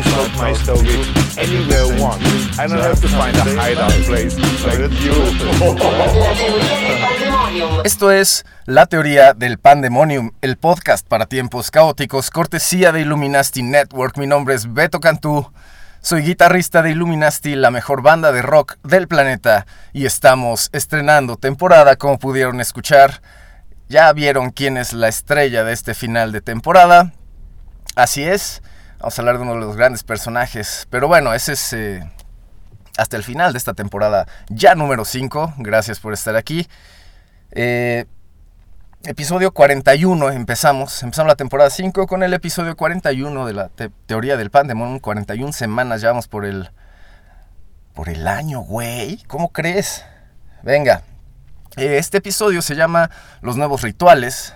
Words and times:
smoke 0.00 0.34
my 0.36 0.52
anywhere 1.38 1.86
I. 1.96 2.18
I 2.58 2.66
don't 2.66 2.80
have 2.80 3.00
to 3.00 3.08
find 3.08 3.36
a 3.36 3.44
hideout 3.44 3.92
place 4.06 4.36
like 4.66 4.80
you. 5.04 5.14
Esto 7.84 8.10
es 8.10 8.44
La 8.66 8.86
Teoría 8.86 9.32
del 9.32 9.58
Pandemonium, 9.58 10.32
el 10.40 10.56
podcast 10.56 11.06
para 11.06 11.26
tiempos 11.26 11.70
caóticos, 11.70 12.30
cortesía 12.30 12.90
de 12.92 13.02
Illuminati 13.02 13.62
Network. 13.62 14.18
Mi 14.18 14.26
nombre 14.26 14.54
es 14.54 14.72
Beto 14.72 14.98
Cantú. 15.00 15.52
Soy 16.00 16.22
guitarrista 16.22 16.82
de 16.82 16.90
Illuminati, 16.90 17.54
la 17.54 17.70
mejor 17.70 18.02
banda 18.02 18.32
de 18.32 18.42
rock 18.42 18.76
del 18.82 19.08
planeta, 19.08 19.66
y 19.92 20.06
estamos 20.06 20.68
estrenando 20.72 21.36
temporada, 21.36 21.96
como 21.96 22.18
pudieron 22.18 22.60
escuchar. 22.60 23.22
Ya 23.88 24.12
vieron 24.12 24.50
quién 24.50 24.76
es 24.76 24.92
la 24.92 25.08
estrella 25.08 25.64
de 25.64 25.72
este 25.72 25.94
final 25.94 26.32
de 26.32 26.40
temporada. 26.40 27.12
Así 27.94 28.24
es, 28.24 28.62
vamos 28.98 29.18
a 29.18 29.22
hablar 29.22 29.36
de 29.36 29.42
uno 29.42 29.54
de 29.54 29.60
los 29.60 29.76
grandes 29.76 30.02
personajes. 30.02 30.86
Pero 30.90 31.08
bueno, 31.08 31.34
ese 31.34 31.52
es 31.52 31.72
eh, 31.72 32.10
hasta 32.96 33.16
el 33.16 33.22
final 33.24 33.52
de 33.52 33.58
esta 33.58 33.74
temporada, 33.74 34.26
ya 34.48 34.74
número 34.74 35.04
5. 35.04 35.54
Gracias 35.58 36.00
por 36.00 36.12
estar 36.12 36.36
aquí. 36.36 36.66
Eh, 37.52 38.06
episodio 39.04 39.52
41 39.52 40.30
empezamos. 40.30 41.02
Empezamos 41.02 41.28
la 41.28 41.36
temporada 41.36 41.70
5 41.70 42.06
con 42.06 42.22
el 42.22 42.34
episodio 42.34 42.76
41 42.76 43.46
de 43.46 43.52
la 43.52 43.68
te- 43.68 43.90
teoría 44.06 44.36
del 44.36 44.50
pandemonium. 44.50 44.98
41 44.98 45.52
semanas 45.52 46.00
ya 46.00 46.08
vamos 46.08 46.28
por 46.28 46.44
el. 46.44 46.70
Por 47.94 48.08
el 48.10 48.28
año, 48.28 48.60
güey. 48.60 49.22
¿Cómo 49.26 49.50
crees? 49.52 50.04
Venga. 50.62 51.02
Eh, 51.76 51.96
Este 51.98 52.18
episodio 52.18 52.60
se 52.60 52.74
llama 52.74 53.10
Los 53.40 53.56
nuevos 53.56 53.82
rituales. 53.82 54.54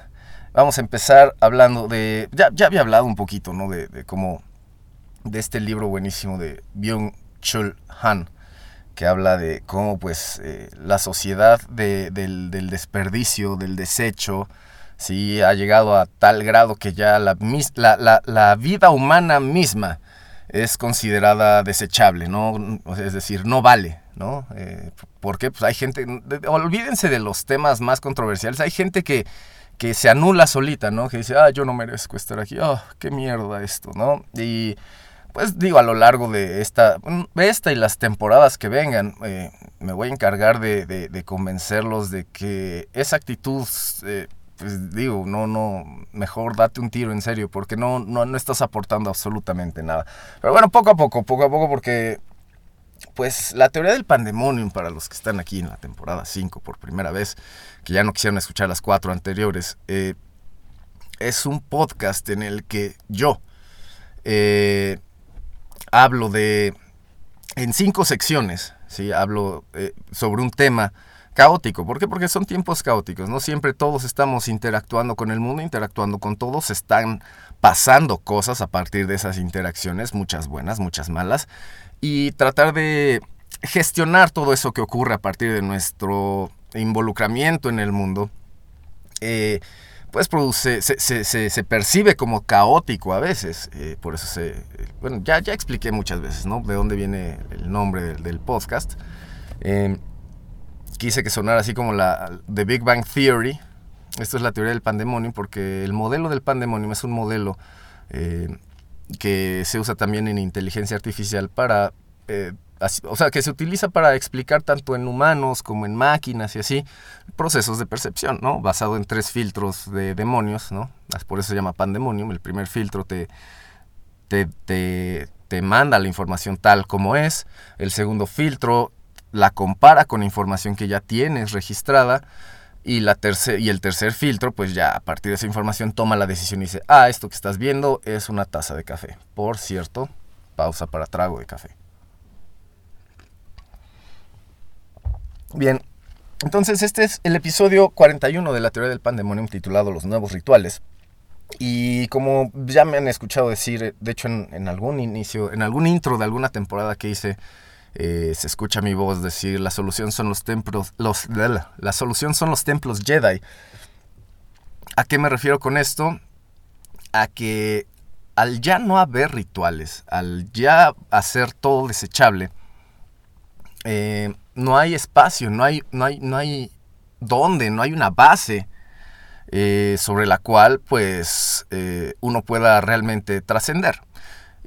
Vamos 0.53 0.79
a 0.79 0.81
empezar 0.81 1.35
hablando 1.41 1.87
de. 1.89 2.29
Ya, 2.33 2.51
ya 2.53 2.67
había 2.67 2.81
hablado 2.81 3.05
un 3.05 3.15
poquito, 3.17 3.53
¿no? 3.53 3.69
De, 3.69 3.87
de 3.89 4.05
cómo. 4.05 4.43
De 5.25 5.39
este 5.39 5.61
libro 5.61 5.87
buenísimo 5.89 6.39
de 6.39 6.63
Byung-Chul 6.75 7.77
Han 8.01 8.29
que 8.95 9.07
habla 9.07 9.39
de 9.39 9.63
cómo 9.65 9.99
pues 9.99 10.41
eh, 10.45 10.69
la 10.77 10.99
sociedad 10.99 11.59
de- 11.71 12.11
del, 12.11 12.51
desperdicio, 12.69 13.57
del 13.57 13.75
desecho, 13.77 14.47
sí 14.99 15.41
ha 15.41 15.55
llegado 15.55 15.97
a 15.97 16.05
tal 16.07 16.43
grado 16.45 16.75
que 16.75 16.93
ya 16.93 17.19
la, 17.19 17.35
la, 17.77 17.97
la- 17.97 18.21
la 18.27 18.57
vida 18.57 18.91
humana 18.91 19.41
misma 19.41 20.01
es 20.49 20.77
considerada 20.77 21.63
desechable, 21.63 22.29
¿no? 22.29 22.81
Es 22.99 23.13
decir, 23.15 23.47
no 23.47 23.63
vale, 23.63 24.01
¿no? 24.17 24.47
Eh, 24.57 24.91
porque 25.21 25.51
pues 25.51 25.63
hay 25.63 25.75
gente, 25.75 26.05
de- 26.07 26.49
olvídense 26.49 27.09
de 27.09 27.21
los 27.21 27.47
temas 27.47 27.81
más 27.81 28.01
controversiales, 28.03 28.61
hay 28.61 28.71
gente 28.71 29.03
que, 29.03 29.27
que 29.81 29.95
se 29.95 30.11
anula 30.11 30.47
solita, 30.47 30.91
¿no? 30.91 31.09
Que 31.09 31.17
dice, 31.17 31.37
ah, 31.39 31.49
yo 31.49 31.65
no 31.65 31.73
merezco 31.73 32.15
estar 32.15 32.39
aquí, 32.39 32.59
ah, 32.61 32.85
qué 32.99 33.11
mierda 33.11 33.63
esto, 33.63 33.93
¿no? 33.95 34.27
Y 34.35 34.77
pues 35.33 35.59
digo, 35.59 35.79
a 35.79 35.83
lo 35.83 35.95
largo 35.95 36.29
de 36.31 36.61
esta, 36.61 36.99
esta 37.37 37.73
y 37.73 37.77
las 37.77 37.97
temporadas 37.97 38.59
que 38.59 38.69
vengan, 38.69 39.15
eh, 39.25 39.51
me 39.79 39.95
voy 39.95 40.09
a 40.11 40.13
encargar 40.13 40.61
de, 40.61 40.85
de- 40.85 41.09
de 41.09 41.25
convencerlos 41.25 42.11
de 42.11 42.27
que 42.27 42.89
esa 42.93 43.17
actitud, 43.17 43.67
eh, 44.05 44.27
pues 44.59 44.91
digo, 44.91 45.25
no, 45.27 45.47
no, 45.47 45.85
mejor 46.13 46.57
date 46.57 46.83
un 46.83 46.91
tiro 46.91 47.11
en 47.13 47.23
serio, 47.23 47.49
porque 47.49 47.77
no, 47.79 48.01
no, 48.01 48.27
no 48.27 48.37
estás 48.37 48.61
aportando 48.61 49.09
absolutamente 49.09 49.83
nada. 49.83 50.05
Pero 50.43 50.53
bueno, 50.53 50.69
poco 50.69 50.91
a 50.91 50.95
poco, 50.95 51.23
poco 51.23 51.45
a 51.45 51.49
poco, 51.49 51.71
porque 51.71 52.19
pues 53.15 53.53
la 53.53 53.69
teoría 53.69 53.93
del 53.93 54.05
pandemonium 54.05 54.71
para 54.71 54.91
los 54.91 55.09
que 55.09 55.15
están 55.15 55.41
aquí 55.41 55.61
en 55.61 55.69
la 55.69 55.77
temporada 55.77 56.25
5 56.25 56.61
por 56.61 56.79
primera 56.79 57.11
vez, 57.11 57.37
que 57.85 57.93
ya 57.93 58.05
no 58.05 58.13
quisieron 58.13 58.39
escuchar 58.39 58.69
las 58.69 58.81
cuatro 58.81 59.13
anteriores, 59.13 59.79
eh, 59.89 60.15
es 61.19 61.47
un 61.47 61.61
podcast 61.61 62.29
en 62.31 62.43
el 62.43 62.65
que 62.65 62.97
yo, 63.09 63.41
eh, 64.25 64.99
hablo 65.93 66.29
de, 66.31 66.75
en 67.57 67.73
cinco 67.73 68.05
secciones, 68.05 68.75
¿sí? 68.87 69.13
hablo 69.13 69.65
eh, 69.75 69.93
sobre 70.13 70.43
un 70.43 70.51
tema 70.51 70.93
caótico. 71.35 71.87
¿Por 71.87 71.99
qué? 71.99 72.09
Porque 72.09 72.29
son 72.29 72.45
tiempos 72.45 72.83
caóticos. 72.83 73.29
No 73.29 73.41
siempre 73.41 73.73
todos 73.73 74.05
estamos 74.05 74.49
interactuando 74.49 75.17
con 75.17 75.31
el 75.31 75.41
mundo, 75.41 75.63
interactuando 75.63 76.19
con 76.19 76.37
todos, 76.37 76.71
están 76.71 77.23
pasando 77.61 78.19
cosas 78.19 78.61
a 78.61 78.67
partir 78.67 79.07
de 79.07 79.15
esas 79.15 79.39
interacciones, 79.39 80.15
muchas 80.15 80.49
buenas, 80.49 80.81
muchas 80.81 81.11
malas, 81.11 81.49
y 82.01 82.33
tratar 82.33 82.73
de 82.73 83.21
gestionar 83.63 84.31
todo 84.31 84.53
eso 84.53 84.73
que 84.73 84.81
ocurre 84.81 85.15
a 85.15 85.19
partir 85.19 85.53
de 85.53 85.63
nuestro 85.63 86.51
involucramiento 86.75 87.69
en 87.69 87.79
el 87.79 87.93
mundo. 87.93 88.31
eh, 89.21 89.61
pues 90.13 90.27
produce, 90.27 90.83
se, 90.83 90.99
se- 90.99 91.23
se- 91.23 91.51
se 91.51 91.63
percibe 91.65 92.17
como 92.17 92.41
caótico 92.41 93.13
a 93.15 93.21
veces. 93.21 93.71
eh, 93.75 93.97
por 94.01 94.15
eso 94.15 94.27
se. 94.27 94.65
Bueno, 95.01 95.21
ya, 95.23 95.39
ya 95.41 95.53
expliqué 95.53 95.93
muchas 95.93 96.21
veces, 96.21 96.47
¿no? 96.47 96.63
De 96.67 96.75
dónde 96.75 96.97
viene 96.97 97.39
el 97.51 97.71
nombre 97.71 98.03
del, 98.03 98.23
del 98.25 98.41
podcast. 98.41 98.95
Eh, 99.61 99.99
quise 100.99 101.23
que 101.23 101.31
sonara 101.31 101.61
así 101.61 101.75
como 101.75 101.93
la 101.93 102.41
The 102.53 102.65
Big 102.65 102.83
Bang 102.83 103.05
Theory. 103.05 103.61
Esto 104.19 104.37
es 104.37 104.43
la 104.43 104.51
teoría 104.51 104.71
del 104.73 104.83
pandemonium, 104.83 105.33
porque 105.33 105.85
el 105.85 105.93
modelo 105.93 106.29
del 106.29 106.43
pandemonium 106.43 106.91
es 106.91 107.05
un 107.05 107.13
modelo 107.13 107.57
eh, 108.09 108.49
que 109.19 109.63
se 109.65 109.79
usa 109.79 109.95
también 109.95 110.29
en 110.29 110.39
inteligencia 110.39 110.97
artificial 110.97 111.49
para. 111.49 111.93
eh, 112.29 112.53
o 113.05 113.15
sea, 113.15 113.31
que 113.31 113.43
se 113.43 113.51
utiliza 113.51 113.91
para 113.91 114.15
explicar 114.15 114.63
tanto 114.63 114.97
en 114.97 115.07
humanos 115.07 115.63
como 115.63 115.85
en 115.85 115.95
máquinas 115.95 116.57
y 116.57 116.61
así 116.61 116.85
procesos 117.37 117.79
de 117.79 117.85
percepción, 117.85 118.39
¿no? 118.41 118.63
Basado 118.63 118.97
en 118.97 119.05
tres 119.05 119.31
filtros 119.31 119.93
de 119.93 120.15
demonios, 120.15 120.73
¿no? 120.73 120.91
Por 121.27 121.41
eso 121.41 121.51
se 121.51 121.55
llama 121.55 121.75
pandemonium. 121.75 122.31
El 122.31 122.41
primer 122.41 122.67
filtro 122.67 123.05
te, 123.05 123.29
te, 124.29 124.47
te, 124.65 125.29
te 125.49 125.61
manda 125.61 125.99
la 125.99 126.09
información 126.09 126.57
tal 126.57 126.87
como 126.87 127.17
es. 127.17 127.47
El 127.77 127.91
segundo 127.91 128.27
filtro 128.27 128.93
la 129.33 129.51
compara 129.51 130.07
con 130.07 130.23
información 130.23 130.75
que 130.75 130.89
ya 130.89 131.01
tienes 131.01 131.53
registrada. 131.53 132.23
Y, 132.91 132.99
la 132.99 133.17
y 133.57 133.69
el 133.69 133.81
tercer 133.81 134.13
filtro, 134.13 134.51
pues 134.51 134.75
ya 134.75 134.91
a 134.91 134.99
partir 134.99 135.31
de 135.31 135.37
esa 135.37 135.47
información 135.47 135.93
toma 135.93 136.17
la 136.17 136.27
decisión 136.27 136.61
y 136.61 136.65
dice, 136.65 136.83
ah, 136.89 137.09
esto 137.09 137.29
que 137.29 137.37
estás 137.37 137.57
viendo 137.57 138.01
es 138.05 138.29
una 138.29 138.47
taza 138.47 138.75
de 138.75 138.83
café. 138.83 139.17
Por 139.37 139.59
cierto, 139.59 140.09
pausa 140.57 140.89
para 140.89 141.07
trago 141.07 141.39
de 141.39 141.47
café. 141.47 141.69
Bien, 145.55 145.81
entonces 146.43 146.83
este 146.83 147.05
es 147.05 147.21
el 147.23 147.37
episodio 147.37 147.91
41 147.91 148.53
de 148.53 148.59
la 148.59 148.73
teoría 148.73 148.91
del 148.91 148.99
pandemonium 148.99 149.47
titulado 149.47 149.93
Los 149.93 150.05
nuevos 150.05 150.33
rituales. 150.33 150.83
Y 151.61 152.09
como 152.09 152.51
ya 152.53 152.85
me 152.85 152.97
han 152.97 153.07
escuchado 153.07 153.51
decir, 153.51 153.95
de 154.01 154.11
hecho 154.11 154.27
en 154.27 154.67
algún 154.67 154.99
inicio, 154.99 155.53
en 155.53 155.63
algún 155.63 155.87
intro 155.87 156.19
de 156.19 156.25
alguna 156.25 156.49
temporada 156.49 156.97
que 156.97 157.09
hice, 157.09 157.37
eh, 157.95 158.33
se 158.37 158.47
escucha 158.47 158.81
mi 158.81 158.95
voz 158.95 159.23
decir 159.23 159.59
la 159.59 159.71
solución 159.71 160.13
son 160.13 160.29
los 160.29 160.45
templos, 160.45 160.95
los, 160.97 161.29
la, 161.29 161.93
solución 161.93 162.35
son 162.35 162.51
los 162.51 162.65
templos 162.65 163.01
Jedi. 163.05 163.41
¿A 164.97 165.05
qué 165.05 165.19
me 165.19 165.29
refiero 165.29 165.59
con 165.59 165.77
esto? 165.77 166.21
A 167.13 167.27
que 167.27 167.87
al 168.37 168.61
ya 168.61 168.79
no 168.79 168.99
haber 168.99 169.33
rituales, 169.33 170.05
al 170.09 170.51
ya 170.53 170.95
hacer 171.11 171.53
todo 171.53 171.89
desechable, 171.89 172.51
eh, 173.85 174.35
no 174.55 174.79
hay 174.79 174.95
espacio, 174.95 175.51
no 175.51 175.65
hay, 175.65 175.83
no 175.91 176.05
hay, 176.05 176.21
no 176.21 176.37
hay 176.37 176.71
dónde, 177.19 177.71
no 177.71 177.83
hay 177.83 177.93
una 177.93 178.11
base 178.11 178.69
eh, 179.49 179.97
sobre 179.99 180.27
la 180.27 180.39
cual 180.39 180.81
pues 180.81 181.67
uno 182.21 182.43
pueda 182.43 182.81
realmente 182.81 183.41
trascender. 183.43 184.01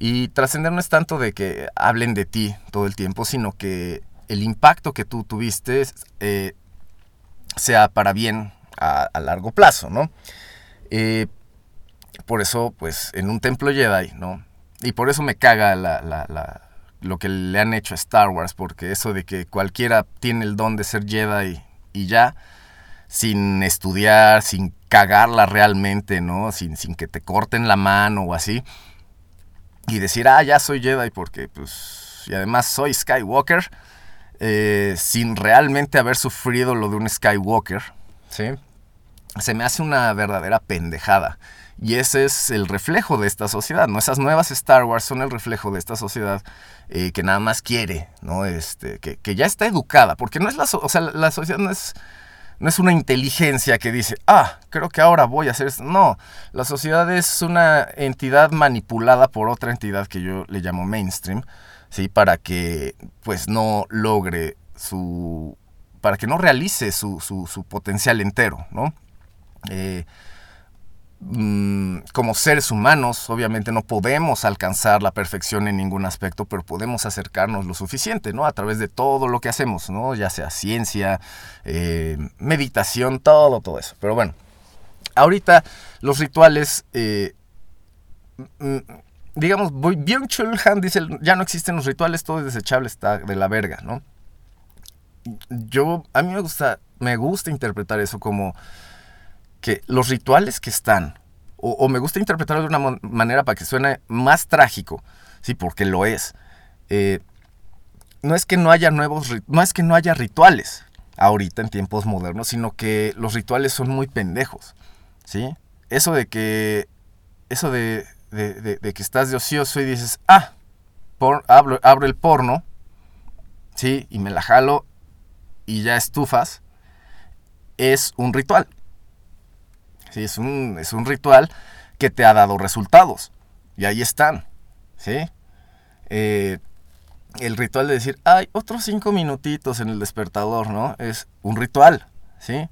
Y 0.06 0.28
trascender 0.28 0.74
no 0.74 0.82
es 0.82 0.90
tanto 0.90 1.18
de 1.18 1.32
que 1.32 1.70
hablen 1.78 2.14
de 2.14 2.26
ti 2.26 2.54
todo 2.72 2.88
el 2.88 2.94
tiempo, 2.94 3.24
sino 3.24 3.54
que 3.54 4.04
el 4.28 4.44
impacto 4.44 4.92
que 4.92 5.06
tú 5.06 5.24
tuviste 5.24 5.88
eh, 6.20 6.58
sea 7.56 7.88
para 7.88 8.12
bien 8.12 8.52
a, 8.78 9.08
largo 9.22 9.54
plazo, 9.54 9.90
¿no? 9.90 10.12
Eh, 10.92 11.28
por 12.26 12.42
eso, 12.42 12.76
pues, 12.78 13.12
en 13.14 13.30
un 13.30 13.40
templo 13.40 13.72
Jedi, 13.72 14.12
¿no? 14.16 14.44
Y 14.82 14.92
por 14.92 15.10
eso 15.10 15.24
me 15.24 15.36
caga 15.36 15.74
la, 15.78 16.68
lo 17.00 17.18
que 17.18 17.30
le 17.30 17.58
han 17.62 17.74
hecho 17.74 17.94
a 17.94 17.96
Star 17.96 18.28
Wars, 18.28 18.54
porque 18.54 18.92
eso 18.92 19.14
de 19.14 19.24
que 19.24 19.46
cualquiera 19.46 20.06
tiene 20.20 20.44
el 20.44 20.58
don 20.58 20.76
de 20.76 20.84
ser 20.84 21.08
Jedi 21.08 21.64
y 21.94 22.08
ya, 22.08 22.36
sin 23.08 23.64
estudiar, 23.64 24.42
sin 24.42 24.74
cagarla 24.90 25.46
realmente, 25.46 26.20
¿no? 26.20 26.52
Sin 26.52 26.76
que 26.96 27.08
te 27.08 27.22
corten 27.22 27.70
la 27.70 27.78
mano 27.78 28.24
o 28.24 28.34
así. 28.34 28.66
Y 29.88 30.00
decir, 30.00 30.28
ah, 30.28 30.42
ya 30.44 30.60
soy 30.60 30.82
Jedi 30.82 31.10
porque, 31.10 31.48
pues, 31.48 32.24
y 32.28 32.34
además 32.34 32.66
soy 32.66 32.94
Skywalker, 32.94 33.70
eh, 34.40 34.96
sin 34.98 35.36
realmente 35.36 36.00
haber 36.00 36.16
sufrido 36.16 36.76
lo 36.76 36.90
de 36.90 36.96
un 36.96 37.10
Skywalker, 37.10 37.82
¿sí? 38.30 38.46
Se 39.40 39.54
me 39.54 39.64
hace 39.64 39.82
una 39.82 40.12
verdadera 40.14 40.60
pendejada. 40.60 41.38
Y 41.82 41.96
ese 41.96 42.24
es 42.26 42.50
el 42.50 42.68
reflejo 42.68 43.18
de 43.18 43.28
esta 43.28 43.48
sociedad, 43.48 43.88
¿no? 43.88 44.00
Esas 44.00 44.20
nuevas 44.20 44.52
Star 44.52 44.84
Wars 44.86 45.04
son 45.04 45.22
el 45.22 45.32
reflejo 45.32 45.72
de 45.72 45.80
esta 45.80 45.96
sociedad 45.96 46.44
eh, 46.90 47.12
que 47.12 47.24
nada 47.24 47.40
más 47.40 47.62
quiere, 47.62 48.10
¿no? 48.22 48.46
Este, 48.46 49.00
que, 49.00 49.18
que 49.18 49.36
ya 49.36 49.46
está 49.46 49.66
educada, 49.66 50.16
porque 50.16 50.40
no 50.40 50.50
es 50.50 50.56
la, 50.56 50.64
o 50.64 50.90
sea, 50.90 51.02
la 51.02 51.32
sociedad 51.32 51.60
no 51.60 51.72
es, 51.72 51.94
no 52.64 52.70
es 52.70 52.80
una 52.80 52.94
inteligencia 52.94 53.78
que 53.78 53.92
dice, 53.92 54.16
ah, 54.26 54.60
creo 54.70 54.88
que 54.88 55.02
ahora 55.02 55.26
voy 55.26 55.50
a 55.50 55.52
hacer 55.52 55.68
esto. 55.68 55.84
No, 55.84 56.18
la 56.54 56.64
sociedad 56.64 57.14
es 57.14 57.42
una 57.42 57.86
entidad 57.98 58.52
manipulada 58.52 59.28
por 59.28 59.50
otra 59.50 59.70
entidad 59.72 60.08
que 60.08 60.22
yo 60.22 60.46
le 60.48 60.62
llamo 60.62 60.86
mainstream, 60.86 61.42
¿sí? 61.90 62.08
Para 62.08 62.38
que, 62.38 62.96
pues, 63.22 63.50
no 63.50 63.86
logre 63.90 64.56
su... 64.78 65.58
para 66.00 66.16
que 66.16 66.26
no 66.26 66.38
realice 66.38 66.94
su, 66.94 67.20
su- 67.20 67.48
su 67.48 67.66
potencial 67.66 68.22
entero, 68.22 68.66
¿no? 68.72 68.94
Eh, 69.70 70.06
mm, 71.26 72.00
como 72.14 72.34
seres 72.36 72.72
humanos, 72.72 73.30
obviamente 73.30 73.72
no 73.72 73.82
podemos 73.82 74.46
alcanzar 74.46 75.04
la 75.04 75.12
perfección 75.12 75.68
en 75.68 75.78
ningún 75.78 76.06
aspecto, 76.06 76.46
pero 76.46 76.64
podemos 76.64 77.06
acercarnos 77.06 77.66
lo 77.66 77.74
suficiente, 77.74 78.34
¿no? 78.34 78.46
A 78.46 78.52
través 78.52 78.80
de 78.80 78.88
todo 78.88 79.28
lo 79.28 79.40
que 79.40 79.50
hacemos, 79.50 79.90
¿no? 79.90 80.16
Ya 80.16 80.30
sea 80.30 80.50
ciencia, 80.50 81.20
eh, 81.66 82.18
meditación, 82.38 83.20
todo, 83.20 83.62
todo 83.62 83.80
eso. 83.80 83.96
Pero 84.00 84.16
bueno, 84.16 84.34
ahorita 85.16 85.64
los 86.02 86.20
rituales, 86.20 86.86
eh, 86.94 87.34
mm, 88.60 88.78
digamos, 89.36 89.72
Byung-Chul 89.72 90.60
Han 90.66 90.82
dice, 90.82 91.02
ya 91.22 91.36
no 91.36 91.44
existen 91.44 91.76
los 91.76 91.86
rituales, 91.86 92.24
todo 92.24 92.40
es 92.40 92.46
desechable, 92.46 92.88
está 92.88 93.18
de 93.18 93.36
la 93.36 93.48
verga, 93.48 93.80
¿no? 93.84 94.02
Yo, 95.50 96.04
a 96.14 96.22
mí 96.22 96.34
me 96.34 96.42
gusta, 96.42 96.80
me 97.00 97.16
gusta 97.16 97.50
interpretar 97.50 98.00
eso 98.00 98.20
como 98.20 98.56
que 99.64 99.82
los 99.88 100.10
rituales 100.10 100.60
que 100.60 100.70
están, 100.70 101.18
o, 101.56 101.88
me 101.88 101.98
gusta 102.00 102.20
interpretarlo 102.20 102.64
de 102.64 102.76
una 102.76 103.00
manera 103.02 103.44
para 103.44 103.56
que 103.56 103.64
suene 103.64 104.02
más 104.10 104.48
trágico, 104.48 105.02
sí, 105.42 105.54
porque 105.56 105.86
lo 105.86 106.06
es. 106.06 106.34
eh, 106.90 107.20
no 108.22 108.36
es 108.36 108.46
que 108.46 108.58
no 108.58 108.72
haya 108.72 108.92
nuevos, 108.92 109.30
no 109.48 109.62
es 109.62 109.72
que 109.74 109.82
no 109.84 109.96
haya 109.96 110.14
rituales 110.14 110.84
ahorita 111.16 111.62
en 111.62 111.70
tiempos 111.70 112.06
modernos, 112.06 112.50
sino 112.50 112.72
que 112.72 113.14
los 113.16 113.34
rituales 113.34 113.72
son 113.72 113.90
muy 113.90 114.08
pendejos, 114.08 114.76
sí. 115.24 115.56
Eso 115.90 116.12
de 116.14 116.26
que, 116.28 116.90
eso 117.50 117.72
de, 117.72 118.06
de- 118.32 118.56
de- 118.62 118.78
de 118.78 118.94
que 118.94 119.02
estás 119.02 119.30
de 119.30 119.38
ocioso 119.38 119.80
y 119.80 119.86
dices, 119.86 120.20
ah, 120.28 120.52
por, 121.18 121.46
abro, 121.48 121.80
abro 121.84 122.06
el 122.06 122.16
porno, 122.16 122.64
sí, 123.76 124.08
y 124.10 124.20
me 124.20 124.30
la 124.32 124.42
jalo 124.42 124.86
y 125.66 125.84
ya 125.84 125.96
estufas, 125.96 126.62
es 127.78 128.14
un 128.18 128.34
ritual. 128.34 128.68
Sí, 130.14 130.24
es 130.24 130.38
un, 130.38 130.78
es 130.80 130.94
un 130.94 131.06
ritual 131.06 131.50
que 131.98 132.12
te 132.12 132.24
ha 132.24 132.36
dado 132.36 132.60
resultados. 132.60 133.32
Y 133.78 133.86
ahí 133.86 134.00
están. 134.04 134.46
¿Sí? 134.96 135.18
Eh, 136.10 136.60
el 137.40 137.58
ritual 137.58 137.88
de 137.88 137.96
decir, 137.96 138.20
hay 138.24 138.48
otros 138.52 138.84
cinco 138.84 139.12
minutitos 139.12 139.80
en 139.80 139.90
el 139.90 139.98
despertador, 139.98 140.70
¿no? 140.70 140.96
Es 141.00 141.28
un 141.42 141.56
ritual. 141.56 142.06
¿Sí? 142.40 142.70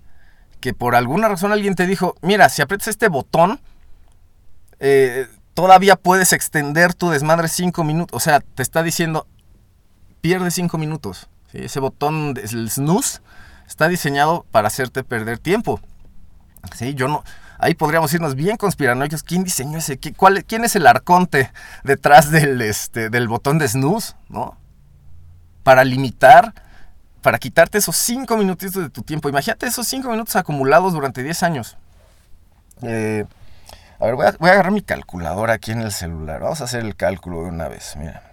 Que 0.59 0.75
por 0.75 0.93
alguna 0.93 1.29
razón 1.29 1.51
alguien 1.51 1.73
te 1.73 1.87
dijo, 1.87 2.15
mira, 2.21 2.47
si 2.49 2.61
aprietas 2.61 2.89
este 2.89 3.07
botón, 3.07 3.59
eh, 4.79 5.27
todavía 5.55 5.95
puedes 5.95 6.33
extender 6.33 6.93
tu 6.93 7.09
desmadre 7.09 7.47
cinco 7.47 7.83
minutos. 7.83 8.15
O 8.15 8.19
sea, 8.19 8.41
te 8.41 8.61
está 8.61 8.83
diciendo, 8.83 9.25
pierde 10.21 10.51
cinco 10.51 10.77
minutos. 10.77 11.27
Ese 11.53 11.79
botón, 11.79 12.35
el 12.37 12.69
snooze, 12.69 13.19
está 13.67 13.87
diseñado 13.87 14.45
para 14.51 14.67
hacerte 14.67 15.03
perder 15.03 15.39
tiempo. 15.39 15.81
Sí, 16.75 16.93
yo 16.93 17.07
no. 17.07 17.23
Ahí 17.57 17.75
podríamos 17.75 18.13
irnos 18.13 18.35
bien 18.35 18.57
conspiranoicos. 18.57 19.23
¿Quién 19.23 19.43
diseñó 19.43 19.77
ese? 19.77 19.99
¿Qui- 19.99 20.15
cuál- 20.15 20.43
¿Quién 20.45 20.63
es 20.63 20.75
el 20.75 20.87
arconte 20.87 21.51
detrás 21.83 22.31
del, 22.31 22.61
este, 22.61 23.09
del 23.09 23.27
botón 23.27 23.59
de 23.59 23.67
snooze? 23.67 24.13
¿No? 24.29 24.57
Para 25.63 25.83
limitar, 25.83 26.53
para 27.21 27.37
quitarte 27.37 27.77
esos 27.77 27.95
5 27.97 28.35
minutitos 28.37 28.81
de 28.81 28.89
tu 28.89 29.03
tiempo. 29.03 29.29
Imagínate 29.29 29.67
esos 29.67 29.87
5 29.87 30.09
minutos 30.09 30.35
acumulados 30.35 30.93
durante 30.93 31.21
10 31.21 31.43
años. 31.43 31.77
Eh, 32.81 33.25
a 33.99 34.05
ver, 34.05 34.15
voy 34.15 34.25
a, 34.25 34.31
voy 34.39 34.49
a 34.49 34.53
agarrar 34.53 34.71
mi 34.71 34.81
calculadora 34.81 35.53
aquí 35.53 35.71
en 35.71 35.81
el 35.81 35.91
celular. 35.91 36.41
Vamos 36.41 36.61
a 36.61 36.63
hacer 36.63 36.83
el 36.83 36.95
cálculo 36.95 37.43
de 37.43 37.49
una 37.49 37.67
vez. 37.67 37.95
Mira. 37.95 38.23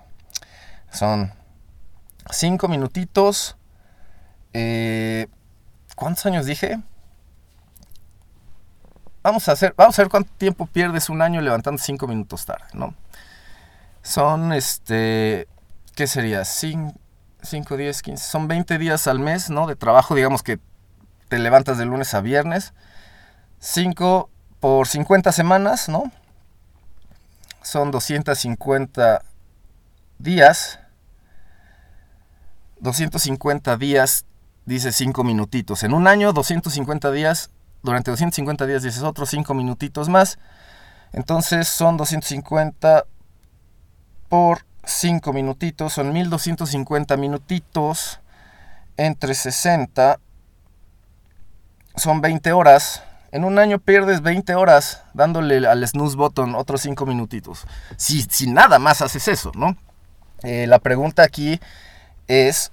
Son 0.90 1.32
5 2.30 2.66
minutitos. 2.68 3.56
Eh, 4.54 5.26
¿Cuántos 5.96 6.24
años 6.24 6.46
dije? 6.46 6.80
Vamos 9.28 9.46
a 9.46 9.52
hacer, 9.52 9.74
vamos 9.76 9.98
a 9.98 10.02
ver 10.02 10.08
cuánto 10.08 10.32
tiempo 10.38 10.64
pierdes 10.64 11.10
un 11.10 11.20
año 11.20 11.42
levantando 11.42 11.82
5 11.82 12.06
minutos 12.06 12.46
tarde, 12.46 12.64
¿no? 12.72 12.94
Son 14.00 14.54
este, 14.54 15.46
¿qué 15.94 16.06
sería? 16.06 16.46
5, 16.46 16.96
10, 17.76 18.02
15, 18.02 18.24
son 18.24 18.48
20 18.48 18.78
días 18.78 19.06
al 19.06 19.18
mes, 19.18 19.50
¿no? 19.50 19.66
De 19.66 19.76
trabajo, 19.76 20.14
digamos 20.14 20.42
que 20.42 20.58
te 21.28 21.38
levantas 21.38 21.76
de 21.76 21.84
lunes 21.84 22.14
a 22.14 22.22
viernes. 22.22 22.72
5 23.58 24.30
por 24.60 24.88
50 24.88 25.30
semanas, 25.32 25.90
¿no? 25.90 26.10
Son 27.60 27.90
250 27.90 29.20
días. 30.18 30.80
250 32.80 33.76
días, 33.76 34.24
dice 34.64 34.90
5 34.90 35.22
minutitos. 35.22 35.82
En 35.82 35.92
un 35.92 36.06
año, 36.06 36.32
250 36.32 37.10
días, 37.10 37.50
durante 37.82 38.10
250 38.10 38.66
días 38.66 38.82
dices 38.82 39.02
otros 39.02 39.30
5 39.30 39.54
minutitos 39.54 40.08
más. 40.08 40.38
Entonces 41.12 41.68
son 41.68 41.96
250 41.96 43.04
por 44.28 44.64
5 44.84 45.32
minutitos, 45.32 45.92
son 45.92 46.12
1250 46.12 47.16
minutitos 47.16 48.20
entre 48.96 49.34
60. 49.34 50.20
Son 51.96 52.20
20 52.20 52.52
horas. 52.52 53.02
En 53.32 53.44
un 53.44 53.58
año 53.58 53.78
pierdes 53.78 54.22
20 54.22 54.54
horas 54.54 55.02
dándole 55.14 55.66
al 55.66 55.86
snooze 55.86 56.16
button 56.16 56.54
otros 56.54 56.82
5 56.82 57.06
minutitos. 57.06 57.66
Si, 57.96 58.22
si 58.22 58.50
nada 58.50 58.78
más 58.78 59.02
haces 59.02 59.28
eso, 59.28 59.52
¿no? 59.54 59.76
Eh, 60.42 60.66
la 60.66 60.78
pregunta 60.78 61.22
aquí 61.22 61.60
es, 62.26 62.70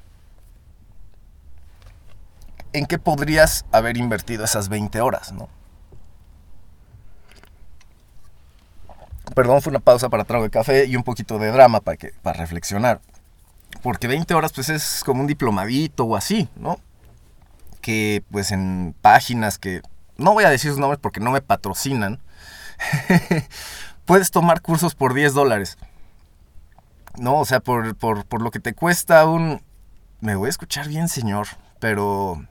¿en 2.75 2.85
qué 2.85 2.99
podrías 2.99 3.65
haber 3.71 3.97
invertido 3.97 4.43
esas 4.43 4.67
20 4.67 4.99
horas, 4.99 5.31
no? 5.31 5.47
Perdón, 9.33 9.61
fue 9.61 9.71
una 9.71 9.79
pausa 9.79 10.09
para 10.09 10.25
trago 10.25 10.43
de 10.43 10.49
café 10.49 10.85
y 10.85 10.95
un 10.95 11.03
poquito 11.03 11.39
de 11.39 11.51
drama 11.51 11.79
para, 11.79 11.97
que, 11.97 12.13
para 12.21 12.37
reflexionar. 12.39 13.01
Porque 13.81 14.07
20 14.07 14.33
horas 14.33 14.51
pues 14.53 14.69
es 14.69 15.03
como 15.05 15.21
un 15.21 15.27
diplomadito 15.27 16.03
o 16.05 16.15
así, 16.15 16.49
¿no? 16.55 16.79
Que 17.81 18.23
pues 18.29 18.51
en 18.51 18.93
páginas 19.01 19.57
que... 19.57 19.81
No 20.17 20.33
voy 20.33 20.43
a 20.43 20.49
decir 20.49 20.71
sus 20.71 20.79
nombres 20.79 20.99
porque 21.01 21.19
no 21.19 21.31
me 21.31 21.41
patrocinan. 21.41 22.19
puedes 24.05 24.31
tomar 24.31 24.61
cursos 24.61 24.95
por 24.95 25.13
10 25.13 25.33
dólares. 25.33 25.77
No, 27.17 27.39
o 27.39 27.45
sea, 27.45 27.61
por, 27.61 27.95
por, 27.95 28.25
por 28.25 28.41
lo 28.41 28.51
que 28.51 28.59
te 28.59 28.73
cuesta 28.73 29.25
un... 29.25 29.61
Me 30.19 30.35
voy 30.35 30.47
a 30.47 30.49
escuchar 30.49 30.87
bien, 30.87 31.07
señor, 31.07 31.47
pero... 31.79 32.45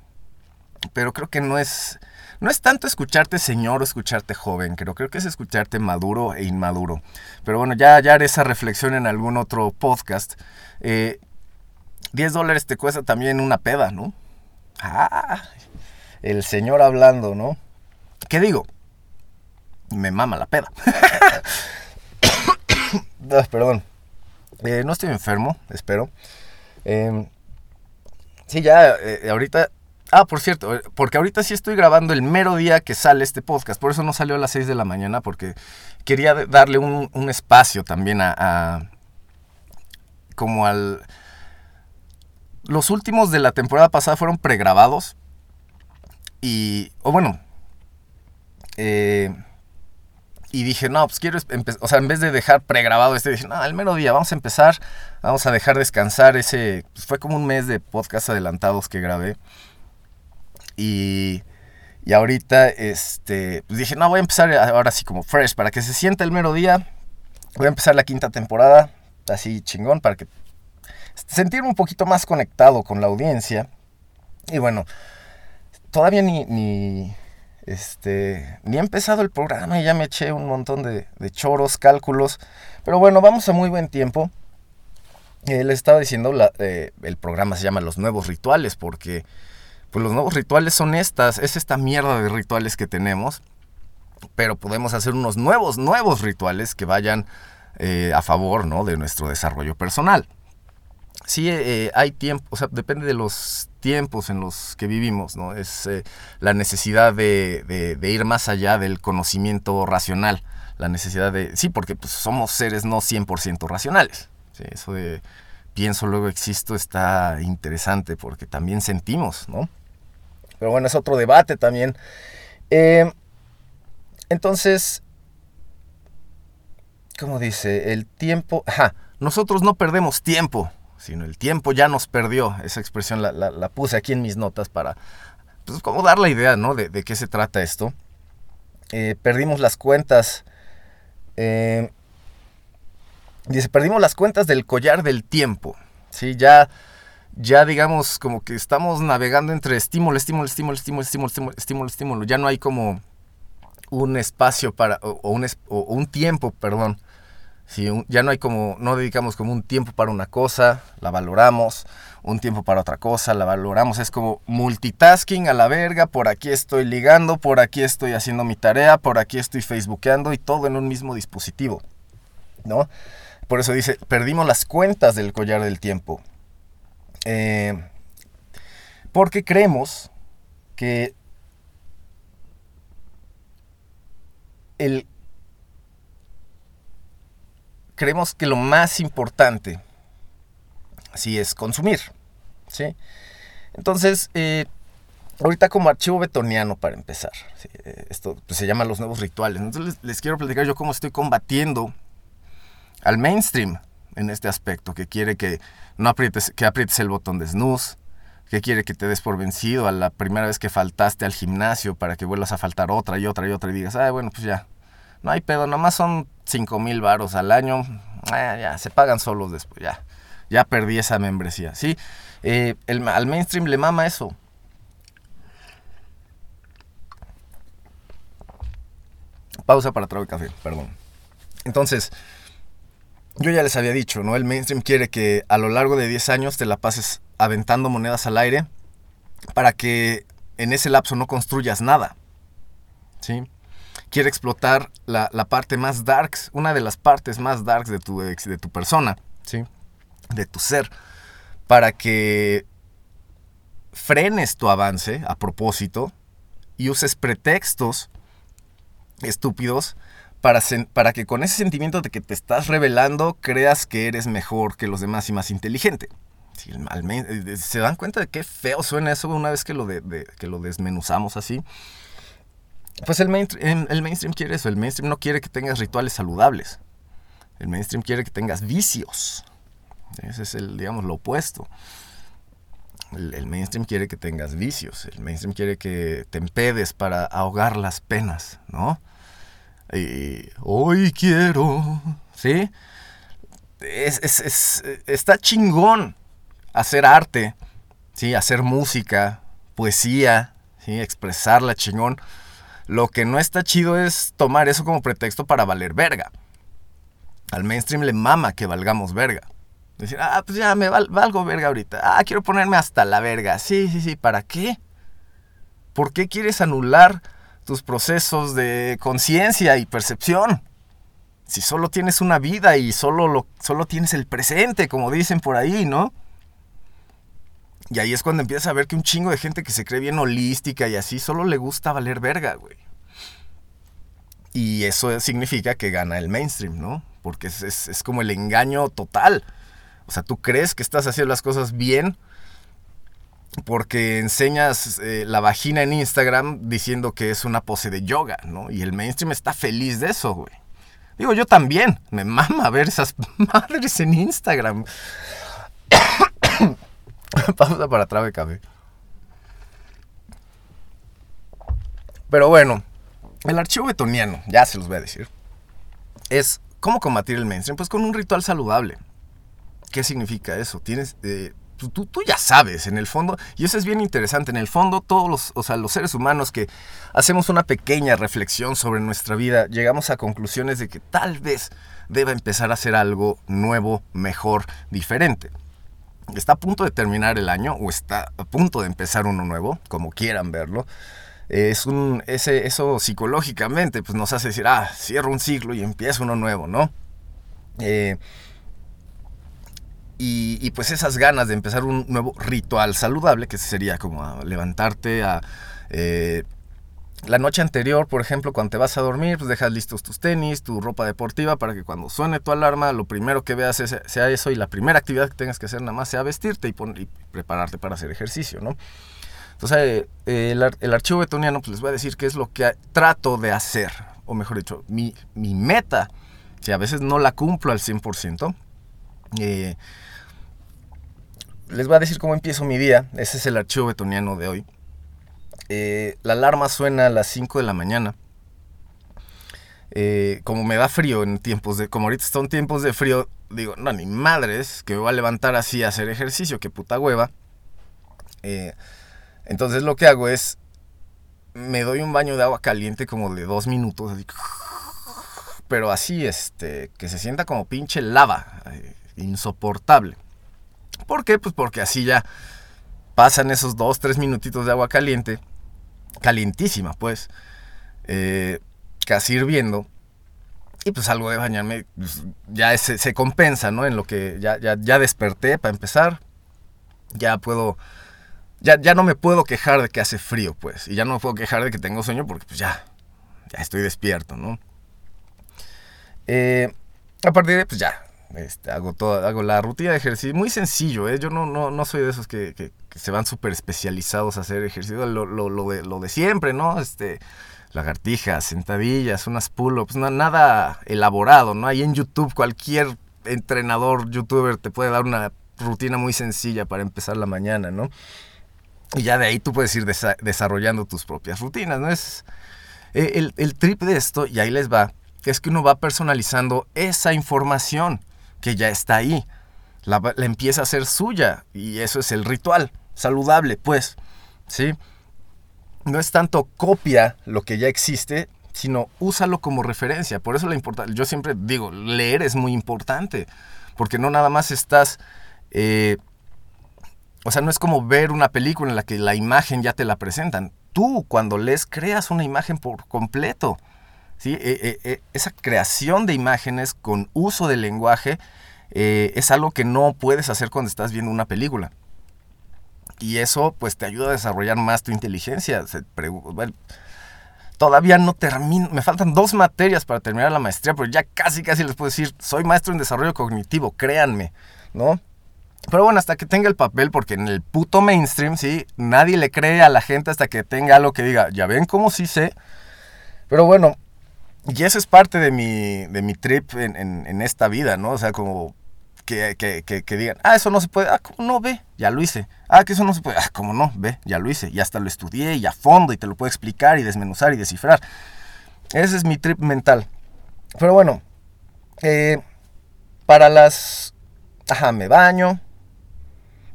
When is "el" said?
16.22-16.42, 32.12-32.22, 66.24-66.32, 79.22-79.30, 87.02-87.16, 127.92-128.06, 131.26-131.36, 184.78-185.06, 207.00-207.08, 234.36-234.44, 273.20-273.30, 273.88-274.02, 274.68-274.76, 277.58-277.68, 280.54-280.76, 283.12-283.32, 283.32-283.46, 285.06-285.20, 324.14-324.26, 336.18-336.28, 338.22-338.30, 348.82-348.92, 363.44-363.58, 367.36-367.46, 372.98-373.06, 374.56-374.68, 387.38-387.48, 420.50-420.62, 420.80-420.94, 433.46-433.56, 513.16-513.34, 513.36-513.54, 522.12-522.26, 566.48-566.56, 567.28-567.42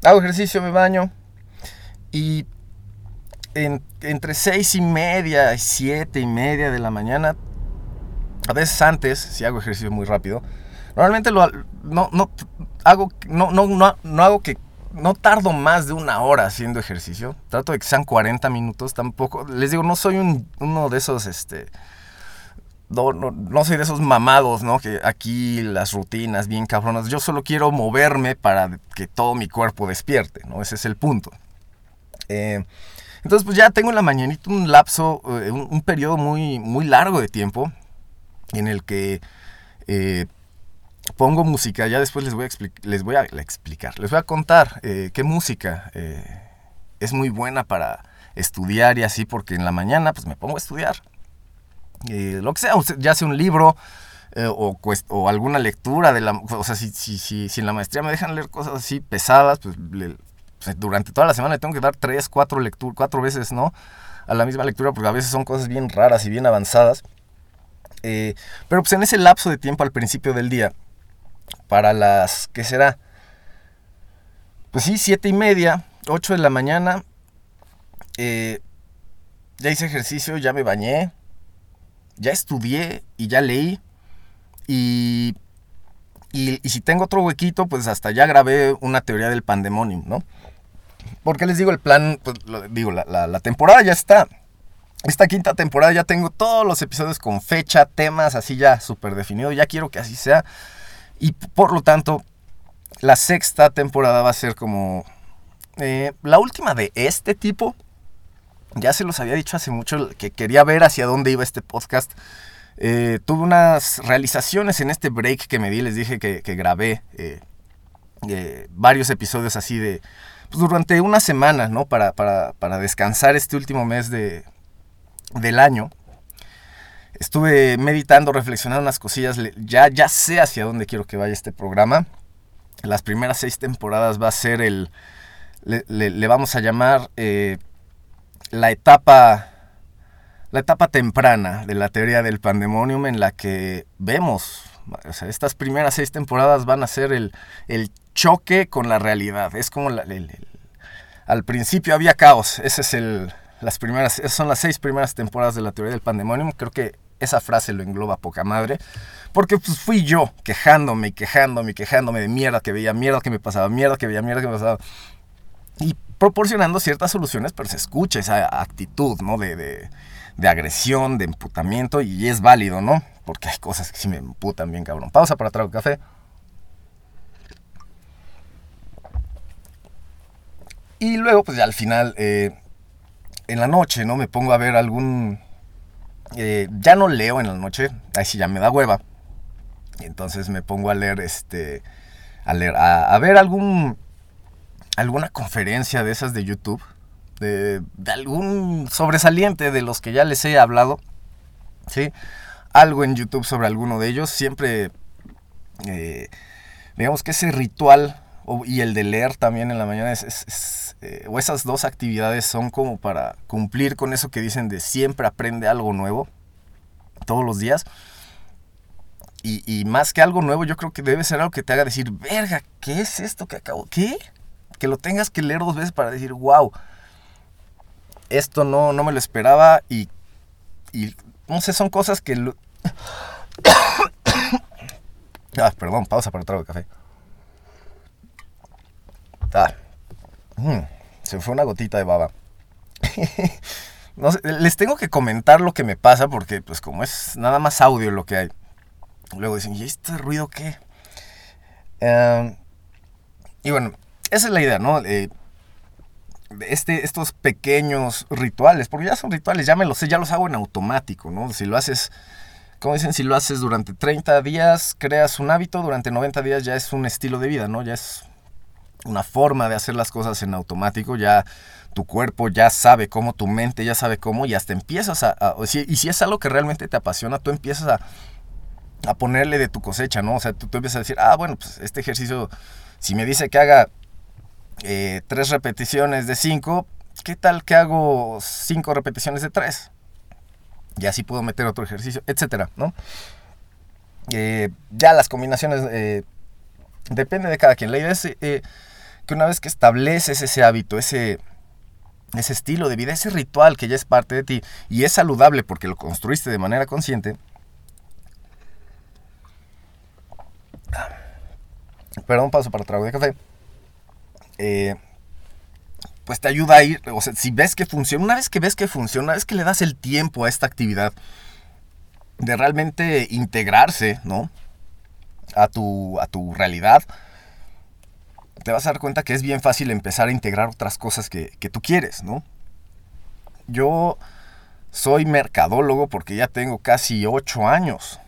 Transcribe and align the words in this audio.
hago 0.04 0.20
ejercicio, 0.20 0.62
me 0.62 0.70
baño 0.70 1.12
y 2.12 2.46
en, 3.56 3.82
entre 4.02 4.36
seis 4.36 4.76
y 4.76 4.82
media 4.82 5.56
y 5.56 5.58
siete 5.58 6.20
y 6.20 6.28
media 6.28 6.70
de 6.70 6.78
la 6.78 6.92
mañana 6.92 7.36
a 8.50 8.54
veces 8.54 8.82
antes, 8.82 9.20
si 9.20 9.46
hago 9.46 9.60
ejercicio 9.60 9.92
muy 9.92 10.08
rápido, 10.08 10.42
normalmente 10.96 11.30
lo, 11.30 11.48
no, 11.84 12.10
no, 12.12 12.32
hago, 12.84 13.12
no, 13.28 13.52
no, 13.52 13.68
no, 13.68 13.96
no 14.02 14.24
hago 14.24 14.40
que 14.40 14.58
no 14.92 15.14
tardo 15.14 15.54
más 15.54 15.86
de 15.86 15.94
una 15.94 16.20
hora 16.22 16.48
haciendo 16.48 16.80
ejercicio. 16.80 17.36
Trato 17.50 17.74
de 17.74 17.78
que 17.78 17.86
sean 17.86 18.06
40 18.06 18.50
minutos, 18.50 18.96
tampoco. 18.96 19.46
Les 19.46 19.70
digo, 19.70 19.84
no 19.84 19.96
soy 19.96 20.18
un, 20.18 20.50
uno 20.60 20.90
de 20.90 20.98
esos, 20.98 21.28
este. 21.28 21.68
No, 22.90 23.14
no, 23.14 23.30
no, 23.30 23.64
soy 23.64 23.78
de 23.78 23.84
esos 23.84 24.02
mamados, 24.02 24.64
¿no? 24.64 24.80
Que 24.80 25.00
aquí 25.04 25.62
las 25.62 25.94
rutinas 25.94 26.48
bien 26.48 26.66
cabronas. 26.66 27.08
Yo 27.08 27.20
solo 27.20 27.44
quiero 27.44 27.70
moverme 27.70 28.36
para 28.36 28.80
que 28.96 29.06
todo 29.06 29.36
mi 29.36 29.48
cuerpo 29.48 29.86
despierte, 29.86 30.42
¿no? 30.48 30.60
Ese 30.64 30.74
es 30.74 30.86
el 30.86 30.96
punto. 30.96 31.30
Eh, 32.30 32.66
entonces, 33.24 33.46
pues 33.46 33.56
ya 33.56 33.70
tengo 33.70 33.90
en 33.90 33.96
la 33.96 34.02
mañanita 34.02 34.50
un 34.50 34.72
lapso, 34.72 35.22
eh, 35.40 35.52
un, 35.52 35.68
un, 35.70 35.82
periodo 35.84 36.18
muy, 36.18 36.58
muy 36.58 36.86
largo 36.86 37.22
de 37.22 37.28
tiempo 37.28 37.72
en 38.54 38.68
el 38.68 38.84
que 38.84 39.22
eh, 39.88 40.26
pongo 41.16 41.44
música, 41.44 41.88
ya 41.88 42.00
después 42.00 42.26
les 42.26 42.34
voy 42.34 42.46
a, 42.46 42.50
les 42.84 43.04
voy 43.04 43.16
a 43.16 43.24
explicar, 43.24 43.98
les 44.00 44.12
voy 44.12 44.20
a 44.20 44.24
contar 44.24 44.80
eh, 44.84 45.12
qué 45.14 45.24
música 45.24 45.92
eh, 45.94 46.42
es 47.00 47.14
muy 47.14 47.30
buena 47.30 47.64
para 47.64 48.04
estudiar 48.36 48.98
y 49.00 49.04
así, 49.04 49.26
porque 49.26 49.56
en 49.56 49.66
la 49.66 49.72
mañana 49.72 50.14
pues 50.14 50.26
me 50.26 50.36
pongo 50.36 50.56
a 50.56 50.60
estudiar. 50.60 51.02
Eh, 52.10 52.40
lo 52.42 52.54
que 52.54 52.62
sea, 52.62 52.74
ya 52.98 53.14
sea 53.14 53.28
un 53.28 53.38
libro 53.38 53.76
o, 54.36 54.78
o, 55.08 55.30
alguna 55.30 55.58
lectura 55.58 56.14
de 56.14 56.22
la... 56.22 56.32
O 56.32 56.64
sea, 56.64 56.76
si, 56.76 56.92
si, 56.92 57.18
si, 57.18 57.50
si, 57.50 57.60
en 57.62 57.66
la 57.66 57.74
maestría 57.74 58.04
me 58.04 58.12
dejan 58.12 58.36
leer 58.36 58.50
cosas 58.50 58.76
así 58.76 59.00
pesadas, 59.00 59.60
pues, 59.60 59.76
le, 59.92 60.16
pues, 60.64 60.80
durante 60.80 61.12
toda 61.12 61.26
la 61.26 61.34
semana 61.34 61.56
le 61.56 61.60
tengo 61.60 61.74
que 61.74 61.80
dar 61.80 61.96
tres, 61.96 62.30
cuatro 62.30 62.60
lecturas, 62.60 62.96
cuatro 62.96 63.22
veces, 63.22 63.52
¿no? 63.52 63.74
a 64.30 64.36
la 64.36 64.46
misma 64.46 64.64
lectura 64.64 64.92
porque 64.92 65.08
a 65.08 65.12
veces 65.12 65.32
son 65.32 65.44
cosas 65.44 65.68
bien 65.68 65.90
raras 65.90 66.26
y 66.26 66.30
bien 66.30 66.46
avanzadas. 66.46 67.04
Eh, 68.04 68.36
pero 68.68 68.82
pues 68.82 68.94
en 68.94 69.04
ese 69.04 69.18
lapso 69.18 69.50
de 69.50 69.58
tiempo 69.58 69.84
al 69.84 69.92
principio 69.92 70.34
del 70.34 70.50
día, 70.50 70.74
para 71.68 71.94
las, 71.94 72.48
¿qué 72.54 72.64
será? 72.64 72.98
Pues 74.72 74.86
sí, 74.86 74.98
siete 74.98 75.30
y 75.30 75.34
media, 75.34 75.86
8 76.08 76.34
de 76.34 76.40
la 76.40 76.50
mañana, 76.50 77.04
eh, 78.18 78.60
ya 79.58 79.72
hice 79.72 79.86
ejercicio, 79.86 80.38
ya 80.38 80.54
me 80.54 80.64
bañé, 80.64 81.12
ya 82.18 82.32
estudié 82.32 83.04
y 83.18 83.28
ya 83.28 83.42
leí. 83.42 83.80
Y, 84.68 85.36
y, 86.32 86.60
si 86.70 86.82
tengo 86.82 87.06
otro 87.06 87.24
huequito, 87.24 87.66
pues 87.66 87.88
hasta 87.88 88.12
ya 88.12 88.28
grabé 88.28 88.76
una 88.82 89.02
teoría 89.02 89.30
del 89.30 89.42
pandemonium, 89.42 90.04
¿no? 90.06 90.24
Porque 91.24 91.48
les 91.48 91.58
digo, 91.58 91.72
el 91.72 91.80
plan, 91.80 92.20
pues 92.24 92.38
digo, 92.70 92.92
la, 92.92 93.28
la 93.28 93.40
temporada 93.40 93.82
ya 93.82 93.94
está. 93.94 94.28
Esta 95.04 95.28
quinta 95.28 95.54
temporada 95.54 95.94
ya 95.94 96.04
tengo 96.04 96.30
todos 96.30 96.66
los 96.66 96.82
episodios 96.82 97.20
con 97.20 97.42
fecha, 97.42 97.86
temas, 97.86 98.36
así 98.36 98.58
ya 98.58 98.82
súper 98.82 99.16
definido. 99.16 99.52
Ya 99.52 99.66
quiero 99.66 99.90
que 99.90 100.00
así 100.00 100.16
sea. 100.16 100.44
Y 101.20 101.32
por 101.32 101.72
lo 101.72 101.82
tanto, 101.82 102.24
la 103.00 103.16
sexta 103.16 103.70
temporada 103.70 104.22
va 104.22 104.30
a 104.30 104.34
ser 104.34 104.56
como 104.56 105.06
eh, 105.78 106.12
la 106.24 106.40
última 106.40 106.76
de 106.76 106.92
este 106.96 107.34
tipo. 107.34 107.76
Ya 108.76 108.94
se 108.94 109.04
los 109.04 109.20
había 109.20 109.36
dicho 109.36 109.58
hace 109.58 109.72
mucho 109.72 110.10
que 110.18 110.32
quería 110.32 110.64
ver 110.64 110.84
hacia 110.84 111.06
dónde 111.06 111.32
iba 111.32 111.44
este 111.44 111.62
podcast. 111.62 112.12
Eh, 112.78 113.20
tuve 113.24 113.42
unas 113.44 114.00
realizaciones 114.00 114.80
en 114.82 114.90
este 114.90 115.10
break 115.10 115.48
que 115.48 115.60
me 115.60 115.70
di. 115.70 115.82
Les 115.82 115.96
dije 115.96 116.20
que, 116.20 116.42
grabé 116.56 117.04
eh, 117.18 118.68
varios 118.72 119.10
episodios 119.10 119.56
así 119.56 119.78
de... 119.78 120.02
Pues, 120.50 120.60
durante 120.60 121.00
una 121.00 121.20
semana, 121.20 121.70
¿no? 121.70 121.86
Para, 121.86 122.14
para, 122.14 122.80
descansar 122.80 123.36
este 123.36 123.56
último 123.56 123.86
mes 123.86 124.10
de, 124.10 124.44
del 125.34 125.60
año 125.60 125.90
estuve 127.20 127.78
meditando, 127.78 128.32
reflexionando 128.32 128.82
unas 128.82 129.00
cosillas. 129.00 129.38
Ya, 129.58 129.90
ya 129.90 130.08
sé 130.08 130.42
hacia 130.42 130.66
dónde 130.66 130.86
quiero 130.86 131.04
que 131.06 131.18
vaya 131.18 131.34
este 131.34 131.52
programa. 131.52 132.06
Las 132.82 133.02
primeras 133.02 133.38
seis 133.38 133.60
temporadas 133.60 134.22
va 134.22 134.30
a 134.30 134.32
ser 134.32 134.62
el. 134.62 134.90
Le, 135.66 136.28
vamos 136.28 136.56
a 136.56 136.62
llamar 136.62 137.10
eh, 137.18 137.58
la 138.50 138.72
etapa. 138.72 139.48
La 140.52 140.62
etapa 140.62 140.88
temprana 140.88 141.64
de 141.68 141.76
la 141.76 141.90
teoría 141.90 142.24
del 142.24 142.40
pandemonium 142.40 143.06
en 143.06 143.20
la 143.20 143.32
que 143.32 143.86
vemos. 144.00 144.64
Estas 145.22 145.54
primeras 145.54 145.94
seis 145.94 146.12
temporadas 146.12 146.66
van 146.66 146.82
a 146.82 146.88
ser 146.88 147.14
el, 147.14 147.32
el 147.68 147.92
choque 148.16 148.68
con 148.68 148.90
la 148.90 148.98
realidad. 148.98 149.56
Es 149.56 149.70
como 149.70 149.90
al 151.28 151.44
principio 151.44 151.94
había 151.94 152.16
caos. 152.16 152.58
Ese 152.58 152.82
es 152.82 152.96
el, 152.96 153.32
las 153.62 153.80
primeras, 153.80 154.20
esas 154.20 154.34
son 154.34 154.48
las 154.48 154.60
seis 154.60 154.80
primeras 154.80 155.16
temporadas 155.16 155.56
de 155.56 155.62
la 155.62 155.72
teoría 155.72 155.92
del 155.92 156.02
pandemonium. 156.02 156.52
Creo 156.52 156.72
que 156.72 156.96
esa 157.20 157.42
frase 157.42 157.74
lo 157.74 157.84
engloba 157.84 158.18
poca 158.18 158.44
madre. 158.44 158.80
Porque 159.34 159.58
pues, 159.58 159.80
fui 159.80 160.04
yo 160.04 160.32
quejándome 160.44 161.10
y 161.10 161.12
quejándome 161.12 161.72
y 161.72 161.74
quejándome 161.74 162.22
de 162.22 162.28
mierda 162.28 162.62
que 162.62 162.72
veía, 162.72 162.94
mierda 162.94 163.22
que 163.22 163.30
me 163.30 163.40
pasaba, 163.40 163.70
mierda 163.70 163.98
que 163.98 164.08
veía, 164.08 164.22
mierda 164.22 164.42
que 164.42 164.48
me 164.48 164.54
pasaba. 164.54 164.80
Y 165.80 165.96
proporcionando 166.18 166.80
ciertas 166.80 167.12
soluciones, 167.12 167.54
pero 167.54 167.70
se 167.70 167.78
escucha 167.78 168.20
esa 168.20 168.62
actitud, 168.62 169.20
¿no? 169.22 169.38
De, 169.38 169.56
de, 169.56 170.48
agresión, 170.48 171.18
de 171.18 171.26
emputamiento, 171.26 172.02
y 172.02 172.28
es 172.28 172.42
válido, 172.42 172.82
¿no? 172.82 173.04
Porque 173.26 173.50
hay 173.50 173.58
cosas 173.60 173.92
que 173.92 173.98
sí 173.98 174.08
me 174.08 174.18
emputan 174.18 174.72
bien, 174.72 174.84
cabrón. 174.84 175.12
Pausa 175.12 175.36
para 175.36 175.52
trago 175.52 175.70
café. 175.70 176.00
Y 180.98 181.18
luego, 181.18 181.44
pues 181.44 181.60
al 181.60 181.74
final, 181.74 182.14
eh, 182.18 182.60
en 183.50 183.60
la 183.60 183.68
noche, 183.68 184.06
¿no? 184.06 184.16
Me 184.16 184.28
pongo 184.28 184.54
a 184.54 184.58
ver 184.58 184.76
algún 184.76 185.40
eh, 186.36 186.68
ya 186.80 186.96
no 186.96 187.08
leo 187.08 187.40
en 187.40 187.48
la 187.48 187.56
noche, 187.56 187.90
ahí 188.16 188.24
sí 188.24 188.38
ya 188.38 188.48
me 188.48 188.60
da 188.60 188.70
hueva. 188.70 189.02
Entonces 190.00 190.50
me 190.50 190.62
pongo 190.62 190.92
a 190.92 190.94
leer, 190.94 191.20
este, 191.20 191.82
a 192.46 192.54
leer, 192.54 192.76
a, 192.78 193.18
ver 193.20 193.38
algún, 193.38 193.98
alguna 194.96 195.30
conferencia 195.30 196.04
de 196.04 196.12
esas 196.12 196.34
de 196.34 196.46
YouTube, 196.46 196.82
de, 197.40 197.82
algún 198.08 198.88
sobresaliente 198.90 199.72
de 199.72 199.82
los 199.82 200.00
que 200.00 200.14
ya 200.14 200.24
les 200.24 200.46
he 200.46 200.58
hablado, 200.58 201.00
¿sí? 201.88 202.14
Algo 202.72 203.04
en 203.04 203.16
YouTube 203.16 203.44
sobre 203.44 203.68
alguno 203.68 204.00
de 204.00 204.08
ellos, 204.08 204.30
siempre, 204.30 204.92
eh, 205.88 206.30
digamos 206.96 207.24
que 207.24 207.32
ese 207.32 207.52
ritual 207.52 208.22
y 208.66 208.82
el 208.82 208.94
de 208.94 209.04
leer 209.04 209.36
también 209.36 209.72
en 209.72 209.78
la 209.78 209.86
mañana 209.86 210.12
es, 210.12 210.96
eh, 211.02 211.26
o 211.28 211.40
esas 211.40 211.64
dos 211.64 211.86
actividades 211.86 212.46
son 212.46 212.70
como 212.70 212.98
para 212.98 213.36
cumplir 213.48 213.96
con 213.96 214.14
eso 214.14 214.30
que 214.30 214.42
dicen 214.42 214.70
de 214.70 214.80
siempre 214.80 215.28
aprende 215.28 215.68
algo 215.68 215.94
nuevo 215.94 216.28
todos 217.26 217.46
los 217.46 217.60
días. 217.60 217.86
Y, 219.42 219.86
más 219.86 220.12
que 220.12 220.22
algo 220.22 220.42
nuevo, 220.42 220.66
yo 220.66 220.76
creo 220.76 220.92
que 220.92 221.02
debe 221.02 221.24
ser 221.24 221.40
algo 221.40 221.50
que 221.50 221.64
te 221.64 221.72
haga 221.72 221.86
decir, 221.86 222.12
verga, 222.12 222.62
¿qué 222.82 223.00
es 223.00 223.22
esto 223.22 223.48
que 223.48 223.56
acabo? 223.56 223.86
¿Qué? 223.90 224.18
Que 224.80 224.90
lo 224.90 224.98
tengas 224.98 225.30
que 225.30 225.42
leer 225.42 225.60
dos 225.60 225.76
veces 225.76 225.94
para 225.94 226.12
decir, 226.12 226.34
wow, 226.34 226.74
esto 228.28 228.66
no, 228.66 228.92
no 228.92 229.06
me 229.06 229.14
lo 229.14 229.18
esperaba 229.18 229.82
y, 229.88 230.10
y 230.92 231.16
no 231.48 231.62
sé, 231.62 231.72
son 231.72 231.90
cosas 231.90 232.20
que... 232.20 232.34
ah, 235.58 235.72
perdón, 235.78 236.06
pausa 236.06 236.32
para 236.32 236.60
el 236.60 236.66
café. 236.66 236.86
Ah. 239.54 239.74
Mm, 240.58 240.80
se 241.24 241.40
fue 241.40 241.54
una 241.54 241.64
gotita 241.64 241.98
de 241.98 242.04
baba. 242.04 242.32
les 244.44 244.76
tengo 244.76 244.98
que 244.98 245.10
comentar 245.10 245.62
lo 245.62 245.74
que 245.74 245.84
me 245.84 245.96
pasa 245.96 246.28
porque, 246.28 246.62
pues, 246.62 246.82
como 246.82 247.04
es 247.04 247.38
nada 247.38 247.60
más 247.60 247.82
audio 247.82 248.12
lo 248.12 248.26
que 248.26 248.38
hay. 248.38 248.50
Luego 249.38 249.56
dicen, 249.56 249.76
¿y 249.76 249.84
este 249.84 250.18
ruido 250.18 250.48
qué? 250.48 250.78
Em, 252.00 252.56
y 253.64 253.72
bueno, 253.72 253.94
esa 254.32 254.48
es 254.48 254.54
la 254.54 254.62
idea, 254.62 254.80
¿no? 254.80 255.02
este, 256.62 257.06
estos 257.06 257.32
pequeños 257.32 258.26
rituales, 258.30 258.88
porque 258.90 259.06
ya 259.06 259.16
son 259.16 259.32
rituales, 259.32 259.66
ya 259.66 259.76
me 259.76 259.86
los 259.86 259.98
sé, 260.00 260.08
ya 260.08 260.18
los 260.18 260.32
hago 260.32 260.48
en 260.48 260.56
automático, 260.56 261.30
¿no? 261.32 261.52
Si 261.54 261.66
lo 261.66 261.78
haces, 261.78 262.12
como 262.80 262.96
dicen, 262.96 263.14
si 263.14 263.24
lo 263.24 263.36
haces 263.36 263.60
durante 263.60 263.94
30 263.94 264.42
días, 264.42 264.96
creas 264.98 265.40
un 265.40 265.52
hábito, 265.52 265.82
durante 265.82 266.12
90 266.12 266.42
días 266.42 266.64
ya 266.64 266.76
es 266.76 266.92
un 266.94 267.06
estilo 267.06 267.40
de 267.40 267.48
vida, 267.48 267.68
¿no? 267.68 267.82
Ya 267.84 267.94
es 267.94 268.29
una 269.06 269.24
forma 269.24 269.70
de 269.70 269.76
hacer 269.76 269.96
las 269.96 270.12
cosas 270.12 270.42
en 270.44 270.54
automático, 270.54 271.16
ya 271.16 271.46
tu 271.94 272.06
cuerpo 272.06 272.50
ya 272.50 272.70
sabe 272.70 273.10
cómo, 273.10 273.34
tu 273.34 273.48
mente 273.48 273.84
ya 273.86 273.96
sabe 273.96 274.18
cómo 274.18 274.46
y 274.46 274.54
hasta 274.54 274.74
empiezas 274.74 275.24
a... 275.24 275.36
y 275.64 275.96
si 275.96 276.10
es 276.10 276.22
algo 276.22 276.40
que 276.40 276.50
realmente 276.50 276.88
te 276.88 276.98
apasiona, 276.98 277.40
tú 277.40 277.52
empiezas 277.52 277.88
a, 277.88 278.00
a 279.08 279.14
ponerle 279.16 279.58
de 279.58 279.70
tu 279.70 279.82
cosecha, 279.82 280.22
¿no? 280.22 280.36
O 280.36 280.40
sea, 280.40 280.54
tú, 280.54 280.68
empiezas 280.74 280.98
a 280.98 281.00
decir, 281.00 281.16
ah, 281.20 281.36
bueno, 281.36 281.56
pues 281.56 281.80
este 281.80 282.00
ejercicio, 282.02 282.50
si 283.00 283.16
me 283.16 283.26
dice 283.26 283.50
que 283.50 283.60
haga 283.60 283.90
eh, 284.84 285.22
tres 285.28 285.50
repeticiones 285.50 286.28
de 286.28 286.36
cinco, 286.36 286.86
¿qué 287.24 287.36
tal 287.36 287.64
que 287.64 287.76
hago 287.76 288.40
cinco 288.42 288.94
repeticiones 288.94 289.42
de 289.42 289.50
tres? 289.50 289.92
Y 290.98 291.06
así 291.06 291.24
puedo 291.24 291.42
meter 291.42 291.66
otro 291.66 291.84
ejercicio, 291.84 292.22
etcétera, 292.28 292.70
¿no? 292.76 292.94
Eh, 294.32 294.70
ya 294.92 295.14
las 295.14 295.30
combinaciones 295.30 295.82
eh, 295.92 296.24
depende 297.10 297.50
de 297.50 297.58
cada 297.58 297.76
quien. 297.76 297.92
La 297.92 297.98
idea 297.98 298.12
es 298.12 298.28
que 299.30 299.36
una 299.36 299.46
vez 299.46 299.60
que 299.60 299.68
estableces 299.68 300.42
ese 300.42 300.64
hábito, 300.64 300.98
ese, 300.98 301.38
ese 302.34 302.52
estilo 302.52 302.90
de 302.90 302.96
vida, 302.96 303.14
ese 303.14 303.30
ritual 303.30 303.78
que 303.78 303.88
ya 303.88 303.96
es 303.96 304.04
parte 304.04 304.34
de 304.34 304.44
ti 304.44 304.62
y 304.90 305.04
es 305.04 305.12
saludable 305.12 305.64
porque 305.64 305.88
lo 305.88 305.96
construiste 305.96 306.50
de 306.50 306.58
manera 306.58 306.88
consciente, 306.88 307.38
perdón, 312.26 312.50
paso 312.50 312.72
para 312.72 312.86
trago 312.86 313.06
de 313.06 313.12
café, 313.12 313.36
eh, 314.58 314.96
pues 316.26 316.40
te 316.40 316.48
ayuda 316.48 316.78
a 316.78 316.84
ir, 316.84 317.00
o 317.14 317.22
sea, 317.22 317.34
si 317.34 317.52
ves 317.52 317.76
que 317.76 317.86
funciona, 317.86 318.26
una 318.26 318.36
vez 318.36 318.50
que 318.50 318.60
ves 318.60 318.76
que 318.76 318.88
funciona, 318.88 319.26
una 319.26 319.34
vez 319.34 319.46
que 319.46 319.54
le 319.54 319.64
das 319.64 319.84
el 319.84 319.96
tiempo 319.96 320.46
a 320.46 320.50
esta 320.50 320.66
actividad 320.66 321.14
de 322.40 322.58
realmente 322.58 323.28
integrarse, 323.30 324.20
¿no? 324.24 324.50
A 325.56 325.68
tu, 325.68 326.20
a 326.20 326.26
tu 326.26 326.56
realidad, 326.56 327.04
te 328.64 328.72
vas 328.72 328.86
a 328.86 328.92
dar 328.92 329.00
cuenta 329.00 329.24
que 329.24 329.34
es 329.34 329.42
bien 329.42 329.62
fácil 329.62 329.92
empezar 329.92 330.28
a 330.28 330.32
integrar 330.32 330.70
otras 330.70 330.98
cosas 330.98 331.30
que, 331.30 331.52
tú 331.72 331.82
quieres, 331.82 332.24
¿no? 332.24 332.44
Yo 333.68 334.18
soy 334.92 335.26
mercadólogo 335.26 336.08
porque 336.08 336.36
ya 336.36 336.48
tengo 336.48 336.80
casi 336.80 337.26
ocho 337.26 337.68
años 337.68 338.20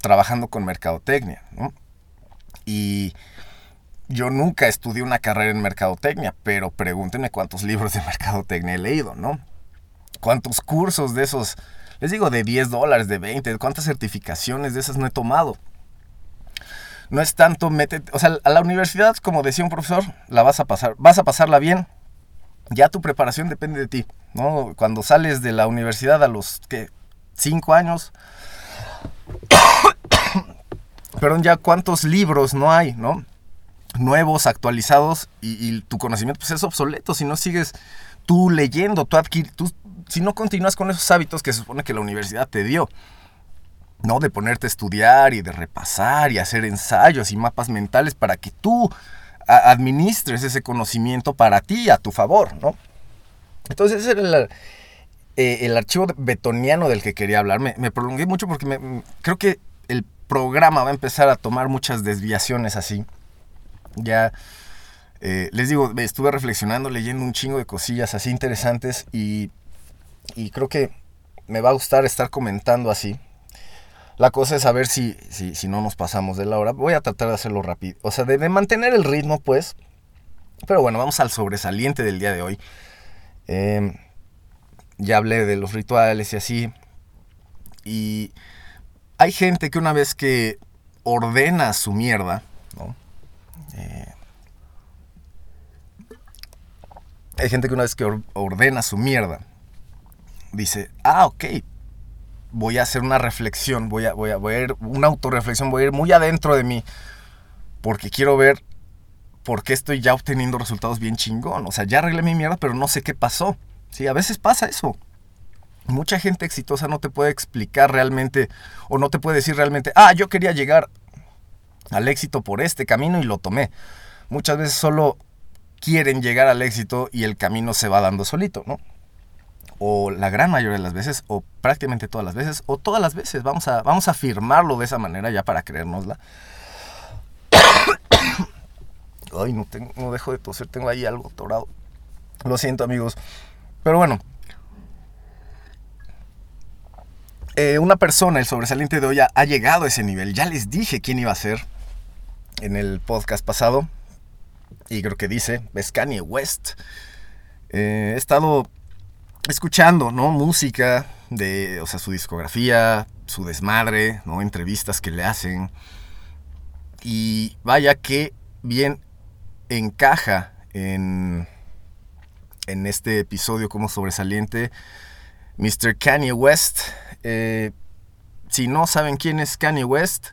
trabajando 0.00 0.48
con 0.48 0.64
mercadotecnia. 0.64 1.42
Y 2.64 3.14
yo 4.08 4.30
nunca 4.30 4.68
estudié 4.68 5.02
una 5.02 5.18
carrera 5.18 5.50
en 5.50 5.62
mercadotecnia, 5.62 6.34
pero 6.42 6.70
pregúntenme 6.70 7.30
cuántos 7.30 7.62
libros 7.62 7.92
de 7.92 8.00
mercadotecnia 8.06 8.74
he 8.74 8.78
leído, 8.78 9.14
¿no? 9.14 9.38
¿Cuántos 10.20 10.60
cursos 10.60 11.14
de 11.14 11.22
esos, 11.24 11.56
les 12.00 12.10
digo, 12.10 12.30
de 12.30 12.42
10 12.42 12.70
dólares, 12.70 13.06
de 13.06 13.18
20, 13.18 13.56
cuántas 13.58 13.84
certificaciones 13.84 14.74
de 14.74 14.80
esas 14.80 14.96
no 14.96 15.06
he 15.06 15.10
tomado? 15.10 15.56
No 17.10 17.20
es 17.20 17.34
tanto 17.34 17.70
métete, 17.70 18.10
o 18.12 18.18
sea, 18.18 18.38
a 18.42 18.50
la 18.50 18.60
universidad, 18.60 19.16
como 19.16 19.42
decía 19.42 19.64
un 19.64 19.70
profesor, 19.70 20.04
la 20.28 20.42
vas 20.42 20.60
a 20.60 20.64
pasar, 20.64 20.94
vas 20.98 21.18
a 21.18 21.24
pasarla 21.24 21.58
bien, 21.58 21.86
ya 22.70 22.88
tu 22.88 23.00
preparación 23.00 23.48
depende 23.48 23.80
de 23.80 23.88
ti, 23.88 24.06
¿no? 24.34 24.74
Cuando 24.76 25.02
sales 25.02 25.42
de 25.42 25.52
la 25.52 25.66
universidad 25.66 26.22
a 26.22 26.28
los, 26.28 26.60
¿qué? 26.68 26.90
Cinco 27.34 27.74
años. 27.74 28.12
Perdón, 31.20 31.42
ya 31.42 31.56
cuántos 31.56 32.04
libros 32.04 32.54
no 32.54 32.72
hay, 32.72 32.92
¿no? 32.94 33.24
Nuevos, 33.98 34.46
actualizados, 34.46 35.28
y, 35.40 35.80
tu 35.82 35.98
conocimiento 35.98 36.38
pues, 36.38 36.50
es 36.50 36.62
obsoleto 36.62 37.14
si 37.14 37.24
no 37.24 37.36
sigues 37.36 37.72
tú 38.26 38.50
leyendo, 38.50 39.06
tú 39.06 39.16
adquir, 39.16 39.50
tú, 39.50 39.72
si 40.08 40.20
no 40.20 40.34
continúas 40.34 40.76
con 40.76 40.90
esos 40.90 41.10
hábitos 41.10 41.42
que 41.42 41.52
se 41.52 41.60
supone 41.60 41.82
que 41.82 41.94
la 41.94 42.00
universidad 42.00 42.46
te 42.48 42.62
dio. 42.64 42.88
¿No? 44.02 44.20
De 44.20 44.30
ponerte 44.30 44.66
a 44.66 44.68
estudiar 44.68 45.34
y 45.34 45.42
de 45.42 45.52
repasar 45.52 46.32
y 46.32 46.38
hacer 46.38 46.64
ensayos 46.64 47.32
y 47.32 47.36
mapas 47.36 47.68
mentales 47.68 48.14
para 48.14 48.36
que 48.36 48.50
tú 48.50 48.90
administres 49.46 50.42
ese 50.44 50.62
conocimiento 50.62 51.32
para 51.34 51.60
ti, 51.60 51.88
a 51.90 51.96
tu 51.96 52.12
favor, 52.12 52.54
¿no? 52.60 52.76
Entonces 53.70 54.02
ese 54.02 54.10
era 54.12 54.20
el, 54.20 54.48
eh, 55.36 55.74
archivo 55.76 56.06
betoniano 56.16 56.88
del 56.88 57.02
que 57.02 57.14
quería 57.14 57.38
hablar. 57.38 57.58
Me, 57.60 57.74
me 57.78 57.90
prolongué 57.90 58.26
mucho 58.26 58.46
porque 58.46 58.66
me- 58.66 59.02
creo 59.22 59.36
que 59.38 59.58
el 59.88 60.04
programa 60.26 60.82
va 60.82 60.90
a 60.90 60.92
empezar 60.92 61.28
a 61.30 61.36
tomar 61.36 61.68
muchas 61.68 62.04
desviaciones 62.04 62.76
así. 62.76 63.04
Ya, 63.96 64.32
eh, 65.20 65.48
les 65.52 65.68
digo, 65.70 65.92
estuve 65.96 66.30
reflexionando, 66.30 66.90
leyendo 66.90 67.24
un 67.24 67.32
chingo 67.32 67.58
de 67.58 67.64
cosillas 67.64 68.14
así 68.14 68.30
interesantes 68.30 69.06
y, 69.12 69.50
y 70.34 70.50
creo 70.50 70.68
que 70.68 70.90
me 71.46 71.60
va 71.62 71.70
a 71.70 71.72
gustar 71.72 72.04
estar 72.04 72.28
comentando 72.30 72.90
así. 72.90 73.18
La 74.18 74.30
cosa 74.32 74.56
es 74.56 74.62
saber 74.62 74.88
si, 74.88 75.16
si, 75.30 75.54
si 75.54 75.68
no 75.68 75.80
nos 75.80 75.94
pasamos 75.94 76.36
de 76.36 76.44
la 76.44 76.58
hora. 76.58 76.72
Voy 76.72 76.92
a 76.92 77.00
tratar 77.00 77.28
de 77.28 77.34
hacerlo 77.34 77.62
rápido. 77.62 77.96
O 78.02 78.10
sea, 78.10 78.24
de, 78.24 78.48
mantener 78.48 78.92
el 78.92 79.04
ritmo, 79.04 79.38
pues. 79.40 79.76
Pero 80.66 80.82
bueno, 80.82 80.98
vamos 80.98 81.20
al 81.20 81.30
sobresaliente 81.30 82.02
del 82.02 82.18
día 82.18 82.32
de 82.32 82.42
hoy. 82.42 82.58
Eh, 83.46 83.96
ya 84.98 85.18
hablé 85.18 85.46
de 85.46 85.56
los 85.56 85.72
rituales 85.72 86.32
y 86.32 86.36
así. 86.36 86.72
Y 87.84 88.32
hay 89.18 89.30
gente 89.30 89.70
que 89.70 89.78
una 89.78 89.92
vez 89.92 90.16
que 90.16 90.58
ordena 91.04 91.72
su 91.72 91.92
mierda, 91.92 92.42
¿no? 92.76 92.96
Eh, 93.74 94.12
hay 97.38 97.48
gente 97.48 97.68
que 97.68 97.74
una 97.74 97.84
vez 97.84 97.94
que 97.94 98.04
or- 98.04 98.22
ordena 98.32 98.82
su 98.82 98.96
mierda, 98.96 99.40
dice, 100.52 100.90
ah, 101.04 101.26
ok, 101.26 101.44
voy 102.50 102.78
a 102.78 102.82
hacer 102.82 103.02
una 103.02 103.18
reflexión, 103.18 103.88
voy 103.88 104.06
a, 104.06 104.12
voy 104.12 104.30
a, 104.30 104.36
voy 104.36 104.54
a 104.54 104.60
ir, 104.60 104.76
una 104.80 105.08
autorreflexión, 105.08 105.70
voy 105.70 105.82
a 105.82 105.86
ir 105.86 105.92
muy 105.92 106.12
adentro 106.12 106.56
de 106.56 106.64
mí, 106.64 106.84
porque 107.80 108.10
quiero 108.10 108.36
ver 108.36 108.62
por 109.44 109.62
qué 109.62 109.72
estoy 109.72 110.00
ya 110.00 110.14
obteniendo 110.14 110.58
resultados 110.58 110.98
bien 110.98 111.16
chingón. 111.16 111.66
O 111.66 111.72
sea, 111.72 111.84
ya 111.84 112.00
arreglé 112.00 112.22
mi 112.22 112.34
mierda, 112.34 112.56
pero 112.56 112.74
no 112.74 112.88
sé 112.88 113.02
qué 113.02 113.14
pasó. 113.14 113.56
Sí, 113.90 114.06
a 114.06 114.12
veces 114.12 114.38
pasa 114.38 114.66
eso. 114.66 114.96
Mucha 115.86 116.18
gente 116.18 116.44
exitosa 116.44 116.86
no 116.86 116.98
te 116.98 117.08
puede 117.08 117.30
explicar 117.30 117.90
realmente, 117.90 118.50
o 118.90 118.98
no 118.98 119.08
te 119.08 119.18
puede 119.18 119.36
decir 119.36 119.56
realmente, 119.56 119.90
ah, 119.94 120.12
yo 120.12 120.28
quería 120.28 120.52
llegar 120.52 120.90
al 121.90 122.08
éxito 122.08 122.42
por 122.42 122.60
este 122.60 122.84
camino 122.84 123.20
y 123.20 123.24
lo 123.24 123.38
tomé. 123.38 123.70
Muchas 124.28 124.58
veces 124.58 124.74
solo 124.74 125.16
quieren 125.80 126.20
llegar 126.20 126.48
al 126.48 126.60
éxito 126.60 127.08
y 127.10 127.24
el 127.24 127.36
camino 127.36 127.72
se 127.72 127.88
va 127.88 128.00
dando 128.00 128.26
solito, 128.26 128.64
¿no? 128.66 128.78
O 129.78 130.10
la 130.10 130.30
gran 130.30 130.50
mayoría 130.50 130.76
de 130.76 130.82
las 130.82 130.92
veces, 130.92 131.24
o 131.28 131.42
prácticamente 131.60 132.08
todas 132.08 132.24
las 132.24 132.34
veces, 132.34 132.62
o 132.66 132.78
todas 132.78 133.00
las 133.00 133.14
veces. 133.14 133.42
Vamos 133.42 133.68
a, 133.68 133.82
vamos 133.82 134.08
a 134.08 134.12
afirmarlo 134.12 134.76
de 134.76 134.84
esa 134.84 134.98
manera 134.98 135.30
ya 135.30 135.42
para 135.42 135.62
creérnosla. 135.62 136.18
Ay, 139.38 139.52
no, 139.52 139.66
dejo 140.12 140.32
de 140.32 140.38
toser, 140.38 140.66
tengo 140.66 140.88
ahí 140.88 141.04
algo 141.04 141.30
torado. 141.34 141.68
Lo 142.44 142.58
siento, 142.58 142.84
amigos. 142.84 143.16
Pero 143.82 143.98
bueno. 143.98 144.18
Eh, 147.56 147.78
una 147.78 147.96
persona, 147.96 148.38
el 148.38 148.46
sobresaliente 148.46 149.00
de 149.00 149.06
hoy, 149.06 149.20
ha, 149.20 149.28
ha 149.34 149.44
llegado 149.44 149.84
a 149.84 149.88
ese 149.88 150.02
nivel. 150.02 150.32
Ya 150.32 150.46
les 150.46 150.70
dije 150.70 151.00
quién 151.00 151.18
iba 151.18 151.32
a 151.32 151.36
ser 151.36 151.64
en 152.60 152.76
el 152.76 153.00
podcast 153.00 153.44
pasado. 153.44 153.88
Y 154.88 155.02
creo 155.02 155.16
que 155.16 155.28
dice, 155.28 155.62
es 155.74 155.92
Kanye 155.92 156.20
West. 156.20 156.70
Eh, 157.70 158.12
he 158.14 158.16
estado 158.16 158.66
escuchando, 159.52 160.12
¿no? 160.12 160.30
Música 160.30 161.06
de, 161.30 161.80
o 161.80 161.86
sea, 161.86 161.98
su 161.98 162.12
discografía, 162.12 163.06
su 163.26 163.44
desmadre, 163.44 164.22
¿no? 164.24 164.42
Entrevistas 164.42 165.00
que 165.00 165.10
le 165.10 165.24
hacen. 165.24 165.70
Y 167.02 167.56
vaya 167.62 167.94
que 167.94 168.34
bien 168.62 169.00
encaja 169.68 170.52
en, 170.72 171.48
en 172.66 172.86
este 172.86 173.20
episodio 173.20 173.68
como 173.68 173.88
sobresaliente 173.88 174.70
Mr. 175.56 175.96
Kanye 175.98 176.32
West. 176.32 176.80
Eh, 177.22 177.72
si 178.48 178.68
no 178.68 178.86
saben 178.86 179.16
quién 179.16 179.40
es 179.40 179.56
Kanye 179.56 179.84
West, 179.84 180.28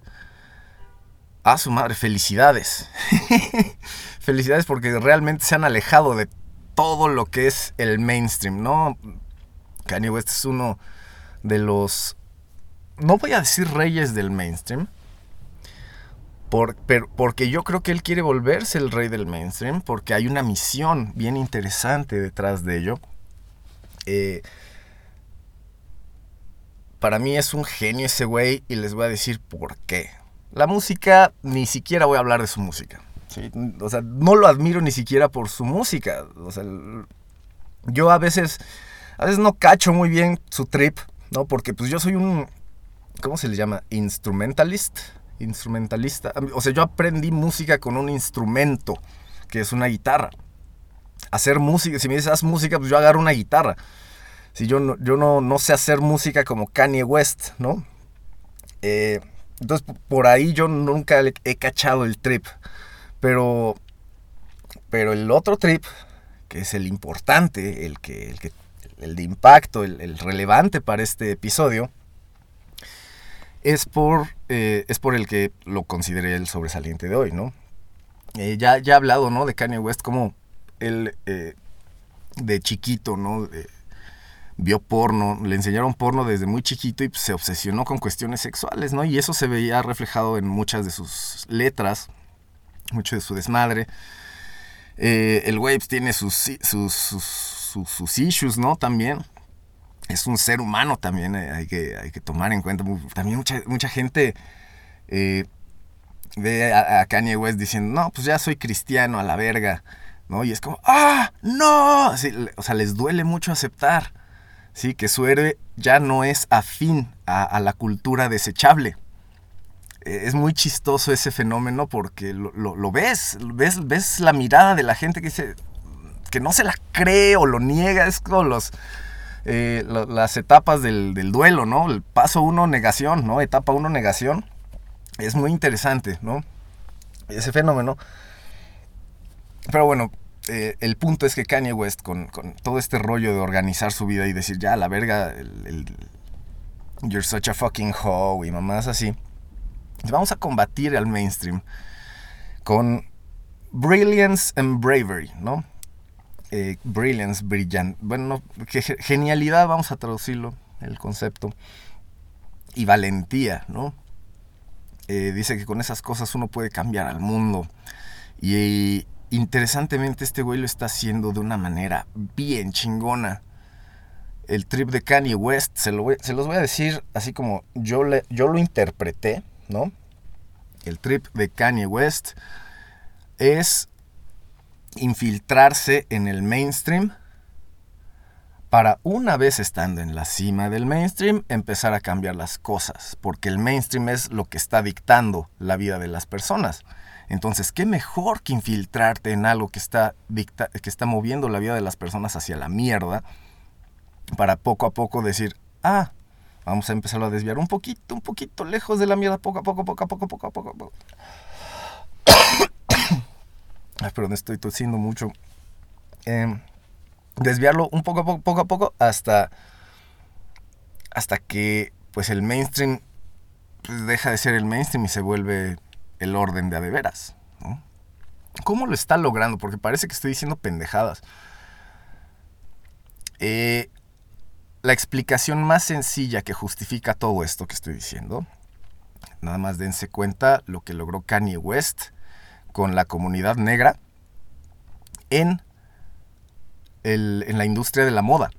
a 1.44 1.58
su 1.58 1.70
madre, 1.72 1.96
felicidades. 1.96 2.90
felicidades 4.20 4.66
porque 4.66 5.00
realmente 5.00 5.46
se 5.46 5.56
han 5.56 5.64
alejado 5.64 6.16
de 6.16 6.28
todo 6.76 7.08
lo 7.08 7.26
que 7.26 7.48
es 7.48 7.74
el 7.78 8.00
mainstream, 8.00 8.62
¿no? 8.62 8.98
Kanye 9.86 10.10
West 10.10 10.30
es 10.30 10.46
uno 10.46 10.78
de 11.44 11.60
los, 11.60 12.18
no 12.98 13.18
voy 13.18 13.34
a 13.34 13.40
decir 13.40 13.68
reyes 13.70 14.14
del 14.14 14.32
mainstream, 14.32 14.88
porque 17.16 17.50
yo 17.50 17.64
creo 17.64 17.82
que 17.82 17.92
él 17.92 18.02
quiere 18.04 18.22
volverse 18.22 18.78
el 18.78 18.92
rey 18.92 19.08
del 19.10 19.26
mainstream, 19.26 19.82
porque 19.82 20.14
hay 20.14 20.28
una 20.28 20.44
misión 20.44 21.12
bien 21.16 21.38
interesante 21.38 22.20
detrás 22.20 22.64
de 22.64 22.78
ello. 22.78 23.00
Eh, 24.06 24.42
para 27.00 27.20
mí 27.20 27.38
es 27.38 27.54
un 27.54 27.66
genio 27.66 28.06
ese 28.06 28.26
güey 28.26 28.64
y 28.68 28.76
les 28.76 28.94
voy 28.94 29.06
a 29.06 29.10
decir 29.10 29.40
por 29.40 29.78
qué. 29.86 30.10
La 30.52 30.66
música, 30.68 31.34
ni 31.42 31.66
siquiera 31.66 32.06
voy 32.06 32.18
a 32.18 32.22
hablar 32.22 32.42
de 32.42 32.48
su 32.48 32.62
música. 32.62 33.02
O 33.82 33.90
sea, 33.90 34.02
no 34.02 34.36
lo 34.36 34.48
admiro 34.48 34.82
ni 34.82 34.92
siquiera 34.92 35.30
por 35.30 35.50
su 35.50 35.66
música. 35.66 36.26
O 36.38 36.52
sea, 36.52 36.64
yo 37.86 38.12
a 38.12 38.18
veces, 38.18 38.60
a 39.18 39.26
veces 39.26 39.40
no 39.40 39.54
cacho 39.54 39.94
muy 39.94 40.10
bien 40.10 40.40
su 40.50 40.66
trip, 40.66 41.00
¿no? 41.32 41.46
Porque 41.46 41.74
pues 41.74 41.90
yo 41.90 42.00
soy 42.00 42.16
un, 42.16 42.48
¿cómo 43.22 43.38
se 43.38 43.48
le 43.48 43.56
llama? 43.56 43.84
Instrumentalist. 43.90 45.00
Instrumentalista. 45.40 46.34
O 46.54 46.62
sea, 46.62 46.72
yo 46.72 46.82
aprendí 46.82 47.32
música 47.32 47.78
con 47.80 47.98
un 47.98 48.10
instrumento, 48.10 48.98
que 49.50 49.60
es 49.60 49.74
una 49.74 49.88
guitarra. 49.88 50.30
Hacer 51.32 51.60
música, 51.60 52.00
si 52.00 52.08
me 52.08 52.16
dices 52.16 52.32
haz 52.32 52.44
música, 52.44 52.78
pues 52.78 52.90
yo 52.90 52.98
agarro 52.98 53.20
una 53.20 53.32
guitarra. 53.32 53.76
Si 54.54 54.68
yo 54.68 54.80
no, 54.80 54.96
yo 55.00 55.18
no, 55.18 55.42
no 55.42 55.60
sé 55.60 55.74
hacer 55.74 56.00
música 56.00 56.46
como 56.46 56.68
Kanye 56.68 57.04
West, 57.04 57.50
¿no? 57.58 57.84
Eh, 58.82 59.20
entonces, 59.60 59.86
por 60.08 60.28
ahí 60.28 60.54
yo 60.54 60.68
nunca 60.68 61.22
he 61.44 61.56
cachado 61.56 62.06
el 62.06 62.18
trip. 62.18 62.46
Pero, 63.26 63.74
pero 64.92 65.14
el 65.14 65.32
otro 65.32 65.58
trip, 65.58 65.84
que 66.48 66.60
es 66.60 66.76
el 66.76 66.86
importante, 66.86 67.88
el, 67.88 68.00
que, 68.00 68.30
el, 68.30 68.40
que, 68.40 68.52
el 69.00 69.16
de 69.16 69.24
impacto, 69.24 69.84
el, 69.84 70.00
el, 70.00 70.20
relevante 70.20 70.80
para 70.80 71.02
este 71.02 71.32
episodio, 71.32 71.90
es 73.64 73.88
por, 73.88 74.28
eh, 74.48 74.86
es 74.90 75.00
por 75.00 75.16
el 75.16 75.26
que 75.26 75.52
lo 75.66 75.82
consideré 75.82 76.36
el 76.36 76.46
sobresaliente 76.46 77.10
de 77.10 77.16
hoy, 77.16 77.32
¿no? 77.32 77.52
Eh, 78.36 78.58
ya, 78.60 78.78
ya 78.78 78.94
he 78.94 78.96
hablado, 78.96 79.32
¿no? 79.32 79.48
De 79.48 79.56
Kanye 79.56 79.80
West, 79.80 80.04
como 80.04 80.36
él 80.80 81.18
eh, 81.26 81.56
de 82.36 82.60
chiquito, 82.60 83.18
¿no? 83.18 83.50
vio 84.58 84.80
porno, 84.80 85.40
le 85.44 85.56
enseñaron 85.56 85.96
porno 85.96 86.26
desde 86.26 86.46
muy 86.46 86.62
chiquito 86.62 87.04
y 87.04 87.10
se 87.12 87.34
obsesionó 87.34 87.86
con 87.86 87.98
cuestiones 87.98 88.42
sexuales, 88.42 88.94
¿no? 88.94 89.04
Y 89.04 89.18
eso 89.18 89.34
se 89.34 89.48
veía 89.48 89.82
reflejado 89.82 90.38
en 90.38 90.48
muchas 90.48 90.86
de 90.86 90.92
sus 90.92 91.48
letras, 91.50 92.08
mucho 92.92 93.16
de 93.16 93.22
su 93.22 93.36
desmadre. 93.36 93.88
Eh, 94.98 95.44
el 95.46 95.60
Waves 95.60 95.88
tiene 95.88 96.14
sus, 96.14 96.52
sus, 96.62 96.94
sus, 96.94 98.20
issues, 98.20 98.58
¿no? 98.58 98.76
También. 98.76 99.26
Es 100.08 100.28
un 100.28 100.38
ser 100.38 100.62
humano 100.62 100.98
también, 100.98 101.36
eh, 101.36 101.50
hay, 101.52 101.66
que, 101.66 101.98
hay 101.98 102.12
que 102.12 102.22
tomar 102.22 102.54
en 102.54 102.62
cuenta. 102.62 102.84
También 103.14 103.38
mucha, 103.38 103.62
mucha 103.66 103.90
gente 103.90 104.36
eh, 105.08 105.46
ve 106.38 106.74
a, 106.74 107.06
Kanye 107.08 107.36
West 107.36 107.58
diciendo, 107.58 108.02
no, 108.02 108.12
pues 108.12 108.26
ya 108.26 108.38
soy 108.38 108.56
cristiano 108.56 109.20
a 109.20 109.24
la 109.24 109.36
verga, 109.36 109.84
¿no? 110.30 110.44
Y 110.44 110.52
es 110.52 110.62
como, 110.62 110.80
¡ah! 110.84 111.32
¡No! 111.42 112.12
O 112.12 112.18
sea, 112.62 112.76
les 112.76 112.96
duele 112.96 113.24
mucho 113.24 113.52
aceptar. 113.52 114.14
¿sí? 114.76 114.94
que 114.94 115.08
su 115.08 115.26
héroe 115.26 115.58
ya 115.78 116.00
no 116.00 116.24
es 116.24 116.46
afín 116.52 117.08
a, 117.26 117.60
la 117.60 117.74
cultura 117.74 118.30
desechable. 118.30 118.96
Es 120.06 120.36
muy 120.36 120.54
chistoso 120.54 121.12
ese 121.12 121.32
fenómeno 121.32 121.88
porque 121.88 122.34
lo, 122.34 122.52
lo, 122.54 122.92
ves, 122.92 123.38
ves, 123.42 123.88
ves 123.88 124.20
la 124.20 124.34
mirada 124.34 124.76
de 124.76 124.84
la 124.84 124.94
gente 124.94 125.20
que 125.20 125.28
dice 125.28 125.56
que 126.30 126.40
no 126.40 126.52
se 126.54 126.64
la 126.64 126.76
cree 126.92 127.36
o 127.38 127.46
lo 127.46 127.60
niega, 127.60 128.06
es 128.06 128.20
como 128.20 128.44
los, 128.44 128.72
eh, 129.46 129.84
las 129.88 130.38
etapas 130.38 130.82
del, 130.82 131.14
del, 131.14 131.32
duelo, 131.32 131.66
¿no? 131.66 131.90
El 131.92 132.02
paso 132.02 132.42
uno, 132.42 132.68
negación, 132.68 133.26
¿no? 133.26 133.42
Etapa 133.42 133.72
uno, 133.72 133.90
negación. 133.90 134.46
Es 135.18 135.34
muy 135.36 135.52
interesante, 135.52 136.20
¿no? 136.22 136.44
Ese 137.28 137.52
fenómeno. 137.52 137.98
Pero 139.72 139.86
bueno, 139.86 140.12
eh, 140.48 140.76
el 140.82 140.98
punto 140.98 141.26
es 141.26 141.34
que 141.34 141.46
Kanye 141.46 141.74
West, 141.74 142.02
con, 142.02 142.28
con 142.28 142.54
todo 142.54 142.78
este 142.78 143.00
rollo 143.00 143.34
de 143.34 143.40
organizar 143.40 143.92
su 143.92 144.06
vida 144.06 144.28
y 144.28 144.34
decir, 144.34 144.60
ya, 144.60 144.76
la 144.76 144.88
verga, 144.88 145.34
you're 147.02 147.24
such 147.24 147.48
a 147.50 147.54
fucking 147.54 147.94
hoe 148.04 148.46
y 148.46 148.52
mamás 148.52 148.88
así, 148.88 149.16
vamos 150.12 150.32
a 150.32 150.36
combatir 150.36 150.96
al 150.96 151.08
mainstream 151.08 151.62
con 152.64 153.06
brilliance 153.72 154.54
and 154.56 154.80
bravery, 154.84 155.32
¿no? 155.40 155.64
Eh, 156.52 156.78
brilliance, 156.84 157.44
brillante, 157.44 157.98
bueno, 158.02 158.42
genialidad, 159.00 159.68
vamos 159.68 159.92
a 159.92 159.98
traducirlo, 159.98 160.54
el 160.80 160.98
concepto, 161.00 161.54
y 162.76 162.86
valentía, 162.86 163.66
¿no? 163.68 163.94
Eh, 165.08 165.32
dice 165.36 165.58
que 165.58 165.66
con 165.66 165.82
esas 165.82 166.02
cosas 166.02 166.34
uno 166.36 166.48
puede 166.48 166.70
cambiar 166.70 167.08
al 167.08 167.20
mundo. 167.20 167.68
Y 168.42 169.06
interesantemente 169.30 170.24
este 170.24 170.42
güey 170.42 170.60
lo 170.60 170.66
está 170.66 170.86
haciendo 170.86 171.32
de 171.32 171.40
una 171.40 171.58
manera 171.58 172.08
bien 172.36 172.72
chingona. 172.72 173.42
El 174.48 174.66
trip 174.68 174.90
de 174.92 175.02
Kanye 175.02 175.36
West, 175.36 175.76
se, 175.78 175.92
lo 175.92 176.04
voy- 176.04 176.18
se 176.22 176.34
los 176.34 176.48
voy 176.48 176.56
a 176.58 176.62
decir 176.62 177.04
así 177.14 177.34
como 177.34 177.64
yo, 177.74 178.04
le, 178.04 178.24
yo 178.30 178.48
lo 178.48 178.60
interpreté, 178.60 179.44
¿no? 179.68 179.92
El 180.86 181.00
trip 181.00 181.28
de 181.34 181.50
Kanye 181.50 181.88
West 181.88 182.32
es 183.38 183.90
infiltrarse 184.96 186.06
en 186.10 186.28
el 186.28 186.42
mainstream 186.44 187.12
para 188.70 189.00
una 189.04 189.38
vez 189.38 189.60
estando 189.60 190.02
en 190.02 190.16
la 190.16 190.26
cima 190.26 190.70
del 190.70 190.86
mainstream 190.86 191.44
empezar 191.50 191.94
a 191.94 192.02
cambiar 192.02 192.36
las 192.36 192.58
cosas, 192.58 193.18
porque 193.22 193.50
el 193.50 193.58
mainstream 193.58 194.10
es 194.10 194.32
lo 194.32 194.46
que 194.46 194.58
está 194.58 194.82
dictando 194.82 195.50
la 195.60 195.78
vida 195.78 195.98
de 195.98 196.08
las 196.08 196.26
personas. 196.26 196.84
Entonces, 197.30 197.72
¿qué 197.72 197.86
mejor 197.86 198.42
que 198.42 198.54
infiltrarte 198.54 199.32
en 199.32 199.46
algo 199.46 199.70
que 199.70 199.80
está, 199.80 200.14
dicta- 200.30 200.70
que 200.70 200.90
está 200.90 201.06
moviendo 201.06 201.50
la 201.50 201.60
vida 201.60 201.74
de 201.74 201.82
las 201.82 201.96
personas 201.96 202.36
hacia 202.36 202.58
la 202.58 202.70
mierda 202.70 203.24
para 204.38 204.58
poco 204.58 204.86
a 204.86 204.92
poco 204.92 205.22
decir, 205.22 205.56
ah, 205.82 206.12
vamos 206.66 206.90
a 206.90 206.94
empezarlo 206.94 207.28
a 207.28 207.30
desviar 207.30 207.58
un 207.58 207.68
poquito, 207.68 208.16
un 208.16 208.22
poquito 208.22 208.66
lejos 208.66 209.00
de 209.00 209.06
la 209.06 209.16
mierda, 209.16 209.38
poco 209.38 209.60
a 209.60 209.64
poco, 209.64 209.86
poco 209.86 210.04
a 210.04 210.08
poco, 210.08 210.28
poco 210.28 210.48
a 210.48 210.52
poco, 210.52 210.74
poco. 210.74 210.94
Ay, 214.02 214.12
perdón, 214.14 214.34
estoy 214.34 214.58
tosiendo 214.58 214.98
mucho. 214.98 215.32
Em, 216.26 216.60
desviarlo 217.38 217.88
un 217.92 218.04
poco 218.04 218.22
a 218.22 218.26
poco, 218.26 218.42
poco 218.42 218.62
a 218.62 218.66
poco 218.66 218.94
hasta 219.00 219.52
hasta 221.12 221.38
que 221.38 221.94
pues 222.12 222.30
el 222.30 222.42
mainstream 222.42 223.00
pues, 223.84 224.06
deja 224.06 224.32
de 224.32 224.38
ser 224.38 224.54
el 224.54 224.66
mainstream 224.66 225.06
y 225.06 225.08
se 225.08 225.22
vuelve 225.22 225.78
el 226.20 226.36
orden 226.36 226.70
de 226.70 226.78
a 226.78 226.82
de 226.82 226.90
veras. 226.90 227.36
¿Cómo 228.64 228.88
lo 228.88 228.94
está 228.94 229.18
logrando? 229.18 229.58
Porque 229.58 229.78
parece 229.78 230.08
que 230.08 230.14
estoy 230.14 230.30
diciendo 230.30 230.56
pendejadas. 230.56 231.22
Eh, 233.40 233.90
la 234.86 234.94
explicación 234.94 235.64
más 235.64 235.84
sencilla 235.84 236.44
que 236.44 236.54
justifica 236.54 237.16
todo 237.16 237.44
esto 237.44 237.66
que 237.66 237.74
estoy 237.74 237.96
diciendo, 237.96 238.46
nada 239.42 239.58
más 239.58 239.80
dense 239.80 240.10
cuenta 240.10 240.62
lo 240.68 240.82
que 240.82 240.94
logró 240.94 241.22
Kanye 241.22 241.58
West 241.58 242.10
con 242.72 242.94
la 242.94 243.06
comunidad 243.06 243.56
negra 243.56 243.98
en 245.32 245.64
el- 247.02 247.44
en 247.48 247.58
la 247.58 247.66
industria 247.66 248.06
de 248.06 248.12
la 248.12 248.22
moda. 248.22 248.52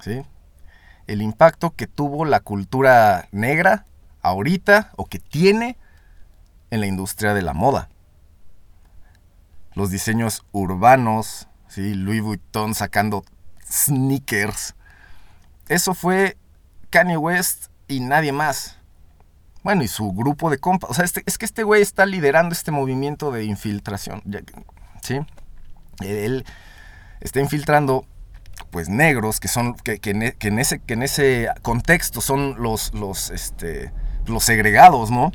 ¿Sí? 0.00 0.22
El 1.06 1.22
impacto 1.22 1.70
que 1.70 1.86
tuvo 1.86 2.26
la 2.26 2.40
cultura 2.40 3.26
negra 3.32 3.86
ahorita 4.20 4.92
o 4.96 5.06
que 5.06 5.18
tiene 5.18 5.78
en 6.70 6.80
la 6.80 6.86
industria 6.86 7.32
de 7.32 7.40
la 7.40 7.54
moda. 7.54 7.88
Los 9.72 9.90
diseños 9.90 10.44
urbanos, 10.52 11.48
¿sí? 11.68 11.94
Louis 11.94 12.20
Vuitton 12.20 12.74
sacando 12.74 13.24
sneakers. 13.70 14.74
Eso 15.68 15.94
fue 15.94 16.36
Kanye 16.90 17.16
West 17.16 17.66
y 17.88 18.00
nadie 18.00 18.32
más. 18.32 18.76
Bueno, 19.62 19.82
y 19.82 19.88
su 19.88 20.12
grupo 20.12 20.50
de 20.50 20.58
compas. 20.58 20.90
O 20.90 20.94
sea, 20.94 21.04
este- 21.04 21.22
es 21.26 21.36
que 21.36 21.44
este 21.44 21.62
güey 21.62 21.82
está 21.82 22.06
liderando 22.06 22.52
este 22.54 22.70
movimiento 22.70 23.30
de 23.30 23.44
infiltración. 23.44 24.22
¿Sí? 25.02 25.20
Él 26.00 26.44
está 27.20 27.40
infiltrando 27.40 28.06
pues 28.70 28.88
negros 28.88 29.40
que 29.40 29.48
son 29.48 29.74
que, 29.74 29.92
e- 29.94 29.98
que 30.00 30.48
en 30.48 30.58
ese 30.58 30.78
que 30.80 30.94
en 30.94 31.02
ese 31.02 31.48
contexto 31.62 32.20
son 32.20 32.60
los 32.60 32.92
los 32.92 33.30
este 33.30 33.92
los 34.26 34.42
segregados 34.44 35.10
no 35.10 35.30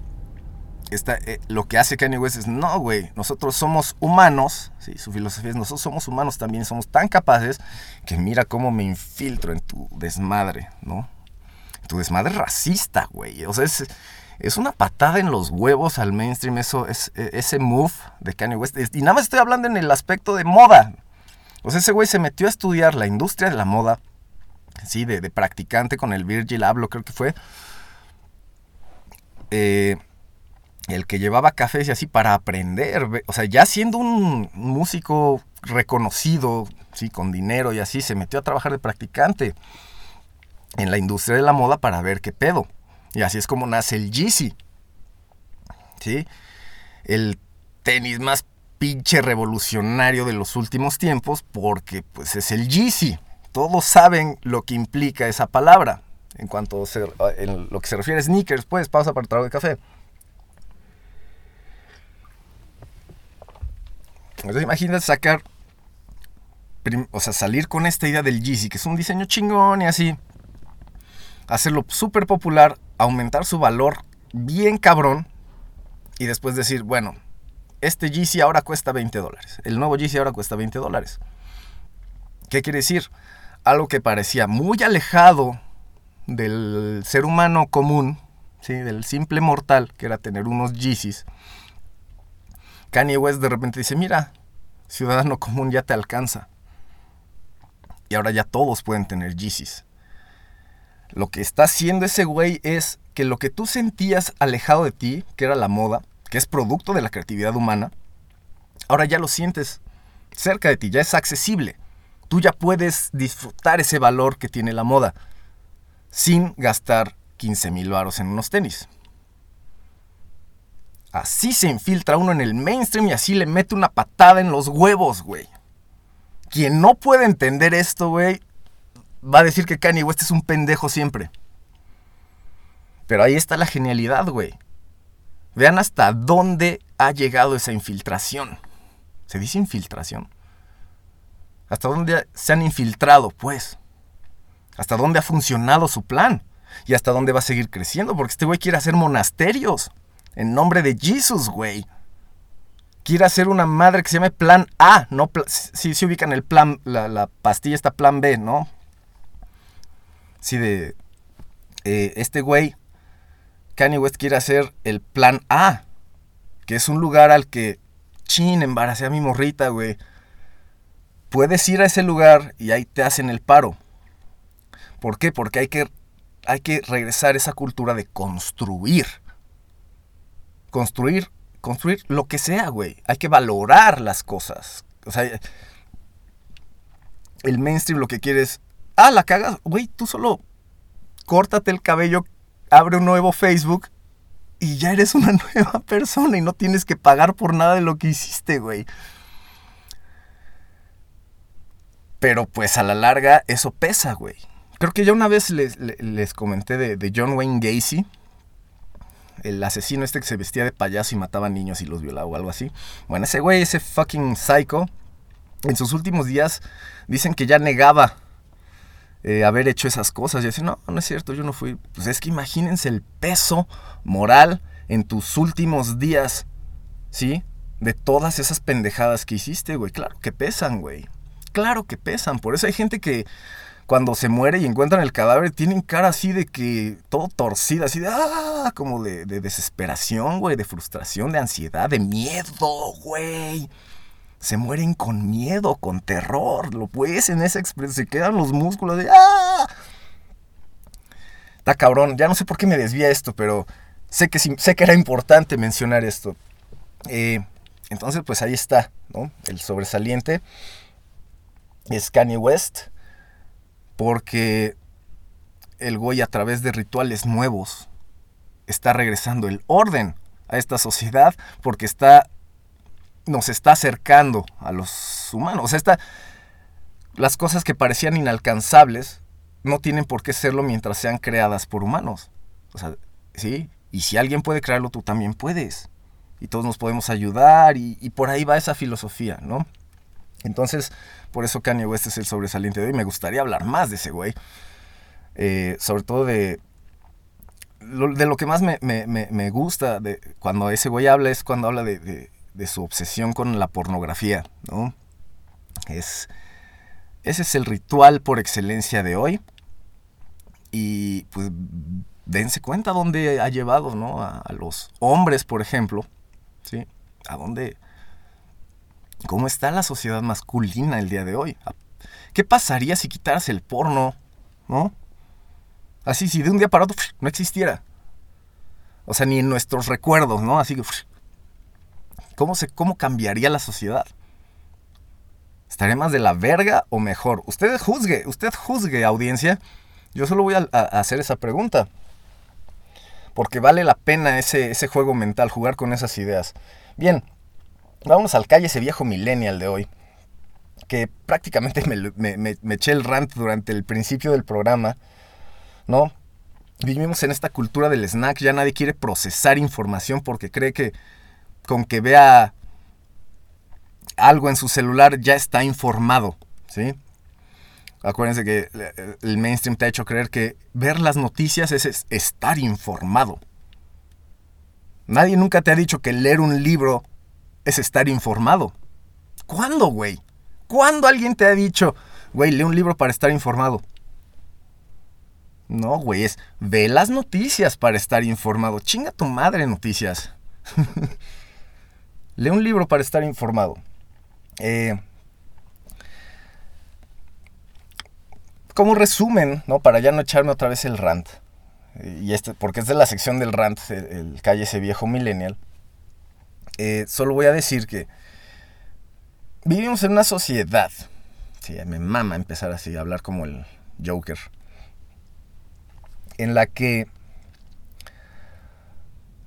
Eh, 0.93 1.39
lo 1.47 1.67
que 1.67 1.77
hace 1.77 1.97
Kanye 1.97 2.17
West 2.17 2.38
es 2.38 2.47
no 2.47 2.79
güey 2.79 3.12
nosotros 3.15 3.56
somos 3.56 3.95
humanos 3.99 4.71
sí 4.79 4.97
su 4.97 5.12
filosofía 5.12 5.49
es 5.49 5.56
nosotros 5.56 5.82
somos 5.82 6.08
humanos 6.08 6.38
también 6.38 6.65
somos 6.65 6.88
tan 6.88 7.08
capaces 7.08 7.60
que 8.06 8.17
mira 8.17 8.45
cómo 8.45 8.69
me 8.71 8.84
infiltro 8.84 9.51
en 9.53 9.60
tu 9.60 9.89
desmadre 9.91 10.69
no 10.82 11.08
tu 11.88 11.97
desmadre 11.97 12.34
racista 12.34 13.08
güey. 13.12 13.45
O 13.45 13.53
sea 13.53 13.65
es 13.65 13.86
es 14.39 14.58
una 14.58 14.71
patada 14.71 15.19
en 15.19 15.32
los 15.32 15.51
huevos 15.51 15.99
al 15.99 16.12
mainstream 16.13 16.58
eso 16.58 16.88
es 16.88 17.12
e- 17.15 17.29
ese 17.34 17.60
move 17.60 17.93
de 18.19 18.34
Kanye 18.34 18.56
West. 18.56 18.77
Y 18.93 19.01
nada 19.01 19.13
más 19.13 19.23
estoy 19.23 19.39
hablando 19.39 19.67
en 19.67 19.77
el 19.77 19.89
aspecto 19.91 20.36
de 20.36 20.43
moda. 20.43 20.93
O 21.62 21.71
sea, 21.71 21.79
ese 21.79 21.91
güey 21.93 22.08
se 22.08 22.19
metió 22.19 22.47
a 22.47 22.49
estudiar 22.49 22.93
la 22.95 23.06
industria 23.08 23.49
de 23.49 23.56
la 23.56 23.63
moda, 23.63 23.99
sí, 24.86 25.06
de, 25.06 25.21
de 25.21 25.29
practicante 25.29 25.95
con 25.97 26.12
el 26.13 26.25
Virgil 26.25 26.63
Abloh, 26.63 26.89
creo 26.89 27.03
que 27.03 27.13
fue. 27.13 27.36
Eh, 29.51 29.97
el 30.88 31.06
que 31.06 31.19
llevaba 31.19 31.52
cafés 31.52 31.88
y 31.88 31.91
así 31.91 32.08
para 32.08 32.34
aprender. 32.34 33.24
O 33.28 33.34
sea, 33.34 33.46
ya 33.46 33.65
siendo 33.65 33.98
un 33.98 34.50
músico 34.54 35.41
reconocido, 35.62 36.67
sí, 36.93 37.10
con 37.10 37.32
dinero 37.32 37.74
y 37.74 37.80
así, 37.80 38.02
se 38.02 38.15
metió 38.15 38.39
a 38.39 38.43
trabajar 38.43 38.72
de 38.72 38.80
practicante 38.80 39.56
en 40.78 40.91
la 40.91 40.98
industria 40.98 41.36
de 41.36 41.43
la 41.43 41.54
moda 41.54 41.78
para 41.78 42.02
ver 42.02 42.22
qué 42.22 42.32
pedo. 42.32 42.67
Y 43.13 43.22
así 43.22 43.38
es 43.38 43.48
como 43.48 43.67
nace 43.67 43.96
el 43.96 44.12
Yeezy. 44.12 44.56
¿Sí? 46.00 46.28
El 47.06 47.39
tenis 47.84 48.19
más 48.19 48.46
pinche 48.78 49.22
revolucionario 49.22 50.26
de 50.26 50.34
los 50.34 50.56
últimos 50.56 50.98
tiempos 50.98 51.43
porque 51.43 52.02
pues 52.02 52.36
es 52.36 52.52
el 52.52 52.67
Yeezy. 52.67 53.17
Todos 53.52 53.86
saben 53.86 54.39
lo 54.41 54.63
que 54.63 54.74
implica 54.74 55.28
esa 55.28 55.48
palabra. 55.48 56.02
En 56.36 56.48
cuanto 56.48 56.84
en 57.38 57.67
lo 57.69 57.80
que 57.80 57.88
se 57.88 57.96
refiere 57.96 58.19
a 58.19 58.24
sneakers, 58.24 58.65
pues 58.65 58.89
pausa 58.89 59.13
para 59.13 59.28
trago 59.28 59.43
de 59.43 59.52
café. 59.52 59.78
Entonces 64.43 64.63
imagínate 64.63 65.06
sacar, 65.06 65.41
o 67.12 67.19
sea, 67.19 67.32
salir 67.32 67.69
con 67.69 67.86
esta 67.86 68.08
idea 68.08 68.21
del 68.21 68.43
Yeezy, 68.43 68.67
que 68.67 68.77
es 68.77 68.86
un 68.86 68.97
diseño 68.97 69.25
chingón 69.25 69.82
y 69.82 69.86
así, 69.86 70.17
hacerlo 71.47 71.86
súper 71.88 72.27
popular, 72.27 72.77
aumentar 72.97 73.45
su 73.45 73.58
valor 73.58 74.03
bien 74.34 74.77
cabrón 74.77 75.27
y 76.19 76.25
después 76.25 76.56
decir, 76.56 76.84
bueno, 76.84 77.15
este 77.79 78.12
Yeezy 78.12 78.41
ahora 78.41 78.62
cuesta 78.62 78.91
20 78.91 79.17
dólares. 79.19 79.62
El 79.63 79.79
nuevo 79.79 79.95
Yeezy 79.95 80.17
ahora 80.17 80.34
cuesta 80.34 80.56
20 80.58 80.77
dólares. 80.79 81.19
¿Qué 82.49 82.62
quiere 82.62 82.79
decir? 82.79 83.10
Algo 83.63 83.88
que 83.88 84.01
parecía 84.01 84.47
muy 84.47 84.84
alejado 84.84 85.60
del 86.27 87.03
ser 87.06 87.23
humano 87.23 87.67
común, 87.67 88.19
¿sí? 88.62 88.73
del 88.73 89.06
simple 89.06 89.39
mortal, 89.39 89.93
que 89.97 90.06
era 90.06 90.17
tener 90.17 90.47
unos 90.47 90.73
Yeezys. 90.73 91.25
Kanye 92.93 93.17
West 93.17 93.41
de 93.41 93.49
repente 93.49 93.79
dice, 93.79 93.95
mira, 93.95 94.34
ciudadano 94.88 95.39
común 95.39 95.71
ya 95.71 95.82
te 95.82 95.95
alcanza. 95.95 96.47
Y 98.08 98.13
ahora 98.13 98.29
ya 98.29 98.43
todos 98.43 98.84
pueden 98.84 99.08
tener 99.08 99.36
Yeezys. 99.36 99.84
Lo 101.10 101.27
que 101.29 101.41
está 101.41 101.63
haciendo 101.63 102.06
ese 102.06 102.23
güey 102.23 102.60
es 102.62 102.99
que 103.15 103.23
lo 103.23 103.38
que 103.38 103.49
tú 103.49 103.65
sentías 103.65 104.34
alejado 104.38 104.84
de 104.84 104.91
ti, 104.91 105.25
que 105.36 105.45
era 105.45 105.56
la 105.56 105.69
moda, 105.69 106.03
que 106.29 106.38
es 106.38 106.45
producto 106.45 106.93
de 106.93 107.01
la 107.01 107.10
creatividad 107.10 107.56
humana, 107.56 107.91
ahora 108.87 109.06
ya 109.06 109.17
lo 109.17 109.27
sientes 109.27 109.81
cerca 110.31 110.69
de 110.69 110.77
ti, 110.77 110.91
ya 110.91 111.02
es 111.02 111.15
accesible. 111.15 111.77
Tú 112.27 112.41
ya 112.41 112.52
puedes 112.52 113.10
disfrutar 113.12 113.81
ese 113.81 113.98
valor 113.98 114.37
que 114.37 114.50
tiene 114.50 114.71
la 114.71 114.83
moda 114.83 115.15
sin 116.12 116.54
gastar 116.58 117.15
15 117.37 117.71
mil 117.71 117.89
varos 117.89 118.19
en 118.19 118.27
unos 118.27 118.52
tenis. 118.52 118.87
Así 121.13 121.53
se 121.53 121.69
infiltra 121.69 122.17
uno 122.17 122.31
en 122.31 122.41
el 122.41 122.55
mainstream 122.55 123.05
y 123.07 123.13
así 123.13 123.35
le 123.35 123.45
mete 123.45 123.75
una 123.75 123.89
patada 123.89 124.41
en 124.41 124.51
los 124.51 124.67
huevos, 124.67 125.21
güey. 125.21 125.47
Quien 126.49 126.81
no 126.81 126.95
puede 126.95 127.25
entender 127.25 127.75
esto, 127.75 128.09
güey, 128.09 128.41
va 129.23 129.39
a 129.39 129.43
decir 129.43 129.67
que 129.67 129.77
Kanye 129.77 130.03
West 130.03 130.23
es 130.23 130.31
un 130.31 130.41
pendejo 130.41 130.89
siempre. 130.89 131.29
Pero 133.05 133.21
ahí 133.21 133.35
está 133.35 133.57
la 133.57 133.67
genialidad, 133.67 134.27
güey. 134.27 134.57
Vean 135.53 135.77
hasta 135.77 136.13
dónde 136.13 136.79
ha 136.97 137.11
llegado 137.11 137.55
esa 137.55 137.71
infiltración. 137.71 138.57
¿Se 139.27 139.37
dice 139.37 139.59
infiltración? 139.59 140.29
¿Hasta 141.69 141.89
dónde 141.89 142.27
se 142.33 142.53
han 142.53 142.63
infiltrado, 142.63 143.29
pues? 143.29 143.77
¿Hasta 144.77 144.97
dónde 144.97 145.19
ha 145.19 145.23
funcionado 145.23 145.87
su 145.87 146.01
plan? 146.01 146.41
¿Y 146.87 146.95
hasta 146.95 147.11
dónde 147.11 147.33
va 147.33 147.39
a 147.39 147.43
seguir 147.43 147.69
creciendo? 147.69 148.15
Porque 148.15 148.31
este 148.31 148.45
güey 148.45 148.57
quiere 148.57 148.79
hacer 148.79 148.95
monasterios. 148.95 149.91
En 150.36 150.54
nombre 150.54 150.81
de 150.81 150.98
Jesus, 151.00 151.50
güey. 151.50 151.86
quiere 153.04 153.25
hacer 153.25 153.50
una 153.50 153.65
madre 153.65 154.02
que 154.02 154.10
se 154.10 154.15
llame 154.15 154.31
Plan 154.31 154.67
A, 154.79 155.08
no 155.10 155.27
pla- 155.27 155.44
sí, 155.48 155.94
sí 155.94 156.06
ubican 156.06 156.31
el 156.31 156.42
plan, 156.44 156.79
la, 156.86 157.08
la 157.10 157.27
pastilla 157.27 157.75
está 157.75 157.92
Plan 157.92 158.21
B, 158.21 158.38
¿no? 158.38 158.67
Sí, 160.40 160.58
de 160.58 160.96
eh, 161.84 162.13
este 162.15 162.42
güey, 162.42 162.75
Kanye 163.75 163.98
West 164.00 164.15
quiere 164.17 164.36
hacer 164.38 164.73
el 164.86 165.02
Plan 165.02 165.42
A, 165.50 165.84
que 166.65 166.75
es 166.75 166.88
un 166.90 167.00
lugar 167.02 167.29
al 167.31 167.48
que, 167.48 167.79
chin, 168.23 168.62
embaracé 168.63 169.06
a 169.06 169.10
mi 169.10 169.19
morrita, 169.19 169.67
güey. 169.67 169.98
Puedes 171.29 171.67
ir 171.67 171.81
a 171.81 171.86
ese 171.86 172.04
lugar 172.04 172.56
y 172.58 172.71
ahí 172.71 172.86
te 172.86 173.04
hacen 173.04 173.29
el 173.29 173.42
paro. 173.42 173.75
¿Por 175.02 175.17
qué? 175.17 175.31
Porque 175.34 175.60
hay 175.60 175.67
que, 175.67 175.90
hay 176.46 176.62
que 176.62 176.79
regresar 176.88 177.34
a 177.34 177.38
esa 177.38 177.52
cultura 177.54 177.94
de 177.96 178.06
construir. 178.06 179.08
Construir, 180.74 181.30
construir 181.62 182.04
lo 182.08 182.26
que 182.26 182.40
sea, 182.40 182.69
güey. 182.69 182.98
Hay 183.06 183.17
que 183.17 183.28
valorar 183.28 184.02
las 184.02 184.24
cosas. 184.24 184.86
O 185.06 185.12
sea, 185.12 185.40
el 187.44 187.60
mainstream 187.60 188.00
lo 188.00 188.08
que 188.08 188.19
quiere 188.19 188.42
es, 188.42 188.60
ah, 188.96 189.12
la 189.12 189.21
cagas, 189.21 189.60
güey, 189.63 189.86
tú 189.86 190.08
solo 190.08 190.42
córtate 191.28 191.69
el 191.69 191.80
cabello, 191.80 192.26
abre 192.71 192.98
un 192.98 193.06
nuevo 193.06 193.32
Facebook 193.32 193.90
y 194.60 194.78
ya 194.78 194.94
eres 194.94 195.13
una 195.13 195.32
nueva 195.54 195.80
persona 195.82 196.40
y 196.40 196.42
no 196.42 196.54
tienes 196.54 196.86
que 196.86 196.96
pagar 196.96 197.36
por 197.36 197.54
nada 197.54 197.76
de 197.76 197.82
lo 197.82 197.98
que 197.98 198.08
hiciste, 198.08 198.58
güey. 198.58 198.88
Pero 202.17 202.48
pues 202.48 202.80
a 202.80 202.84
la 202.84 202.96
larga 202.96 203.44
eso 203.46 203.69
pesa, 203.69 204.13
güey. 204.13 204.38
Creo 204.80 204.92
que 204.92 205.06
ya 205.06 205.13
una 205.13 205.28
vez 205.28 205.52
les, 205.52 206.34
comenté 206.34 206.80
de 206.98 207.12
John 207.15 207.34
Wayne 207.34 207.60
Gacy, 207.62 208.08
el 209.44 209.63
asesino 209.63 210.04
este 210.04 210.19
que 210.19 210.25
se 210.25 210.37
vestía 210.37 210.63
de 210.63 210.71
payaso 210.71 211.15
y 211.15 211.17
mataba 211.17 211.50
niños 211.50 211.81
y 211.81 211.85
los 211.85 212.02
violaba 212.02 212.27
o 212.27 212.35
algo 212.35 212.50
así. 212.50 212.71
Bueno, 213.08 213.25
ese 213.25 213.39
güey, 213.39 213.62
ese 213.62 213.79
fucking 213.79 214.35
psycho, 214.35 214.87
en 215.63 215.75
sus 215.75 215.94
últimos 215.94 216.25
días 216.25 216.62
dicen 217.08 217.33
que 217.33 217.46
ya 217.46 217.60
negaba 217.60 218.17
eh, 219.23 219.46
haber 219.46 219.67
hecho 219.67 219.87
esas 219.87 220.12
cosas. 220.12 220.44
Y 220.44 220.48
dice, 220.48 220.63
no, 220.63 220.79
no 220.87 221.00
es 221.00 221.06
cierto, 221.06 221.33
yo 221.33 221.44
no 221.44 221.54
fui. 221.54 221.75
Pues 221.94 222.08
es 222.08 222.19
que 222.19 222.29
imagínense 222.29 222.89
el 222.89 223.02
peso 223.02 223.67
moral 224.04 224.62
en 224.89 225.04
tus 225.06 225.37
últimos 225.37 226.00
días, 226.00 226.46
¿sí? 227.10 227.44
De 227.79 227.94
todas 227.94 228.39
esas 228.39 228.60
pendejadas 228.60 229.25
que 229.25 229.35
hiciste, 229.35 229.75
güey. 229.77 229.91
Claro 229.91 230.19
que 230.19 230.31
pesan, 230.31 230.81
güey. 230.81 231.08
Claro 231.54 231.83
que 231.83 231.98
pesan. 231.98 232.39
Por 232.39 232.56
eso 232.56 232.67
hay 232.67 232.73
gente 232.73 233.00
que 233.00 233.25
cuando 233.94 234.15
se 234.15 234.27
muere 234.27 234.58
y 234.58 234.65
encuentran 234.65 235.04
el 235.04 235.12
cadáver 235.12 235.52
tienen 235.52 235.81
cara 235.81 236.08
así 236.08 236.31
de 236.31 236.48
que 236.48 236.98
todo 237.10 237.27
torcida, 237.27 237.85
así 237.85 238.00
de, 238.00 238.08
ah, 238.08 238.71
como 238.73 239.04
de, 239.04 239.25
de 239.25 239.39
desesperación, 239.39 240.39
güey, 240.39 240.56
de 240.56 240.65
frustración, 240.65 241.31
de 241.31 241.37
ansiedad, 241.37 241.91
de 241.91 242.00
miedo, 242.00 242.94
güey 243.04 243.69
se 244.39 244.58
mueren 244.58 244.96
con 244.96 245.29
miedo, 245.29 245.75
con 245.75 246.00
terror. 246.00 246.73
Lo 246.73 246.89
ves 246.91 247.29
en 247.29 247.44
esa 247.44 247.60
expresión, 247.60 247.94
se 247.94 248.08
quedan 248.08 248.35
los 248.35 248.52
músculos 248.52 248.98
de 248.98 249.12
¡ah! 249.12 249.67
Está 251.60 251.75
cabrón, 251.75 252.17
ya 252.17 252.27
no 252.27 252.33
sé 252.33 252.46
por 252.46 252.58
qué 252.58 252.65
me 252.65 252.79
desvía 252.79 253.12
esto, 253.12 253.35
pero 253.35 253.67
sé 254.10 254.27
que, 254.27 254.39
sé 254.39 254.75
que 254.75 254.83
era 254.83 254.96
importante 254.96 255.56
mencionar 255.56 256.04
esto. 256.04 256.35
Eh, 257.10 257.46
entonces, 257.91 258.23
pues 258.25 258.41
ahí 258.41 258.56
está, 258.56 258.89
¿no? 259.10 259.31
El 259.46 259.60
sobresaliente 259.60 260.41
es 261.91 262.10
Kanye 262.10 262.37
West, 262.37 262.87
porque 263.96 264.75
el 265.79 265.98
güey 265.98 266.21
a 266.21 266.27
través 266.27 266.62
de 266.62 266.71
rituales 266.71 267.25
nuevos 267.25 267.89
está 268.67 268.94
regresando 268.94 269.48
el 269.48 269.63
orden 269.67 270.15
a 270.48 270.58
esta 270.58 270.77
sociedad, 270.77 271.35
porque 271.62 271.85
está 271.85 272.29
nos 273.25 273.48
está 273.50 273.71
acercando 273.71 274.46
a 274.60 274.71
los 274.71 275.33
humanos. 275.33 275.63
O 275.63 275.67
sea, 275.67 275.77
está, 275.77 276.00
las 277.15 277.37
cosas 277.37 277.63
que 277.63 277.75
parecían 277.75 278.17
inalcanzables 278.17 279.21
no 279.63 279.79
tienen 279.79 280.06
por 280.06 280.23
qué 280.23 280.33
serlo 280.33 280.62
mientras 280.62 280.98
sean 280.98 281.17
creadas 281.17 281.65
por 281.65 281.83
humanos. 281.83 282.31
O 282.73 282.77
sea, 282.77 282.96
sí, 283.33 283.69
y 283.91 284.02
si 284.02 284.17
alguien 284.17 284.41
puede 284.41 284.62
crearlo, 284.62 284.89
tú 284.89 285.02
también 285.02 285.33
puedes. 285.33 285.89
Y 286.41 286.48
todos 286.48 286.65
nos 286.65 286.77
podemos 286.77 287.10
ayudar 287.10 287.77
y 287.77 288.10
por 288.10 288.29
ahí 288.29 288.44
va 288.44 288.58
esa 288.58 288.75
filosofía, 288.75 289.39
¿no? 289.41 289.65
Entonces, 290.44 290.91
por 291.31 291.46
eso 291.46 291.62
Kanye 291.62 291.85
West 291.85 292.08
es 292.08 292.17
el 292.17 292.25
sobresaliente 292.25 292.79
de 292.81 292.87
hoy. 292.87 292.94
Me 292.94 293.04
gustaría 293.04 293.41
hablar 293.41 293.63
más 293.65 293.89
de 293.89 293.96
ese 293.96 294.12
güey. 294.12 294.33
Eh, 295.35 295.77
sobre 295.79 296.04
todo 296.04 296.25
de, 296.25 296.60
de 297.79 298.25
lo 298.25 298.35
que 298.37 298.46
más 298.46 298.62
me, 298.62 298.77
me- 298.81 299.08
me- 299.08 299.50
gusta 299.50 300.00
de 300.00 300.19
cuando 300.39 300.69
ese 300.69 300.89
güey 300.89 301.08
habla 301.08 301.29
es 301.31 301.44
cuando 301.44 301.67
habla 301.67 301.83
de, 301.83 302.00
de- 302.00 302.31
de 302.54 302.67
su 302.67 302.83
obsesión 302.83 303.33
con 303.33 303.58
la 303.58 303.67
pornografía, 303.67 304.44
¿no? 304.69 304.94
Es, 305.87 306.29
ese 307.23 307.41
es 307.41 307.56
el 307.56 307.65
ritual 307.65 308.21
por 308.21 308.37
excelencia 308.39 309.02
de 309.02 309.15
hoy. 309.15 309.41
Y 310.71 311.23
pues 311.25 311.50
dense 312.25 312.62
cuenta 312.62 312.91
dónde 312.91 313.39
ha 313.41 313.50
llevado, 313.50 313.96
¿no? 313.96 314.21
A, 314.21 314.39
a 314.39 314.54
los 314.54 314.91
hombres, 315.00 315.44
por 315.44 315.62
ejemplo, 315.62 316.06
¿sí? 316.63 316.85
A 317.27 317.37
dónde... 317.37 317.75
¿Cómo 319.28 319.48
está 319.48 319.71
la 319.71 319.84
sociedad 319.84 320.21
masculina 320.21 321.00
el 321.00 321.10
día 321.10 321.26
de 321.26 321.36
hoy? 321.36 321.58
¿Qué 322.34 322.44
pasaría 322.44 322.96
si 322.96 323.08
quitaras 323.08 323.50
el 323.50 323.62
porno, 323.62 324.15
¿no? 324.67 324.94
Así, 326.06 326.28
si 326.28 326.42
de 326.42 326.50
un 326.50 326.58
día 326.58 326.67
para 326.67 326.84
otro 326.84 326.98
no 327.21 327.30
existiera. 327.30 327.84
O 329.06 329.13
sea, 329.13 329.26
ni 329.26 329.40
en 329.40 329.50
nuestros 329.50 329.88
recuerdos, 329.88 330.42
¿no? 330.42 330.60
Así 330.60 330.76
que... 330.76 330.84
¿Cómo, 332.36 332.56
se, 332.56 332.67
¿Cómo 332.67 332.98
cambiaría 332.98 333.50
la 333.50 333.60
sociedad? 333.60 334.06
¿Estaría 335.69 335.96
más 335.96 336.12
de 336.12 336.19
la 336.19 336.34
verga 336.34 336.86
o 336.90 337.00
mejor? 337.00 337.44
Usted 337.46 337.80
juzgue, 337.80 338.24
usted 338.26 338.54
juzgue, 338.54 339.04
audiencia. 339.06 339.60
Yo 340.13 340.28
solo 340.28 340.44
voy 340.44 340.56
a, 340.56 340.67
a 340.71 341.00
hacer 341.00 341.19
esa 341.19 341.36
pregunta. 341.36 341.88
Porque 343.34 343.60
vale 343.60 343.84
la 343.84 343.96
pena 343.96 344.40
ese, 344.40 344.71
ese 344.71 344.88
juego 344.88 345.13
mental, 345.13 345.50
jugar 345.50 345.76
con 345.76 345.94
esas 345.94 346.17
ideas. 346.17 346.54
Bien, 346.98 347.24
vamos 348.06 348.35
al 348.35 348.47
calle 348.47 348.67
ese 348.67 348.79
viejo 348.79 349.06
millennial 349.06 349.60
de 349.60 349.67
hoy. 349.67 349.87
Que 350.87 351.08
prácticamente 351.25 351.83
me, 351.87 352.12
me- 352.15 352.37
me- 352.37 352.58
me 352.62 352.75
eché 352.75 352.91
el 352.91 353.04
rant 353.04 353.33
durante 353.33 353.71
el 353.71 353.83
principio 353.83 354.31
del 354.31 354.43
programa. 354.43 354.97
¿No? 355.87 356.12
Vivimos 356.85 357.23
en 357.23 357.31
esta 357.31 357.49
cultura 357.49 357.89
del 357.89 358.08
snack, 358.08 358.39
ya 358.39 358.51
nadie 358.54 358.73
quiere 358.73 358.93
procesar 358.93 359.58
información 359.58 360.21
porque 360.21 360.51
cree 360.51 360.73
que 360.73 360.91
con 361.65 361.85
que 361.85 362.01
vea 362.01 362.54
algo 364.17 364.49
en 364.49 364.56
su 364.56 364.67
celular 364.67 365.19
ya 365.19 365.35
está 365.35 365.63
informado, 365.63 366.35
¿sí? 366.67 366.93
Acuérdense 368.04 368.43
que 368.43 368.69
eh, 368.73 369.15
el 369.21 369.37
mainstream 369.37 369.77
te 369.77 369.85
ha 369.85 369.87
hecho 369.87 370.04
creer 370.04 370.29
que 370.29 370.58
ver 370.73 370.99
las 370.99 371.15
noticias 371.15 371.71
es 371.71 372.06
estar 372.10 372.58
informado. 372.58 373.39
Nadie 375.08 375.37
nunca 375.37 375.62
te 375.62 375.71
ha 375.71 375.75
dicho 375.75 375.99
que 375.99 376.12
leer 376.12 376.41
un 376.41 376.63
libro 376.63 377.04
es 377.65 377.79
estar 377.79 378.07
informado. 378.09 378.73
¿Cuándo, 379.45 379.87
güey? 379.87 380.19
¿Cuándo 380.67 381.07
alguien 381.07 381.35
te 381.35 381.45
ha 381.45 381.51
dicho, 381.51 381.95
güey, 382.33 382.51
lee 382.51 382.63
un 382.63 382.75
libro 382.75 382.95
para 382.97 383.11
estar 383.11 383.29
informado? 383.31 383.81
No, 385.67 385.97
güey, 385.97 386.23
es 386.23 386.37
ve 386.59 386.87
las 386.87 387.09
noticias 387.09 387.77
para 387.77 387.97
estar 387.97 388.23
informado. 388.23 388.79
Chinga 388.79 389.11
tu 389.11 389.25
madre 389.25 389.65
noticias. 389.65 390.33
Lee 392.35 392.49
un 392.49 392.63
libro 392.63 392.87
para 392.87 393.01
estar 393.01 393.23
informado. 393.23 393.75
Eh, 394.59 394.99
como 398.73 398.95
resumen, 398.95 399.63
¿no? 399.67 399.79
Para 399.79 399.99
ya 399.99 400.11
no 400.11 400.21
echarme 400.21 400.51
otra 400.51 400.67
vez 400.67 400.85
el 400.85 400.97
rant. 400.97 401.27
Y 402.21 402.33
este, 402.33 402.53
porque 402.53 402.79
es 402.79 402.87
de 402.87 402.95
la 402.95 403.05
sección 403.05 403.39
del 403.39 403.53
rant, 403.53 403.79
el, 403.89 404.05
el 404.05 404.41
calle 404.41 404.63
ese 404.63 404.79
viejo 404.79 405.05
millennial. 405.05 405.57
Eh, 406.78 407.06
solo 407.08 407.34
voy 407.34 407.46
a 407.46 407.52
decir 407.52 407.88
que 407.88 408.08
vivimos 409.65 410.04
en 410.04 410.12
una 410.12 410.24
sociedad. 410.24 410.92
Sí, 411.60 411.78
me 411.86 412.00
mama 412.00 412.36
empezar 412.36 412.71
así, 412.71 412.96
a 412.96 413.02
hablar 413.02 413.21
como 413.21 413.46
el 413.46 413.65
Joker. 414.04 414.38
En 416.38 416.54
la 416.54 416.65
que 416.65 417.08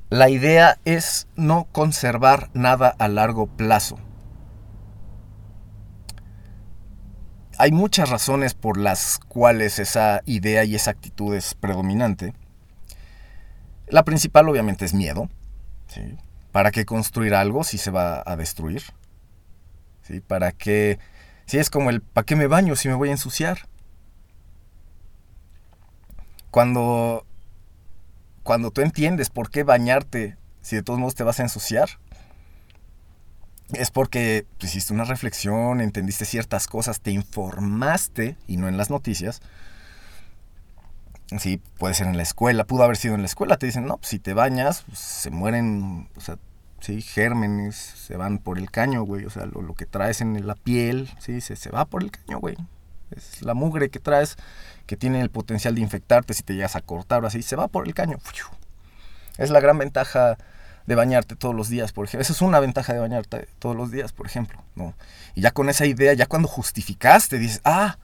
la 0.09 0.29
idea 0.29 0.79
es 0.85 1.27
no 1.35 1.67
conservar 1.73 2.49
nada 2.55 2.95
a 2.99 3.09
largo 3.09 3.49
plazo. 3.49 3.99
Hay 7.59 7.73
muchas 7.73 8.11
razones 8.11 8.55
por 8.55 8.77
las 8.77 9.19
cuales 9.19 9.79
esa 9.79 10.23
idea 10.27 10.65
y 10.65 10.75
esa 10.75 10.91
actitud 10.93 11.35
es 11.35 11.55
predominante. 11.55 12.35
La 13.89 14.05
principal 14.05 14.49
obviamente 14.49 14.85
es 14.85 14.95
miedo. 14.95 15.29
¿sí? 15.89 16.17
¿Para 16.57 16.71
qué 16.71 16.87
construir 16.87 17.35
algo 17.35 17.65
si 17.65 17.77
se 17.77 17.91
va 17.91 18.23
a 18.25 18.35
destruir? 18.35 18.83
¿Sí? 20.01 20.21
¿Para 20.21 20.53
qué? 20.53 20.99
Si 21.45 21.59
es 21.59 21.69
como 21.69 21.91
el 21.91 22.01
¿para 22.01 22.25
qué 22.25 22.35
me 22.35 22.47
baño 22.47 22.77
si 22.77 22.89
me 22.89 22.95
voy 22.95 23.11
a 23.11 23.13
ensuciar? 23.13 23.69
Cuando 26.51 27.27
cuando 28.43 28.71
tú 28.71 28.81
entiendes 28.81 29.29
por 29.29 29.51
qué 29.51 29.65
bañarte 29.65 30.39
si 30.63 30.77
de 30.77 30.83
todos 30.83 30.99
modos 30.99 31.15
te 31.15 31.25
vas 31.25 31.41
a 31.41 31.43
ensuciar, 31.43 31.91
es 33.75 33.91
porque 33.91 34.47
pues, 34.57 34.75
hiciste 34.75 34.95
una 34.95 35.05
reflexión, 35.05 35.83
entendiste 35.83 36.25
ciertas 36.25 36.69
cosas, 36.69 37.03
te 37.03 37.11
informaste, 37.11 38.39
y 38.47 38.57
no 38.57 38.67
en 38.67 38.79
las 38.79 38.89
noticias. 38.89 39.43
Sí, 41.39 41.61
puede 41.79 41.93
ser 41.93 42.07
en 42.07 42.17
la 42.17 42.23
escuela, 42.23 42.65
pudo 42.65 42.85
haber 42.85 42.97
sido 42.97 43.15
en 43.15 43.21
la 43.21 43.27
escuela. 43.27 43.59
Te 43.59 43.67
dicen, 43.67 43.85
no, 43.85 43.99
pues, 43.99 44.09
si 44.09 44.19
te 44.19 44.33
bañas, 44.33 44.85
pues, 44.87 45.01
se 45.01 45.31
mueren, 45.31 46.09
sí, 46.81 47.03
gérmenes, 47.03 47.77
se 47.77 48.17
van 48.17 48.39
por 48.39 48.59
el 48.59 48.71
caño, 48.71 49.03
güey. 49.03 49.25
O 49.25 49.31
sea, 49.31 49.47
lo, 49.47 49.63
lo 49.63 49.75
que 49.75 49.87
traes 49.87 50.21
en 50.21 50.47
la 50.47 50.55
piel, 50.55 51.11
sí, 51.19 51.41
se, 51.41 51.57
se 51.57 51.71
va 51.71 51.85
por 51.85 52.03
el 52.03 52.11
caño, 52.11 52.39
güey. 52.39 52.57
Es 53.11 53.43
la 53.43 53.55
mugre 53.55 53.89
que 53.89 54.01
traes 54.01 54.37
que 54.87 54.97
tiene 54.97 55.21
el 55.21 55.31
potencial 55.31 55.75
de 55.75 55.81
infectarte 55.81 56.35
si 56.35 56.43
te 56.43 56.55
llegas 56.55 56.77
a 56.77 56.81
cortar 56.81 57.25
o 57.25 57.27
así, 57.27 57.43
se 57.43 57.57
va 57.57 57.69
por 57.69 57.87
el 57.87 57.95
caño. 57.95 58.19
Es 59.37 59.51
la 59.51 59.61
gran 59.61 59.79
ventaja 59.79 60.39
de 60.87 60.95
bañarte 60.95 61.35
todos 61.37 61.55
los 61.55 61.69
días, 61.69 61.93
por 61.93 62.07
ejemplo. 62.07 62.23
Esa 62.23 62.33
es 62.33 62.43
una 62.43 62.61
ventaja 62.61 62.93
de 62.93 63.01
bañarte 63.01 63.49
todos 63.59 63.77
los 63.77 63.91
días, 63.91 64.13
por 64.13 64.27
ejemplo. 64.27 64.63
¿no? 64.75 64.95
Y 65.35 65.43
ya 65.43 65.51
con 65.51 65.69
esa 65.69 65.87
idea, 65.87 66.15
ya 66.15 66.27
cuando 66.27 66.49
justificaste, 66.49 67.39
dices, 67.39 67.61
ah, 67.65 67.99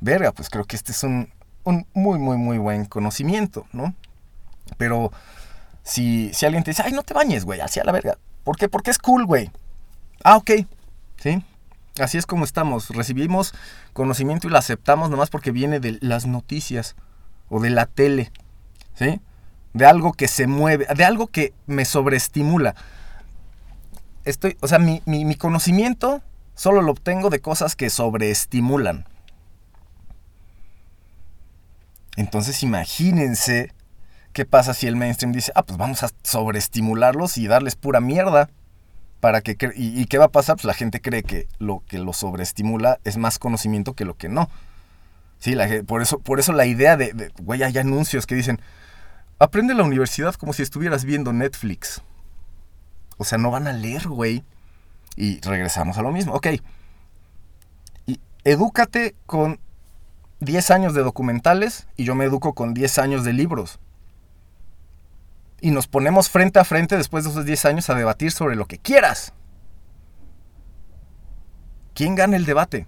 verga, 0.00 0.32
pues 0.32 0.50
creo 0.50 0.64
que 0.64 0.76
este 0.76 0.92
es 0.92 1.02
un, 1.02 1.30
un 1.64 1.86
muy, 1.94 2.18
muy, 2.18 2.36
muy 2.36 2.58
buen 2.58 2.84
conocimiento, 2.84 3.66
¿no? 3.72 3.94
Pero 4.76 5.10
si, 5.88 6.30
si 6.34 6.44
alguien 6.44 6.64
te 6.64 6.72
dice, 6.72 6.82
ay, 6.84 6.92
no 6.92 7.02
te 7.02 7.14
bañes, 7.14 7.46
güey, 7.46 7.62
así 7.62 7.80
a 7.80 7.84
la 7.84 7.92
verga. 7.92 8.18
¿Por 8.44 8.58
qué? 8.58 8.68
Porque 8.68 8.90
es 8.90 8.98
cool, 8.98 9.24
güey. 9.24 9.50
Ah, 10.22 10.36
ok. 10.36 10.50
¿Sí? 11.16 11.42
Así 11.98 12.18
es 12.18 12.26
como 12.26 12.44
estamos. 12.44 12.90
Recibimos 12.90 13.54
conocimiento 13.94 14.46
y 14.46 14.50
lo 14.50 14.58
aceptamos 14.58 15.08
nomás 15.08 15.30
porque 15.30 15.50
viene 15.50 15.80
de 15.80 15.96
las 16.02 16.26
noticias 16.26 16.94
o 17.48 17.58
de 17.60 17.70
la 17.70 17.86
tele. 17.86 18.30
¿Sí? 18.94 19.18
De 19.72 19.86
algo 19.86 20.12
que 20.12 20.28
se 20.28 20.46
mueve, 20.46 20.86
de 20.94 21.04
algo 21.06 21.28
que 21.28 21.54
me 21.66 21.86
sobreestimula. 21.86 22.74
Estoy, 24.26 24.58
o 24.60 24.68
sea, 24.68 24.78
mi, 24.78 25.00
mi, 25.06 25.24
mi 25.24 25.36
conocimiento 25.36 26.20
solo 26.54 26.82
lo 26.82 26.92
obtengo 26.92 27.30
de 27.30 27.40
cosas 27.40 27.76
que 27.76 27.88
sobreestimulan. 27.88 29.06
Entonces 32.16 32.62
imagínense 32.62 33.72
qué 34.38 34.44
pasa 34.44 34.72
si 34.72 34.86
el 34.86 34.94
mainstream 34.94 35.32
dice, 35.32 35.50
ah, 35.56 35.64
pues 35.64 35.76
vamos 35.78 36.04
a 36.04 36.10
sobreestimularlos 36.22 37.38
y 37.38 37.48
darles 37.48 37.74
pura 37.74 38.00
mierda. 38.00 38.48
Para 39.18 39.40
que 39.40 39.56
y, 39.74 40.00
y, 40.00 40.04
qué 40.04 40.16
va 40.16 40.26
a 40.26 40.30
pasar? 40.30 40.54
Pues 40.54 40.64
la 40.64 40.74
gente 40.74 41.00
cree 41.00 41.24
que 41.24 41.48
lo 41.58 41.82
que 41.88 41.98
lo 41.98 42.12
sobreestimula 42.12 43.00
es 43.02 43.16
más 43.16 43.40
conocimiento 43.40 43.94
que 43.94 44.04
lo 44.04 44.16
que 44.16 44.28
no. 44.28 44.48
Sí, 45.40 45.56
la, 45.56 45.82
por, 45.82 46.02
eso, 46.02 46.20
por 46.20 46.38
eso 46.38 46.52
la 46.52 46.66
idea 46.66 46.96
de, 46.96 47.32
güey, 47.42 47.64
hay 47.64 47.76
anuncios 47.78 48.26
que 48.26 48.36
dicen, 48.36 48.60
aprende 49.40 49.74
la 49.74 49.82
universidad 49.82 50.36
como 50.36 50.52
si 50.52 50.62
estuvieras 50.62 51.04
viendo 51.04 51.32
Netflix. 51.32 52.00
O 53.16 53.24
sea, 53.24 53.38
no 53.38 53.50
van 53.50 53.66
a 53.66 53.72
leer, 53.72 54.06
güey. 54.06 54.44
Y 55.16 55.40
regresamos 55.40 55.98
a 55.98 56.02
lo 56.02 56.12
mismo. 56.12 56.32
Ok. 56.32 56.46
Y 58.06 58.20
edúcate 58.44 59.16
con 59.26 59.58
10 60.38 60.70
años 60.70 60.94
de 60.94 61.02
documentales 61.02 61.88
y 61.96 62.04
yo 62.04 62.14
me 62.14 62.24
educo 62.24 62.54
con 62.54 62.72
10 62.72 62.98
años 63.00 63.24
de 63.24 63.32
libros 63.32 63.80
y 65.60 65.70
nos 65.70 65.88
ponemos 65.88 66.28
frente 66.28 66.58
a 66.58 66.64
frente 66.64 66.96
después 66.96 67.24
de 67.24 67.30
esos 67.30 67.44
10 67.44 67.64
años 67.64 67.90
a 67.90 67.94
debatir 67.94 68.30
sobre 68.30 68.56
lo 68.56 68.66
que 68.66 68.78
quieras. 68.78 69.32
¿Quién 71.94 72.14
gana 72.14 72.36
el 72.36 72.44
debate? 72.44 72.86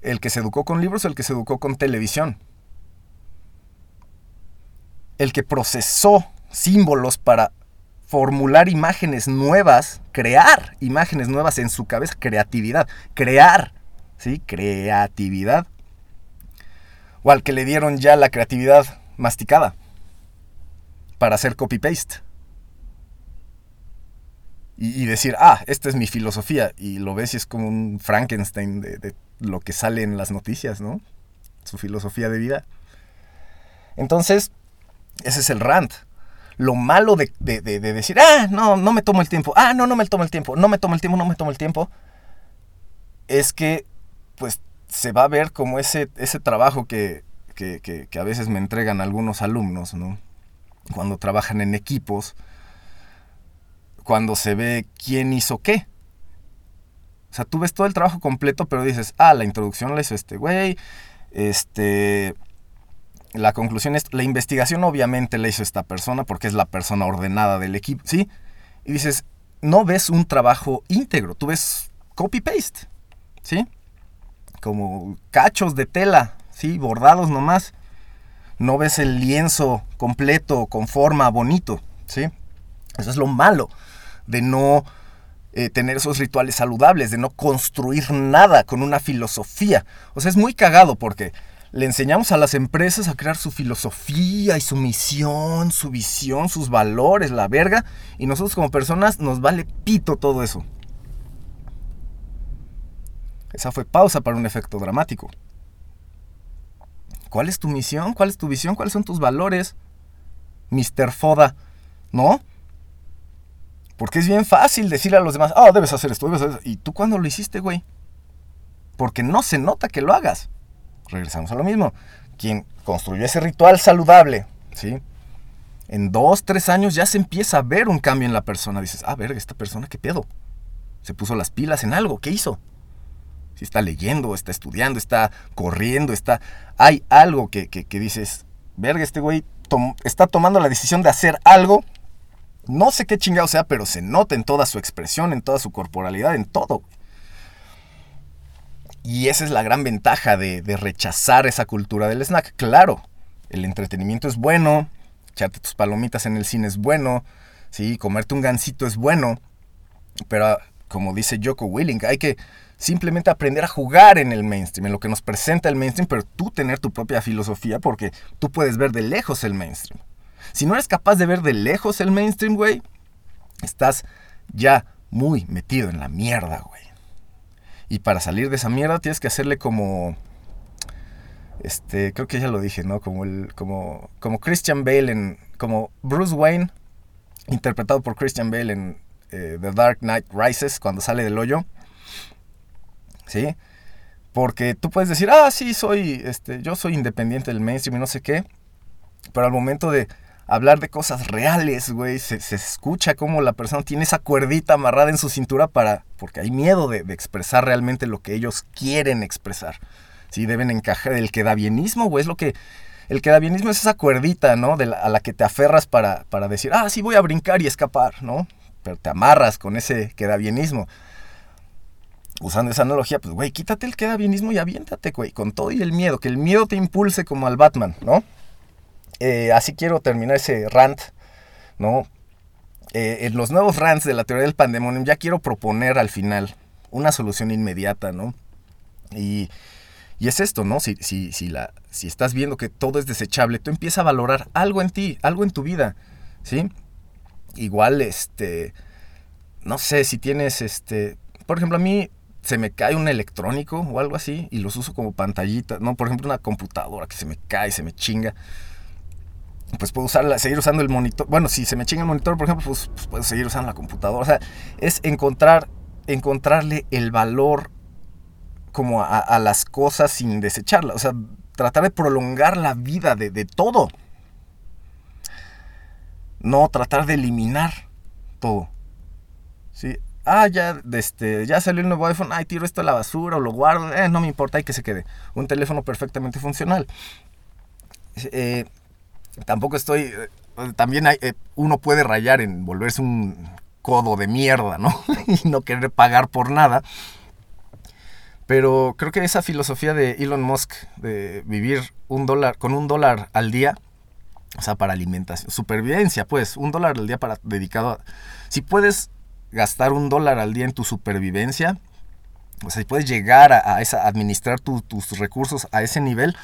¿El 0.00 0.20
que 0.20 0.30
se 0.30 0.40
educó 0.40 0.64
con 0.64 0.80
libros 0.80 1.04
o 1.04 1.08
el 1.08 1.14
que 1.14 1.22
se 1.22 1.32
educó 1.32 1.58
con 1.58 1.76
televisión? 1.76 2.38
El 5.18 5.32
que 5.32 5.42
procesó 5.42 6.24
símbolos 6.50 7.18
para 7.18 7.52
formular 8.06 8.68
imágenes 8.68 9.28
nuevas, 9.28 10.00
crear 10.12 10.76
imágenes 10.80 11.28
nuevas 11.28 11.58
en 11.58 11.68
su 11.68 11.86
cabeza, 11.86 12.14
creatividad, 12.18 12.88
crear, 13.14 13.72
¿sí? 14.16 14.40
Creatividad. 14.46 15.66
O 17.22 17.32
al 17.32 17.42
que 17.42 17.52
le 17.52 17.64
dieron 17.64 17.98
ya 17.98 18.14
la 18.16 18.30
creatividad 18.30 19.00
masticada 19.16 19.74
para 21.18 21.34
hacer 21.34 21.56
copy-paste. 21.56 22.16
Y, 24.78 25.02
y, 25.02 25.06
decir, 25.06 25.34
ah, 25.38 25.62
esta 25.66 25.88
es 25.88 25.94
mi 25.94 26.06
filosofía. 26.06 26.72
Y 26.76 26.98
lo 26.98 27.14
ves 27.14 27.34
y 27.34 27.38
es 27.38 27.46
como 27.46 27.66
un 27.66 27.98
Frankenstein 27.98 28.80
de, 28.80 28.98
de, 28.98 29.14
lo 29.40 29.60
que 29.60 29.72
sale 29.72 30.02
en 30.02 30.16
las 30.16 30.30
noticias, 30.30 30.80
¿no? 30.80 31.00
Su 31.64 31.78
filosofía 31.78 32.28
de 32.28 32.38
vida. 32.38 32.64
Entonces, 33.96 34.52
ese 35.24 35.40
es 35.40 35.50
el 35.50 35.60
rant. 35.60 35.92
Lo 36.58 36.74
malo 36.74 37.16
de, 37.16 37.32
de, 37.38 37.60
de, 37.60 37.80
decir, 37.80 38.18
ah, 38.18 38.48
no, 38.50 38.76
no 38.76 38.92
me 38.92 39.02
tomo 39.02 39.20
el 39.20 39.28
tiempo, 39.28 39.52
ah, 39.56 39.74
no, 39.74 39.86
no 39.86 39.94
me 39.94 40.06
tomo 40.06 40.24
el 40.24 40.30
tiempo, 40.30 40.56
no 40.56 40.68
me 40.68 40.78
tomo 40.78 40.94
el 40.94 41.00
tiempo, 41.00 41.18
no 41.18 41.26
me 41.26 41.34
tomo 41.34 41.50
el 41.50 41.58
tiempo, 41.58 41.90
es 43.28 43.52
que, 43.52 43.84
pues, 44.36 44.60
se 44.88 45.12
va 45.12 45.24
a 45.24 45.28
ver 45.28 45.52
como 45.52 45.78
ese, 45.78 46.08
ese 46.16 46.40
trabajo 46.40 46.86
que, 46.86 47.24
que, 47.56 47.80
que, 48.08 48.18
a 48.18 48.22
veces 48.22 48.48
me 48.48 48.58
entregan 48.58 49.00
algunos 49.00 49.42
alumnos, 49.42 49.94
¿no? 49.94 50.18
Cuando 50.94 51.18
trabajan 51.18 51.60
en 51.60 51.74
equipos, 51.74 52.36
cuando 54.04 54.36
se 54.36 54.54
ve 54.54 54.86
quién 55.02 55.32
hizo 55.32 55.58
qué. 55.58 55.88
O 57.30 57.34
sea, 57.34 57.44
tú 57.44 57.58
ves 57.58 57.74
todo 57.74 57.86
el 57.86 57.94
trabajo 57.94 58.20
completo, 58.20 58.66
pero 58.66 58.84
dices, 58.84 59.14
ah, 59.18 59.34
la 59.34 59.44
introducción 59.44 59.94
la 59.94 60.00
hizo 60.02 60.14
este 60.14 60.36
güey, 60.36 60.78
este... 61.32 62.34
La 63.32 63.52
conclusión 63.52 63.96
es, 63.96 64.04
la 64.12 64.22
investigación 64.22 64.82
obviamente 64.84 65.36
la 65.36 65.48
hizo 65.48 65.62
esta 65.62 65.82
persona 65.82 66.24
porque 66.24 66.46
es 66.46 66.54
la 66.54 66.64
persona 66.64 67.04
ordenada 67.04 67.58
del 67.58 67.74
equipo, 67.74 68.02
¿sí? 68.06 68.30
Y 68.84 68.92
dices, 68.92 69.24
no 69.60 69.84
ves 69.84 70.08
un 70.08 70.24
trabajo 70.24 70.84
íntegro, 70.88 71.34
tú 71.34 71.46
ves 71.48 71.90
copy-paste, 72.14 72.88
¿sí? 73.42 73.66
Como 74.62 75.18
cachos 75.30 75.74
de 75.74 75.84
tela 75.84 76.35
¿sí? 76.56 76.78
Bordados 76.78 77.28
nomás. 77.28 77.74
No 78.58 78.78
ves 78.78 78.98
el 78.98 79.20
lienzo 79.20 79.82
completo, 79.98 80.66
con 80.66 80.88
forma, 80.88 81.28
bonito, 81.28 81.82
¿sí? 82.06 82.30
Eso 82.96 83.10
es 83.10 83.16
lo 83.16 83.26
malo 83.26 83.68
de 84.26 84.40
no 84.40 84.82
eh, 85.52 85.68
tener 85.68 85.98
esos 85.98 86.18
rituales 86.18 86.54
saludables, 86.54 87.10
de 87.10 87.18
no 87.18 87.28
construir 87.28 88.10
nada 88.10 88.64
con 88.64 88.82
una 88.82 88.98
filosofía. 88.98 89.84
O 90.14 90.20
sea, 90.22 90.30
es 90.30 90.38
muy 90.38 90.54
cagado 90.54 90.96
porque 90.96 91.34
le 91.72 91.84
enseñamos 91.84 92.32
a 92.32 92.38
las 92.38 92.54
empresas 92.54 93.08
a 93.08 93.14
crear 93.14 93.36
su 93.36 93.50
filosofía 93.50 94.56
y 94.56 94.62
su 94.62 94.76
misión, 94.76 95.72
su 95.72 95.90
visión, 95.90 96.48
sus 96.48 96.70
valores, 96.70 97.30
la 97.30 97.48
verga, 97.48 97.84
y 98.16 98.26
nosotros 98.26 98.54
como 98.54 98.70
personas 98.70 99.20
nos 99.20 99.42
vale 99.42 99.66
pito 99.84 100.16
todo 100.16 100.42
eso. 100.42 100.64
Esa 103.52 103.72
fue 103.72 103.84
pausa 103.84 104.22
para 104.22 104.38
un 104.38 104.46
efecto 104.46 104.78
dramático. 104.78 105.28
¿Cuál 107.36 107.50
es 107.50 107.58
tu 107.58 107.68
misión? 107.68 108.14
¿Cuál 108.14 108.30
es 108.30 108.38
tu 108.38 108.48
visión? 108.48 108.74
¿Cuáles 108.76 108.94
son 108.94 109.04
tus 109.04 109.18
valores? 109.18 109.76
Mr. 110.70 111.12
Foda, 111.12 111.54
¿no? 112.10 112.40
Porque 113.98 114.20
es 114.20 114.26
bien 114.26 114.46
fácil 114.46 114.88
decirle 114.88 115.18
a 115.18 115.20
los 115.20 115.34
demás, 115.34 115.52
ah, 115.54 115.70
debes 115.70 115.92
hacer 115.92 116.10
esto, 116.10 116.24
debes 116.28 116.40
hacer 116.40 116.56
esto. 116.56 116.66
¿Y 116.66 116.76
tú 116.76 116.94
cuándo 116.94 117.18
lo 117.18 117.26
hiciste, 117.26 117.60
güey? 117.60 117.84
Porque 118.96 119.22
no 119.22 119.42
se 119.42 119.58
nota 119.58 119.88
que 119.88 120.00
lo 120.00 120.14
hagas. 120.14 120.48
Regresamos 121.08 121.52
a 121.52 121.56
lo 121.56 121.62
mismo. 121.62 121.92
Quien 122.38 122.64
construyó 122.84 123.26
ese 123.26 123.40
ritual 123.40 123.78
saludable, 123.78 124.46
¿sí? 124.72 125.02
En 125.88 126.12
dos, 126.12 126.42
tres 126.42 126.70
años 126.70 126.94
ya 126.94 127.04
se 127.04 127.18
empieza 127.18 127.58
a 127.58 127.62
ver 127.62 127.88
un 127.88 127.98
cambio 127.98 128.26
en 128.26 128.32
la 128.32 128.46
persona. 128.46 128.80
Dices, 128.80 129.04
ah, 129.06 129.14
verga, 129.14 129.36
esta 129.36 129.54
persona, 129.54 129.88
¿qué 129.88 129.98
pedo? 129.98 130.24
Se 131.02 131.12
puso 131.12 131.34
las 131.34 131.50
pilas 131.50 131.84
en 131.84 131.92
algo, 131.92 132.16
¿qué 132.16 132.30
hizo? 132.30 132.58
Si 133.56 133.64
está 133.64 133.82
leyendo, 133.82 134.34
está 134.34 134.50
estudiando, 134.50 134.98
está 134.98 135.32
corriendo, 135.54 136.12
está... 136.12 136.40
Hay 136.76 137.02
algo 137.08 137.48
que, 137.48 137.68
que, 137.68 137.98
dices, 137.98 138.44
verga, 138.76 139.02
este 139.02 139.20
güey 139.20 139.44
está 140.04 140.26
tomando 140.26 140.60
la 140.60 140.68
decisión 140.68 141.02
de 141.02 141.08
hacer 141.08 141.40
algo, 141.42 141.82
no 142.66 142.90
sé 142.90 143.06
qué 143.06 143.18
chingado 143.18 143.48
sea, 143.48 143.64
pero 143.64 143.86
se 143.86 144.02
nota 144.02 144.34
en 144.34 144.44
toda 144.44 144.66
su 144.66 144.78
expresión, 144.78 145.32
en 145.32 145.40
toda 145.40 145.58
su 145.58 145.70
corporalidad, 145.72 146.34
en 146.34 146.44
todo. 146.44 146.82
Y 149.02 149.28
esa 149.28 149.44
es 149.44 149.50
la 149.50 149.62
gran 149.62 149.84
ventaja 149.84 150.36
de, 150.36 150.60
de 150.60 150.76
rechazar 150.76 151.46
esa 151.46 151.64
cultura 151.64 152.08
del 152.08 152.22
snack. 152.22 152.54
Claro, 152.56 153.02
el 153.48 153.64
entretenimiento 153.64 154.28
es 154.28 154.36
bueno, 154.36 154.90
echarte 155.32 155.60
tus 155.60 155.74
palomitas 155.74 156.26
en 156.26 156.36
el 156.36 156.44
cine 156.44 156.66
es 156.66 156.76
bueno, 156.76 157.24
sí, 157.70 157.96
comerte 157.96 158.34
un 158.34 158.42
gansito 158.42 158.86
es 158.86 158.96
bueno, 158.96 159.40
pero 160.28 160.58
como 160.88 161.14
dice 161.14 161.40
Joko 161.42 161.66
Willing, 161.66 162.04
hay 162.06 162.18
que 162.18 162.36
simplemente 162.76 163.30
aprender 163.30 163.64
a 163.64 163.68
jugar 163.68 164.18
en 164.18 164.32
el 164.32 164.44
mainstream, 164.44 164.86
en 164.86 164.92
lo 164.92 165.00
que 165.00 165.08
nos 165.08 165.22
presenta 165.22 165.68
el 165.68 165.76
mainstream, 165.76 166.06
pero 166.06 166.22
tú 166.22 166.50
tener 166.50 166.78
tu 166.78 166.90
propia 166.90 167.22
filosofía 167.22 167.78
porque 167.78 168.12
tú 168.38 168.50
puedes 168.50 168.76
ver 168.76 168.92
de 168.92 169.02
lejos 169.02 169.44
el 169.44 169.54
mainstream. 169.54 170.00
Si 170.52 170.66
no 170.66 170.74
eres 170.74 170.88
capaz 170.88 171.16
de 171.16 171.26
ver 171.26 171.42
de 171.42 171.54
lejos 171.54 172.00
el 172.00 172.10
mainstream, 172.10 172.54
güey, 172.54 172.82
estás 173.62 174.04
ya 174.52 174.84
muy 175.10 175.46
metido 175.48 175.90
en 175.90 176.00
la 176.00 176.08
mierda, 176.08 176.62
güey. 176.66 176.82
Y 177.88 178.00
para 178.00 178.20
salir 178.20 178.50
de 178.50 178.56
esa 178.56 178.68
mierda 178.68 178.98
tienes 178.98 179.20
que 179.20 179.28
hacerle 179.28 179.58
como 179.58 180.16
este, 181.60 182.12
creo 182.12 182.26
que 182.26 182.40
ya 182.40 182.48
lo 182.48 182.60
dije, 182.60 182.84
¿no? 182.84 183.00
Como 183.00 183.24
el 183.24 183.52
como 183.54 184.10
como 184.18 184.38
Christian 184.40 184.84
Bale 184.84 185.10
en 185.12 185.38
como 185.56 185.90
Bruce 186.02 186.34
Wayne 186.34 186.70
interpretado 187.48 188.02
por 188.02 188.16
Christian 188.16 188.50
Bale 188.50 188.72
en 188.72 188.98
eh, 189.30 189.58
The 189.60 189.72
Dark 189.72 189.98
Knight 190.00 190.26
Rises, 190.32 190.80
cuando 190.80 191.00
sale 191.00 191.24
del 191.24 191.38
hoyo. 191.38 191.64
¿Sí? 193.26 193.56
Porque 194.32 194.74
tú 194.74 194.90
puedes 194.90 195.08
decir, 195.08 195.30
ah, 195.30 195.50
sí, 195.50 195.74
soy, 195.74 196.22
este, 196.24 196.62
yo 196.62 196.76
soy 196.76 196.94
independiente 196.94 197.50
del 197.50 197.60
mainstream 197.60 197.96
y 197.96 198.00
no 198.00 198.06
sé 198.06 198.20
qué. 198.20 198.44
Pero 199.32 199.46
al 199.46 199.52
momento 199.52 199.90
de 199.90 200.08
hablar 200.46 200.78
de 200.78 200.88
cosas 200.88 201.26
reales, 201.28 201.90
güey, 201.90 202.18
se, 202.18 202.40
se 202.40 202.54
escucha 202.54 203.14
como 203.14 203.40
la 203.40 203.52
persona 203.52 203.82
tiene 203.82 204.04
esa 204.04 204.18
cuerdita 204.18 204.74
amarrada 204.74 205.10
en 205.10 205.18
su 205.18 205.28
cintura 205.28 205.66
para, 205.68 206.04
porque 206.18 206.40
hay 206.40 206.50
miedo 206.50 206.88
de, 206.88 207.02
de 207.02 207.14
expresar 207.14 207.64
realmente 207.64 208.06
lo 208.06 208.20
que 208.20 208.34
ellos 208.34 208.64
quieren 208.74 209.22
expresar. 209.22 209.78
Sí, 210.30 210.46
deben 210.46 210.70
encajar 210.70 211.14
el 211.14 211.30
quedabienismo, 211.30 212.06
güey, 212.06 212.22
es 212.22 212.26
lo 212.26 212.36
que 212.36 212.54
el 213.08 213.22
quedabienismo 213.22 213.70
es 213.70 213.78
esa 213.78 213.94
cuerdita, 213.94 214.56
¿no? 214.56 214.76
De 214.76 214.92
a 214.92 215.08
la 215.08 215.20
que 215.20 215.32
te 215.32 215.44
aferras 215.44 215.86
para, 215.86 216.24
para 216.28 216.48
decir, 216.48 216.72
ah, 216.74 216.90
sí, 216.90 217.02
voy 217.02 217.14
a 217.14 217.20
brincar 217.20 217.62
y 217.62 217.66
escapar, 217.66 218.22
¿no? 218.22 218.48
Pero 218.82 218.96
te 218.96 219.10
amarras 219.10 219.58
con 219.58 219.76
ese 219.76 220.12
quedabienismo. 220.16 220.88
Usando 222.40 222.70
esa 222.70 222.82
analogía, 222.82 223.18
pues, 223.18 223.34
güey, 223.34 223.50
quítate 223.50 223.86
el 223.86 223.96
quedabienismo 223.96 224.52
y 224.52 224.58
aviéntate, 224.58 225.10
güey, 225.10 225.32
con 225.32 225.52
todo 225.52 225.70
y 225.70 225.80
el 225.80 225.92
miedo, 225.92 226.18
que 226.18 226.28
el 226.28 226.36
miedo 226.36 226.66
te 226.66 226.76
impulse 226.76 227.24
como 227.24 227.46
al 227.46 227.56
Batman, 227.56 227.96
¿no? 228.02 228.22
Eh, 229.20 229.52
así 229.52 229.74
quiero 229.74 230.00
terminar 230.00 230.36
ese 230.36 230.68
rant, 230.68 231.00
¿no? 231.78 232.06
Eh, 232.92 233.26
en 233.26 233.36
los 233.36 233.50
nuevos 233.50 233.76
rants 233.76 234.04
de 234.04 234.14
la 234.14 234.24
teoría 234.24 234.44
del 234.44 234.54
pandemonium 234.54 235.04
ya 235.04 235.16
quiero 235.16 235.38
proponer 235.38 235.98
al 235.98 236.08
final 236.08 236.54
una 236.90 237.12
solución 237.12 237.50
inmediata, 237.50 238.12
¿no? 238.12 238.34
Y, 239.12 239.50
y 240.18 240.28
es 240.28 240.40
esto, 240.40 240.64
¿no? 240.64 240.80
Si, 240.80 240.96
si, 240.96 241.32
si, 241.32 241.48
la, 241.48 241.72
si 241.90 242.06
estás 242.06 242.34
viendo 242.34 242.56
que 242.56 242.68
todo 242.68 242.98
es 242.98 243.06
desechable, 243.06 243.58
tú 243.58 243.70
empiezas 243.70 243.98
a 243.98 244.02
valorar 244.02 244.48
algo 244.52 244.82
en 244.82 244.90
ti, 244.90 245.18
algo 245.22 245.42
en 245.42 245.50
tu 245.50 245.62
vida, 245.62 245.96
¿sí? 246.42 246.70
Igual, 247.54 248.02
este, 248.02 248.74
no 249.62 249.78
sé, 249.78 250.04
si 250.04 250.18
tienes, 250.18 250.62
este, 250.62 251.16
por 251.46 251.58
ejemplo, 251.58 251.76
a 251.76 251.80
mí 251.80 252.10
se 252.46 252.58
me 252.58 252.70
cae 252.70 252.94
un 252.94 253.08
electrónico 253.08 253.80
o 253.80 253.98
algo 253.98 254.14
así 254.14 254.46
y 254.52 254.60
los 254.60 254.76
uso 254.76 254.94
como 254.94 255.10
pantallita, 255.10 255.78
¿no? 255.80 255.96
Por 255.96 256.06
ejemplo, 256.06 256.28
una 256.28 256.38
computadora 256.38 257.08
que 257.08 257.16
se 257.16 257.26
me 257.26 257.36
cae, 257.48 257.72
se 257.72 257.82
me 257.82 257.92
chinga. 257.92 258.36
Pues 259.80 259.90
puedo 259.90 260.06
usarla, 260.06 260.38
seguir 260.38 260.56
usando 260.56 260.80
el 260.80 260.88
monitor. 260.88 261.26
Bueno, 261.26 261.48
si 261.48 261.64
se 261.64 261.74
me 261.74 261.84
chinga 261.84 262.02
el 262.02 262.06
monitor, 262.06 262.36
por 262.38 262.46
ejemplo, 262.46 262.64
pues, 262.64 262.88
pues 262.94 263.08
puedo 263.08 263.24
seguir 263.24 263.46
usando 263.46 263.66
la 263.66 263.74
computadora. 263.74 264.22
O 264.22 264.24
sea, 264.24 264.38
es 264.78 265.00
encontrar, 265.02 265.68
encontrarle 266.06 266.86
el 266.92 267.10
valor 267.10 267.72
como 268.70 269.02
a, 269.02 269.18
a 269.18 269.40
las 269.40 269.64
cosas 269.64 270.12
sin 270.12 270.40
desecharlas. 270.40 270.94
O 270.94 270.98
sea, 271.00 271.14
tratar 271.56 271.82
de 271.82 271.90
prolongar 271.90 272.56
la 272.56 272.74
vida 272.74 273.16
de, 273.16 273.30
de 273.30 273.44
todo. 273.44 273.88
No 276.38 276.68
tratar 276.68 277.06
de 277.06 277.14
eliminar 277.14 277.88
todo. 278.38 278.68
¿Sí? 279.72 279.98
Ah, 280.26 280.48
ya, 280.48 280.80
este, 280.92 281.46
ya 281.46 281.60
salió 281.60 281.82
el 281.82 281.88
nuevo 281.88 282.06
iPhone. 282.06 282.30
Ay, 282.32 282.44
tiro 282.44 282.64
esto 282.64 282.80
a 282.80 282.84
la 282.84 282.92
basura 282.92 283.36
o 283.36 283.40
lo 283.40 283.52
guardo. 283.52 283.94
Eh, 283.94 284.08
no 284.08 284.20
me 284.20 284.26
importa, 284.26 284.58
hay 284.58 284.64
que 284.64 284.72
se 284.72 284.82
quede. 284.82 285.06
Un 285.34 285.46
teléfono 285.46 285.82
perfectamente 285.84 286.40
funcional. 286.40 286.88
Eh, 288.16 288.64
tampoco 289.44 289.76
estoy. 289.76 290.00
eh, 290.02 290.72
también 290.74 291.06
hay, 291.06 291.16
eh, 291.20 291.34
uno 291.54 291.78
puede 291.78 292.02
rayar 292.02 292.40
en 292.40 292.66
volverse 292.66 293.02
un 293.02 293.48
codo 293.82 294.16
de 294.16 294.26
mierda, 294.26 294.78
¿no? 294.78 294.90
y 295.28 295.48
no 295.48 295.60
querer 295.60 295.90
pagar 295.90 296.28
por 296.28 296.50
nada. 296.50 296.82
Pero 298.46 298.94
creo 298.98 299.12
que 299.12 299.24
esa 299.24 299.42
filosofía 299.42 299.94
de 299.94 300.12
Elon 300.12 300.42
Musk 300.42 300.72
de 300.96 301.42
vivir 301.46 301.92
un 302.08 302.26
dólar 302.26 302.58
con 302.58 302.74
un 302.74 302.88
dólar 302.88 303.28
al 303.32 303.52
día, 303.52 303.76
o 304.58 304.62
sea, 304.62 304.74
para 304.76 304.92
alimentación, 304.92 305.50
supervivencia, 305.50 306.26
pues, 306.26 306.56
un 306.56 306.72
dólar 306.72 306.96
al 306.98 307.06
día 307.06 307.18
para 307.18 307.38
dedicado 307.42 307.90
a. 307.90 307.98
Si 308.48 308.62
puedes 308.62 309.10
gastar 309.52 309.92
un 309.92 310.08
dólar 310.08 310.38
al 310.38 310.52
día 310.52 310.64
en 310.64 310.72
tu 310.72 310.84
supervivencia, 310.84 311.78
o 312.64 312.70
sea, 312.70 312.82
si 312.82 312.86
puedes 312.86 313.06
llegar 313.06 313.52
a, 313.52 313.76
administrar 313.76 314.60
tu- 314.60 314.82
tus 314.82 315.18
recursos 315.18 315.68
a 315.72 315.82
ese 315.82 316.00
nivel, 316.00 316.36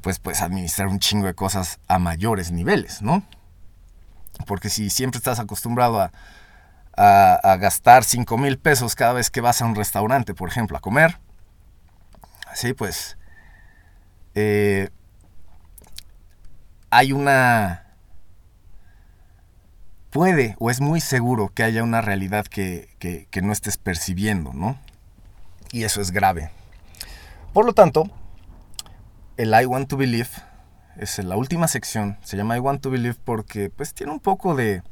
pues 0.00 0.18
puedes 0.18 0.40
administrar 0.42 0.88
un 0.88 1.00
chingo 1.00 1.26
de 1.26 1.34
cosas 1.34 1.80
a 1.88 1.98
mayores 1.98 2.50
niveles, 2.50 3.02
¿no? 3.02 3.22
Porque 4.46 4.70
si 4.70 4.90
siempre 4.90 5.18
estás 5.18 5.38
acostumbrado 5.40 6.00
a, 6.00 6.12
a, 6.96 7.34
a 7.34 7.56
gastar 7.56 8.04
5 8.04 8.38
mil 8.38 8.58
pesos 8.58 8.94
cada 8.94 9.12
vez 9.12 9.30
que 9.30 9.40
vas 9.40 9.60
a 9.60 9.64
un 9.66 9.74
restaurante, 9.74 10.34
por 10.34 10.48
ejemplo, 10.48 10.76
a 10.76 10.80
comer, 10.80 11.18
así 12.50 12.72
pues, 12.72 13.18
eh, 14.34 14.88
hay 16.90 17.12
una... 17.12 17.84
Puede 20.10 20.56
o 20.58 20.70
es 20.70 20.80
muy 20.80 21.00
seguro 21.00 21.50
que 21.54 21.62
haya 21.62 21.82
una 21.82 22.00
realidad 22.00 22.46
que, 22.46 22.88
que- 22.98 23.42
no 23.42 23.52
estés 23.52 23.76
percibiendo, 23.76 24.52
¿no? 24.52 24.78
Y 25.70 25.84
eso 25.84 26.00
es 26.00 26.10
grave. 26.10 26.50
Por 27.52 27.64
lo 27.66 27.72
tanto, 27.74 28.10
el 29.36 29.52
I 29.58 29.66
Want 29.66 29.88
to 29.88 29.96
Believe 29.96 30.28
es 30.96 31.18
la 31.18 31.36
última 31.36 31.68
sección. 31.68 32.18
Se 32.22 32.36
llama 32.36 32.56
I 32.56 32.60
Want 32.60 32.80
to 32.82 32.90
Believe 32.90 33.16
porque 33.22 33.70
pues 33.70 33.94
tiene 33.94 34.12
un 34.12 34.20
poco 34.20 34.54
de 34.54 34.82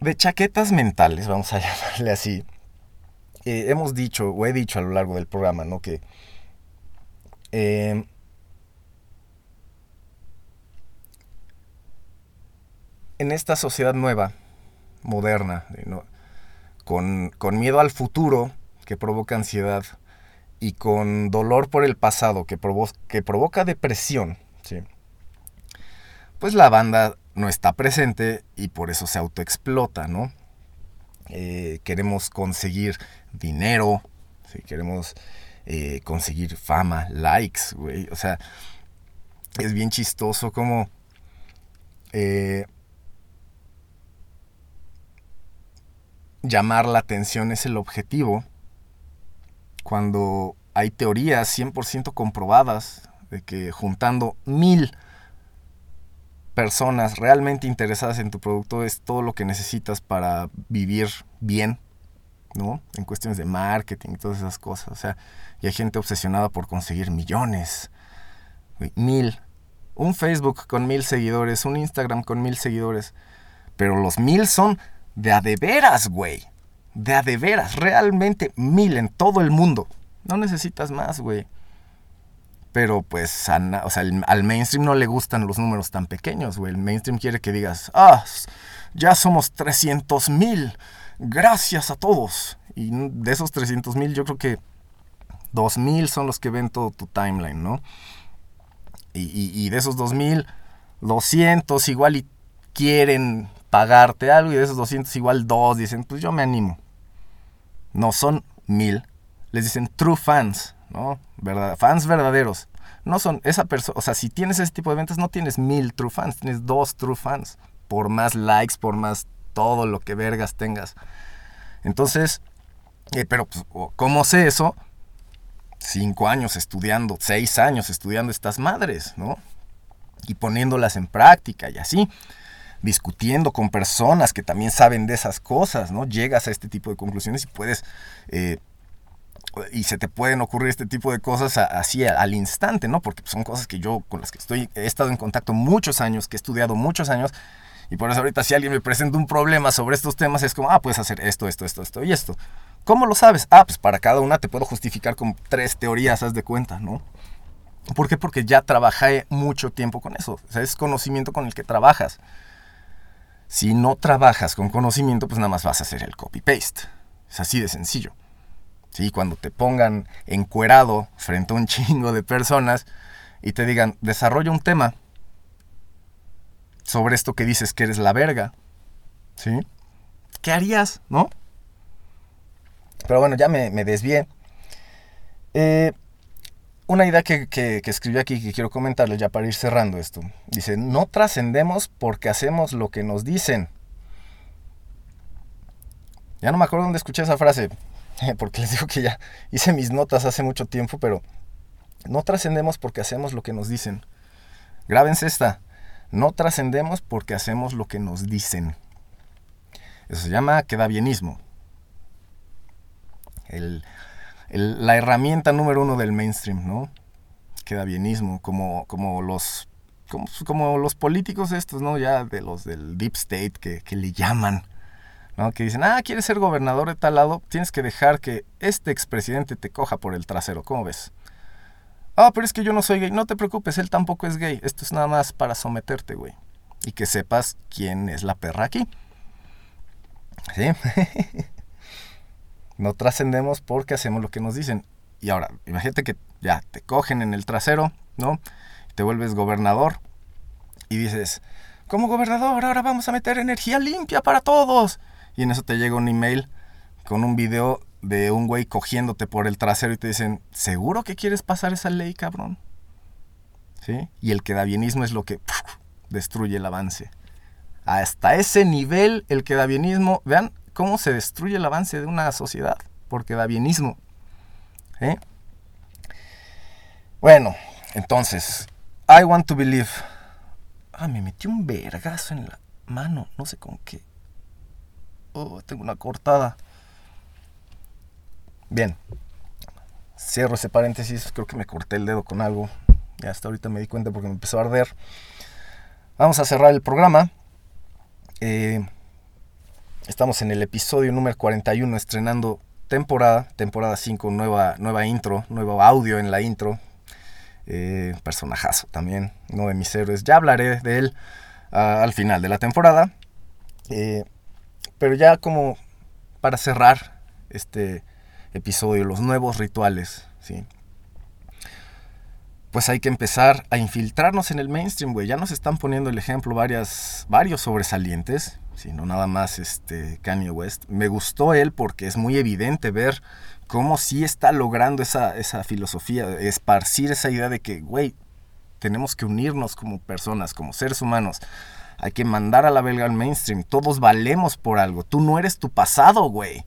de 0.00 0.16
chaquetas 0.16 0.72
mentales, 0.72 1.28
vamos 1.28 1.52
a 1.52 1.58
llamarle 1.60 2.10
así. 2.10 2.44
Eh, 3.44 3.66
hemos 3.68 3.94
dicho 3.94 4.30
o 4.30 4.46
he 4.46 4.52
dicho 4.52 4.78
a 4.78 4.82
lo 4.82 4.90
largo 4.90 5.16
del 5.16 5.26
programa, 5.26 5.64
¿no? 5.64 5.80
Que 5.80 6.00
eh, 7.52 8.04
en 13.22 13.32
esta 13.32 13.56
sociedad 13.56 13.94
nueva, 13.94 14.32
moderna, 15.02 15.64
con, 16.84 17.30
con 17.38 17.58
miedo 17.58 17.80
al 17.80 17.90
futuro 17.90 18.50
que 18.84 18.96
provoca 18.96 19.36
ansiedad 19.36 19.84
y 20.60 20.72
con 20.72 21.30
dolor 21.30 21.70
por 21.70 21.84
el 21.84 21.96
pasado 21.96 22.44
que, 22.44 22.58
provo- 22.60 22.92
que 23.08 23.22
provoca 23.22 23.64
depresión, 23.64 24.38
¿sí? 24.62 24.82
pues 26.38 26.54
la 26.54 26.68
banda 26.68 27.16
no 27.34 27.48
está 27.48 27.72
presente 27.72 28.44
y 28.56 28.68
por 28.68 28.90
eso 28.90 29.06
se 29.06 29.18
autoexplota, 29.18 30.08
¿no? 30.08 30.32
Eh, 31.28 31.78
queremos 31.84 32.28
conseguir 32.28 32.98
dinero, 33.32 34.02
¿sí? 34.52 34.60
queremos 34.66 35.14
eh, 35.64 36.00
conseguir 36.02 36.56
fama, 36.56 37.06
likes, 37.10 37.74
güey. 37.74 38.08
O 38.10 38.16
sea, 38.16 38.38
es 39.58 39.72
bien 39.72 39.90
chistoso 39.90 40.52
como... 40.52 40.90
eh, 42.12 42.66
llamar 46.42 46.86
la 46.86 46.98
atención 46.98 47.52
es 47.52 47.66
el 47.66 47.76
objetivo 47.76 48.44
cuando 49.82 50.56
hay 50.74 50.90
teorías 50.90 51.56
100% 51.58 52.14
comprobadas 52.14 53.08
de 53.30 53.42
que 53.42 53.72
juntando 53.72 54.36
mil 54.44 54.96
personas 56.54 57.16
realmente 57.16 57.66
interesadas 57.66 58.18
en 58.18 58.30
tu 58.30 58.40
producto 58.40 58.84
es 58.84 59.00
todo 59.00 59.22
lo 59.22 59.32
que 59.32 59.44
necesitas 59.44 60.00
para 60.00 60.50
vivir 60.68 61.08
bien, 61.40 61.78
¿no? 62.54 62.82
En 62.96 63.04
cuestiones 63.04 63.38
de 63.38 63.44
marketing 63.44 64.10
y 64.10 64.16
todas 64.16 64.38
esas 64.38 64.58
cosas. 64.58 64.88
O 64.88 64.94
sea, 64.94 65.16
y 65.60 65.66
hay 65.66 65.72
gente 65.72 65.98
obsesionada 65.98 66.50
por 66.50 66.66
conseguir 66.66 67.10
millones, 67.10 67.90
mil. 68.94 69.40
Un 69.94 70.14
Facebook 70.14 70.66
con 70.66 70.86
mil 70.86 71.04
seguidores, 71.04 71.64
un 71.64 71.76
Instagram 71.76 72.22
con 72.22 72.42
mil 72.42 72.56
seguidores. 72.56 73.14
Pero 73.76 73.96
los 73.96 74.18
mil 74.18 74.46
son 74.46 74.78
de 75.14 75.32
a 75.32 75.40
de 75.40 75.56
veras, 75.56 76.08
güey. 76.08 76.44
De 76.94 77.14
a 77.14 77.22
de 77.22 77.36
veras, 77.36 77.76
realmente 77.76 78.52
mil 78.56 78.96
en 78.96 79.08
todo 79.08 79.40
el 79.40 79.50
mundo. 79.50 79.86
No 80.24 80.36
necesitas 80.36 80.90
más, 80.90 81.20
güey. 81.20 81.46
Pero 82.72 83.02
pues 83.02 83.48
o 83.48 83.90
sea, 83.90 84.02
al 84.26 84.44
mainstream 84.44 84.84
no 84.84 84.94
le 84.94 85.06
gustan 85.06 85.46
los 85.46 85.58
números 85.58 85.90
tan 85.90 86.06
pequeños, 86.06 86.58
güey. 86.58 86.72
El 86.72 86.78
mainstream 86.78 87.18
quiere 87.18 87.40
que 87.40 87.52
digas, 87.52 87.90
ah, 87.94 88.24
ya 88.94 89.14
somos 89.14 89.52
300 89.52 90.30
mil. 90.30 90.76
Gracias 91.18 91.90
a 91.90 91.96
todos. 91.96 92.58
Y 92.74 92.90
de 92.90 93.32
esos 93.32 93.52
300 93.52 93.96
mil 93.96 94.14
yo 94.14 94.24
creo 94.24 94.38
que 94.38 94.58
2 95.52 95.78
mil 95.78 96.08
son 96.08 96.26
los 96.26 96.38
que 96.38 96.48
ven 96.48 96.70
todo 96.70 96.90
tu 96.90 97.06
timeline, 97.06 97.62
¿no? 97.62 97.82
Y 99.14 99.68
de 99.68 99.76
esos 99.76 99.96
2 99.96 100.14
mil, 100.14 100.46
200 101.02 101.86
igual 101.88 102.16
y 102.16 102.26
quieren 102.72 103.50
pagarte 103.72 104.30
algo 104.30 104.52
y 104.52 104.56
de 104.56 104.64
esos 104.64 104.76
200 104.76 105.16
igual 105.16 105.46
dos 105.46 105.78
dicen, 105.78 106.04
pues 106.04 106.20
yo 106.20 106.30
me 106.30 106.42
animo. 106.42 106.76
No 107.94 108.12
son 108.12 108.44
mil, 108.66 109.08
les 109.50 109.64
dicen 109.64 109.90
true 109.96 110.14
fans, 110.14 110.76
¿no? 110.90 111.18
¿Verdad? 111.38 111.78
Fans 111.78 112.06
verdaderos. 112.06 112.68
No 113.06 113.18
son 113.18 113.40
esa 113.44 113.64
persona, 113.64 113.98
o 113.98 114.02
sea, 114.02 114.12
si 114.12 114.28
tienes 114.28 114.58
ese 114.58 114.72
tipo 114.72 114.90
de 114.90 114.96
ventas 114.96 115.16
no 115.16 115.30
tienes 115.30 115.58
mil 115.58 115.94
true 115.94 116.10
fans, 116.10 116.36
tienes 116.36 116.66
dos 116.66 116.96
true 116.96 117.16
fans. 117.16 117.56
Por 117.88 118.10
más 118.10 118.34
likes, 118.34 118.74
por 118.78 118.94
más 118.94 119.26
todo 119.54 119.86
lo 119.86 120.00
que 120.00 120.14
vergas 120.14 120.54
tengas. 120.54 120.94
Entonces, 121.82 122.42
eh, 123.12 123.24
pero 123.24 123.46
pues, 123.46 123.64
¿cómo 123.96 124.24
sé 124.24 124.48
eso? 124.48 124.76
Cinco 125.78 126.28
años 126.28 126.56
estudiando, 126.56 127.16
seis 127.20 127.58
años 127.58 127.88
estudiando 127.88 128.30
estas 128.30 128.58
madres, 128.58 129.14
¿no? 129.16 129.38
Y 130.28 130.34
poniéndolas 130.34 130.96
en 130.96 131.06
práctica 131.06 131.70
y 131.70 131.78
así. 131.78 132.10
Discutiendo 132.82 133.52
con 133.52 133.70
personas 133.70 134.32
que 134.32 134.42
también 134.42 134.70
saben 134.70 135.06
de 135.06 135.14
esas 135.14 135.40
cosas, 135.40 135.90
¿no? 135.90 136.04
Llegas 136.04 136.48
a 136.48 136.50
este 136.50 136.68
tipo 136.68 136.90
de 136.90 136.96
conclusiones 136.96 137.44
y 137.44 137.46
puedes... 137.46 137.84
eh, 138.28 138.58
y 139.70 139.84
se 139.84 139.98
te 139.98 140.08
pueden 140.08 140.40
ocurrir 140.40 140.70
este 140.70 140.86
tipo 140.86 141.12
de 141.12 141.18
cosas 141.18 141.58
así 141.58 142.06
al 142.06 142.32
instante, 142.32 142.88
¿no? 142.88 143.02
Porque 143.02 143.22
son 143.26 143.44
cosas 143.44 143.66
que 143.66 143.80
yo 143.80 144.02
con 144.08 144.20
las 144.20 144.30
que 144.30 144.38
estoy 144.38 144.70
he 144.74 144.86
estado 144.86 145.10
en 145.10 145.18
contacto 145.18 145.52
muchos 145.52 146.00
años, 146.00 146.26
que 146.26 146.36
he 146.36 146.38
estudiado 146.38 146.74
muchos 146.74 147.10
años 147.10 147.32
y 147.90 147.98
por 147.98 148.10
eso 148.10 148.20
ahorita 148.20 148.42
si 148.42 148.54
alguien 148.54 148.72
me 148.72 148.80
presenta 148.80 149.18
un 149.18 149.26
problema 149.26 149.70
sobre 149.70 149.94
estos 149.94 150.16
temas 150.16 150.42
es 150.42 150.54
como, 150.54 150.70
ah, 150.70 150.80
puedes 150.80 150.98
hacer 150.98 151.20
esto, 151.20 151.48
esto, 151.48 151.66
esto, 151.66 151.82
esto 151.82 152.02
y 152.02 152.12
esto. 152.12 152.36
¿Cómo 152.84 153.04
lo 153.04 153.14
sabes? 153.14 153.46
Ah, 153.50 153.66
pues 153.66 153.76
para 153.76 153.98
cada 153.98 154.20
una 154.20 154.38
te 154.38 154.48
puedo 154.48 154.64
justificar 154.64 155.14
con 155.14 155.36
tres 155.50 155.76
teorías, 155.76 156.22
haz 156.22 156.32
de 156.32 156.42
cuenta, 156.42 156.80
¿no? 156.80 157.02
¿Por 157.94 158.08
qué? 158.08 158.16
Porque 158.16 158.46
ya 158.46 158.62
trabajé 158.62 159.26
mucho 159.28 159.70
tiempo 159.70 160.00
con 160.00 160.16
eso. 160.16 160.40
O 160.48 160.52
sea, 160.52 160.62
es 160.62 160.74
conocimiento 160.74 161.32
con 161.32 161.44
el 161.44 161.52
que 161.52 161.64
trabajas. 161.64 162.18
Si 163.52 163.74
no 163.74 163.96
trabajas 163.96 164.54
con 164.54 164.70
conocimiento, 164.70 165.28
pues 165.28 165.38
nada 165.38 165.50
más 165.50 165.62
vas 165.62 165.78
a 165.78 165.84
hacer 165.84 166.02
el 166.04 166.16
copy-paste. 166.16 166.84
Es 167.28 167.38
así 167.38 167.60
de 167.60 167.68
sencillo. 167.68 168.14
¿sí? 168.88 169.10
Cuando 169.10 169.36
te 169.36 169.50
pongan 169.50 170.08
encuerado 170.24 171.08
frente 171.18 171.52
a 171.52 171.58
un 171.58 171.66
chingo 171.66 172.14
de 172.14 172.22
personas 172.22 172.86
y 173.42 173.52
te 173.52 173.66
digan, 173.66 173.98
desarrolla 174.00 174.50
un 174.50 174.60
tema 174.60 174.94
sobre 176.82 177.14
esto 177.14 177.34
que 177.34 177.44
dices 177.44 177.74
que 177.74 177.84
eres 177.84 177.98
la 177.98 178.14
verga, 178.14 178.54
¿sí? 179.34 179.60
¿Qué 180.40 180.50
harías, 180.50 181.02
no? 181.10 181.28
Pero 183.06 183.20
bueno, 183.20 183.36
ya 183.36 183.48
me, 183.48 183.70
desvié. 183.84 184.28
Eh, 185.52 185.92
una 186.86 187.06
idea 187.06 187.22
que, 187.22 187.46
que, 187.48 187.80
escribí 187.84 188.18
aquí 188.18 188.42
que 188.42 188.52
quiero 188.52 188.70
comentarles 188.70 189.18
ya 189.18 189.28
para 189.28 189.46
ir 189.46 189.54
cerrando 189.54 189.98
esto. 189.98 190.20
Dice, 190.48 190.76
no 190.76 191.06
trascendemos 191.06 191.88
porque 191.88 192.28
hacemos 192.28 192.72
lo 192.72 192.90
que 192.90 193.02
nos 193.02 193.24
dicen. 193.24 193.68
Ya 196.40 196.50
no 196.50 196.58
me 196.58 196.64
acuerdo 196.64 196.84
dónde 196.84 196.98
escuché 196.98 197.22
esa 197.22 197.38
frase, 197.38 197.70
porque 198.38 198.60
les 198.60 198.72
digo 198.72 198.86
que 198.86 199.02
ya 199.02 199.18
hice 199.50 199.72
mis 199.72 199.90
notas 199.90 200.24
hace 200.24 200.42
mucho 200.42 200.66
tiempo, 200.66 200.98
pero 200.98 201.22
no 202.06 202.22
trascendemos 202.22 202.78
porque 202.78 203.00
hacemos 203.00 203.32
lo 203.32 203.42
que 203.42 203.52
nos 203.52 203.68
dicen. 203.68 204.04
Grábense 204.88 205.26
esta. 205.26 205.60
No 206.10 206.32
trascendemos 206.32 207.00
porque 207.00 207.34
hacemos 207.34 207.72
lo 207.72 207.86
que 207.86 207.98
nos 207.98 208.24
dicen. 208.24 208.76
Eso 210.08 210.22
se 210.22 210.28
llama 210.28 210.62
quedabienismo. 210.64 211.40
El, 213.48 213.84
la 214.52 214.96
herramienta 214.96 215.52
número 215.52 215.82
uno 215.82 215.96
del 215.96 216.12
mainstream, 216.12 216.66
¿no? 216.66 216.90
Quedabienismo, 217.64 218.40
como, 218.40 218.86
como 218.86 219.22
los 219.22 219.68
como, 220.08 220.26
como 220.44 220.78
los 220.78 220.94
políticos 220.94 221.52
estos, 221.52 221.80
¿no? 221.80 221.96
Ya 221.96 222.24
de 222.24 222.42
los 222.42 222.64
del 222.64 222.98
deep 222.98 223.14
state 223.14 223.52
que, 223.52 223.80
que 223.80 223.96
le 223.96 224.12
llaman. 224.12 224.64
¿no? 225.36 225.52
Que 225.52 225.64
dicen, 225.64 225.82
ah, 225.82 226.00
quieres 226.04 226.24
ser 226.24 226.38
gobernador 226.38 226.88
de 226.88 226.94
tal 226.94 227.14
lado, 227.14 227.42
tienes 227.48 227.72
que 227.72 227.82
dejar 227.82 228.20
que 228.20 228.44
este 228.60 228.90
expresidente 228.90 229.56
te 229.56 229.70
coja 229.70 229.96
por 229.96 230.14
el 230.14 230.26
trasero, 230.26 230.62
¿cómo 230.62 230.84
ves? 230.84 231.12
Ah, 232.16 232.30
pero 232.34 232.44
es 232.44 232.52
que 232.52 232.64
yo 232.64 232.72
no 232.72 232.82
soy 232.82 233.00
gay, 233.00 233.10
no 233.10 233.24
te 233.24 233.36
preocupes, 233.36 233.78
él 233.78 233.88
tampoco 233.88 234.26
es 234.26 234.36
gay, 234.36 234.60
esto 234.62 234.84
es 234.84 234.92
nada 234.92 235.06
más 235.06 235.32
para 235.32 235.54
someterte, 235.54 236.14
güey. 236.14 236.34
Y 236.84 236.92
que 236.92 237.06
sepas 237.06 237.56
quién 237.70 238.08
es 238.08 238.22
la 238.22 238.34
perra 238.34 238.64
aquí. 238.64 238.86
¿Sí? 240.54 240.64
no 242.78 242.94
trascendemos 242.94 243.60
porque 243.60 243.94
hacemos 243.94 244.22
lo 244.22 244.30
que 244.30 244.40
nos 244.40 244.54
dicen. 244.54 244.86
Y 245.20 245.30
ahora, 245.30 245.50
imagínate 245.66 246.02
que 246.02 246.16
ya 246.40 246.62
te 246.70 246.80
cogen 246.80 247.22
en 247.22 247.34
el 247.34 247.46
trasero, 247.46 247.92
¿no? 248.16 248.40
Te 248.94 249.02
vuelves 249.02 249.34
gobernador 249.34 250.00
y 250.88 250.96
dices, 250.96 251.42
como 251.86 252.08
gobernador, 252.08 252.64
ahora 252.64 252.82
vamos 252.82 253.08
a 253.08 253.12
meter 253.12 253.38
energía 253.38 253.78
limpia 253.78 254.22
para 254.22 254.40
todos. 254.40 255.00
Y 255.36 255.42
en 255.42 255.50
eso 255.50 255.62
te 255.62 255.76
llega 255.76 255.94
un 255.94 256.08
email 256.08 256.48
con 257.04 257.24
un 257.24 257.36
video 257.36 257.80
de 258.02 258.30
un 258.30 258.46
güey 258.46 258.66
cogiéndote 258.66 259.26
por 259.26 259.46
el 259.46 259.58
trasero 259.58 259.92
y 259.92 259.96
te 259.96 260.08
dicen, 260.08 260.42
¿seguro 260.50 261.04
que 261.04 261.16
quieres 261.16 261.42
pasar 261.42 261.72
esa 261.72 261.90
ley, 261.90 262.14
cabrón? 262.14 262.58
¿Sí? 263.80 264.08
Y 264.20 264.32
el 264.32 264.42
quedabienismo 264.42 265.04
es 265.04 265.12
lo 265.12 265.24
que 265.24 265.40
destruye 266.10 266.56
el 266.56 266.66
avance. 266.66 267.10
Hasta 267.84 268.34
ese 268.36 268.64
nivel, 268.64 269.24
el 269.28 269.44
quedabienismo, 269.44 270.22
vean 270.24 270.52
cómo 270.72 270.98
se 270.98 271.12
destruye 271.12 271.56
el 271.56 271.64
avance 271.64 272.00
de 272.00 272.06
una 272.06 272.30
sociedad 272.32 272.76
por 273.08 273.24
quedabienismo. 273.24 273.98
¿Sí? 274.98 275.16
Bueno, 277.20 277.54
entonces, 277.94 278.66
I 279.08 279.24
want 279.24 279.46
to 279.46 279.56
believe. 279.56 279.88
Ah, 280.92 281.08
me 281.08 281.22
metí 281.22 281.46
un 281.46 281.66
vergazo 281.66 282.34
en 282.34 282.46
la 282.46 282.58
mano, 282.86 283.28
no 283.38 283.46
sé 283.46 283.56
con 283.56 283.78
qué. 283.78 284.02
Oh, 285.32 285.62
tengo 285.62 285.82
una 285.82 285.96
cortada. 285.96 286.56
Bien. 288.68 288.96
Cierro 290.18 290.54
ese 290.54 290.68
paréntesis. 290.68 291.30
Creo 291.32 291.46
que 291.46 291.56
me 291.56 291.66
corté 291.66 291.96
el 291.96 292.06
dedo 292.06 292.22
con 292.22 292.40
algo. 292.40 292.68
Ya 293.18 293.30
hasta 293.30 293.48
ahorita 293.48 293.68
me 293.68 293.80
di 293.80 293.86
cuenta 293.86 294.10
porque 294.10 294.28
me 294.28 294.34
empezó 294.34 294.58
a 294.58 294.62
arder. 294.62 294.94
Vamos 296.18 296.38
a 296.38 296.44
cerrar 296.44 296.70
el 296.70 296.82
programa. 296.82 297.30
Eh, 298.40 298.86
estamos 300.12 300.42
en 300.42 300.50
el 300.50 300.60
episodio 300.60 301.10
número 301.10 301.38
41 301.38 301.96
estrenando 301.96 302.60
temporada. 302.86 303.48
Temporada 303.56 303.96
5, 303.96 304.30
nueva, 304.30 304.74
nueva 304.78 305.06
intro, 305.06 305.46
nuevo 305.48 305.82
audio 305.82 306.18
en 306.18 306.30
la 306.30 306.42
intro. 306.42 306.78
Eh, 307.66 308.14
personajazo 308.22 308.88
también, 308.90 309.32
uno 309.48 309.68
de 309.68 309.74
mis 309.74 309.94
héroes. 309.94 310.22
Ya 310.22 310.36
hablaré 310.36 310.80
de 310.80 310.98
él 310.98 311.14
ah, 311.70 312.02
al 312.02 312.12
final 312.12 312.42
de 312.42 312.50
la 312.50 312.58
temporada. 312.58 313.14
Eh, 313.88 314.24
pero 314.98 315.14
ya 315.14 315.38
como 315.38 315.78
para 316.42 316.58
cerrar 316.58 317.18
este 317.48 318.04
episodio, 318.52 319.04
los 319.04 319.20
nuevos 319.20 319.56
rituales, 319.56 320.28
¿sí? 320.40 320.66
Pues 322.72 322.88
hay 322.88 323.00
que 323.00 323.10
empezar 323.10 323.66
a 323.68 323.76
infiltrarnos 323.76 324.50
en 324.50 324.58
el 324.58 324.70
mainstream, 324.70 325.12
güey. 325.12 325.26
Ya 325.26 325.36
nos 325.36 325.50
están 325.50 325.76
poniendo 325.76 326.08
el 326.08 326.16
ejemplo 326.16 326.54
varias, 326.54 327.26
varios 327.28 327.60
sobresalientes, 327.60 328.58
¿sí? 328.74 328.94
no 328.94 329.04
nada 329.04 329.26
más 329.26 329.58
este 329.58 330.18
Kanye 330.22 330.50
West. 330.50 330.86
Me 330.88 331.08
gustó 331.08 331.52
él 331.52 331.72
porque 331.72 332.06
es 332.06 332.16
muy 332.16 332.38
evidente 332.38 332.90
ver 332.90 333.22
cómo 333.66 333.98
sí 333.98 334.24
está 334.24 334.52
logrando 334.52 335.02
esa, 335.02 335.36
esa 335.36 335.64
filosofía, 335.64 336.30
esparcir 336.40 337.12
esa 337.12 337.30
idea 337.30 337.50
de 337.50 337.60
que, 337.60 337.82
güey, 337.82 338.14
tenemos 338.78 339.16
que 339.16 339.26
unirnos 339.26 339.76
como 339.76 340.00
personas, 340.00 340.54
como 340.54 340.72
seres 340.72 341.02
humanos. 341.02 341.40
Hay 341.98 342.12
que 342.12 342.24
mandar 342.24 342.64
a 342.64 342.70
la 342.70 342.80
belga 342.80 343.04
al 343.04 343.12
mainstream. 343.12 343.64
Todos 343.64 344.00
valemos 344.00 344.56
por 344.56 344.78
algo. 344.78 345.04
Tú 345.04 345.20
no 345.20 345.38
eres 345.38 345.58
tu 345.58 345.68
pasado, 345.68 346.22
güey. 346.30 346.64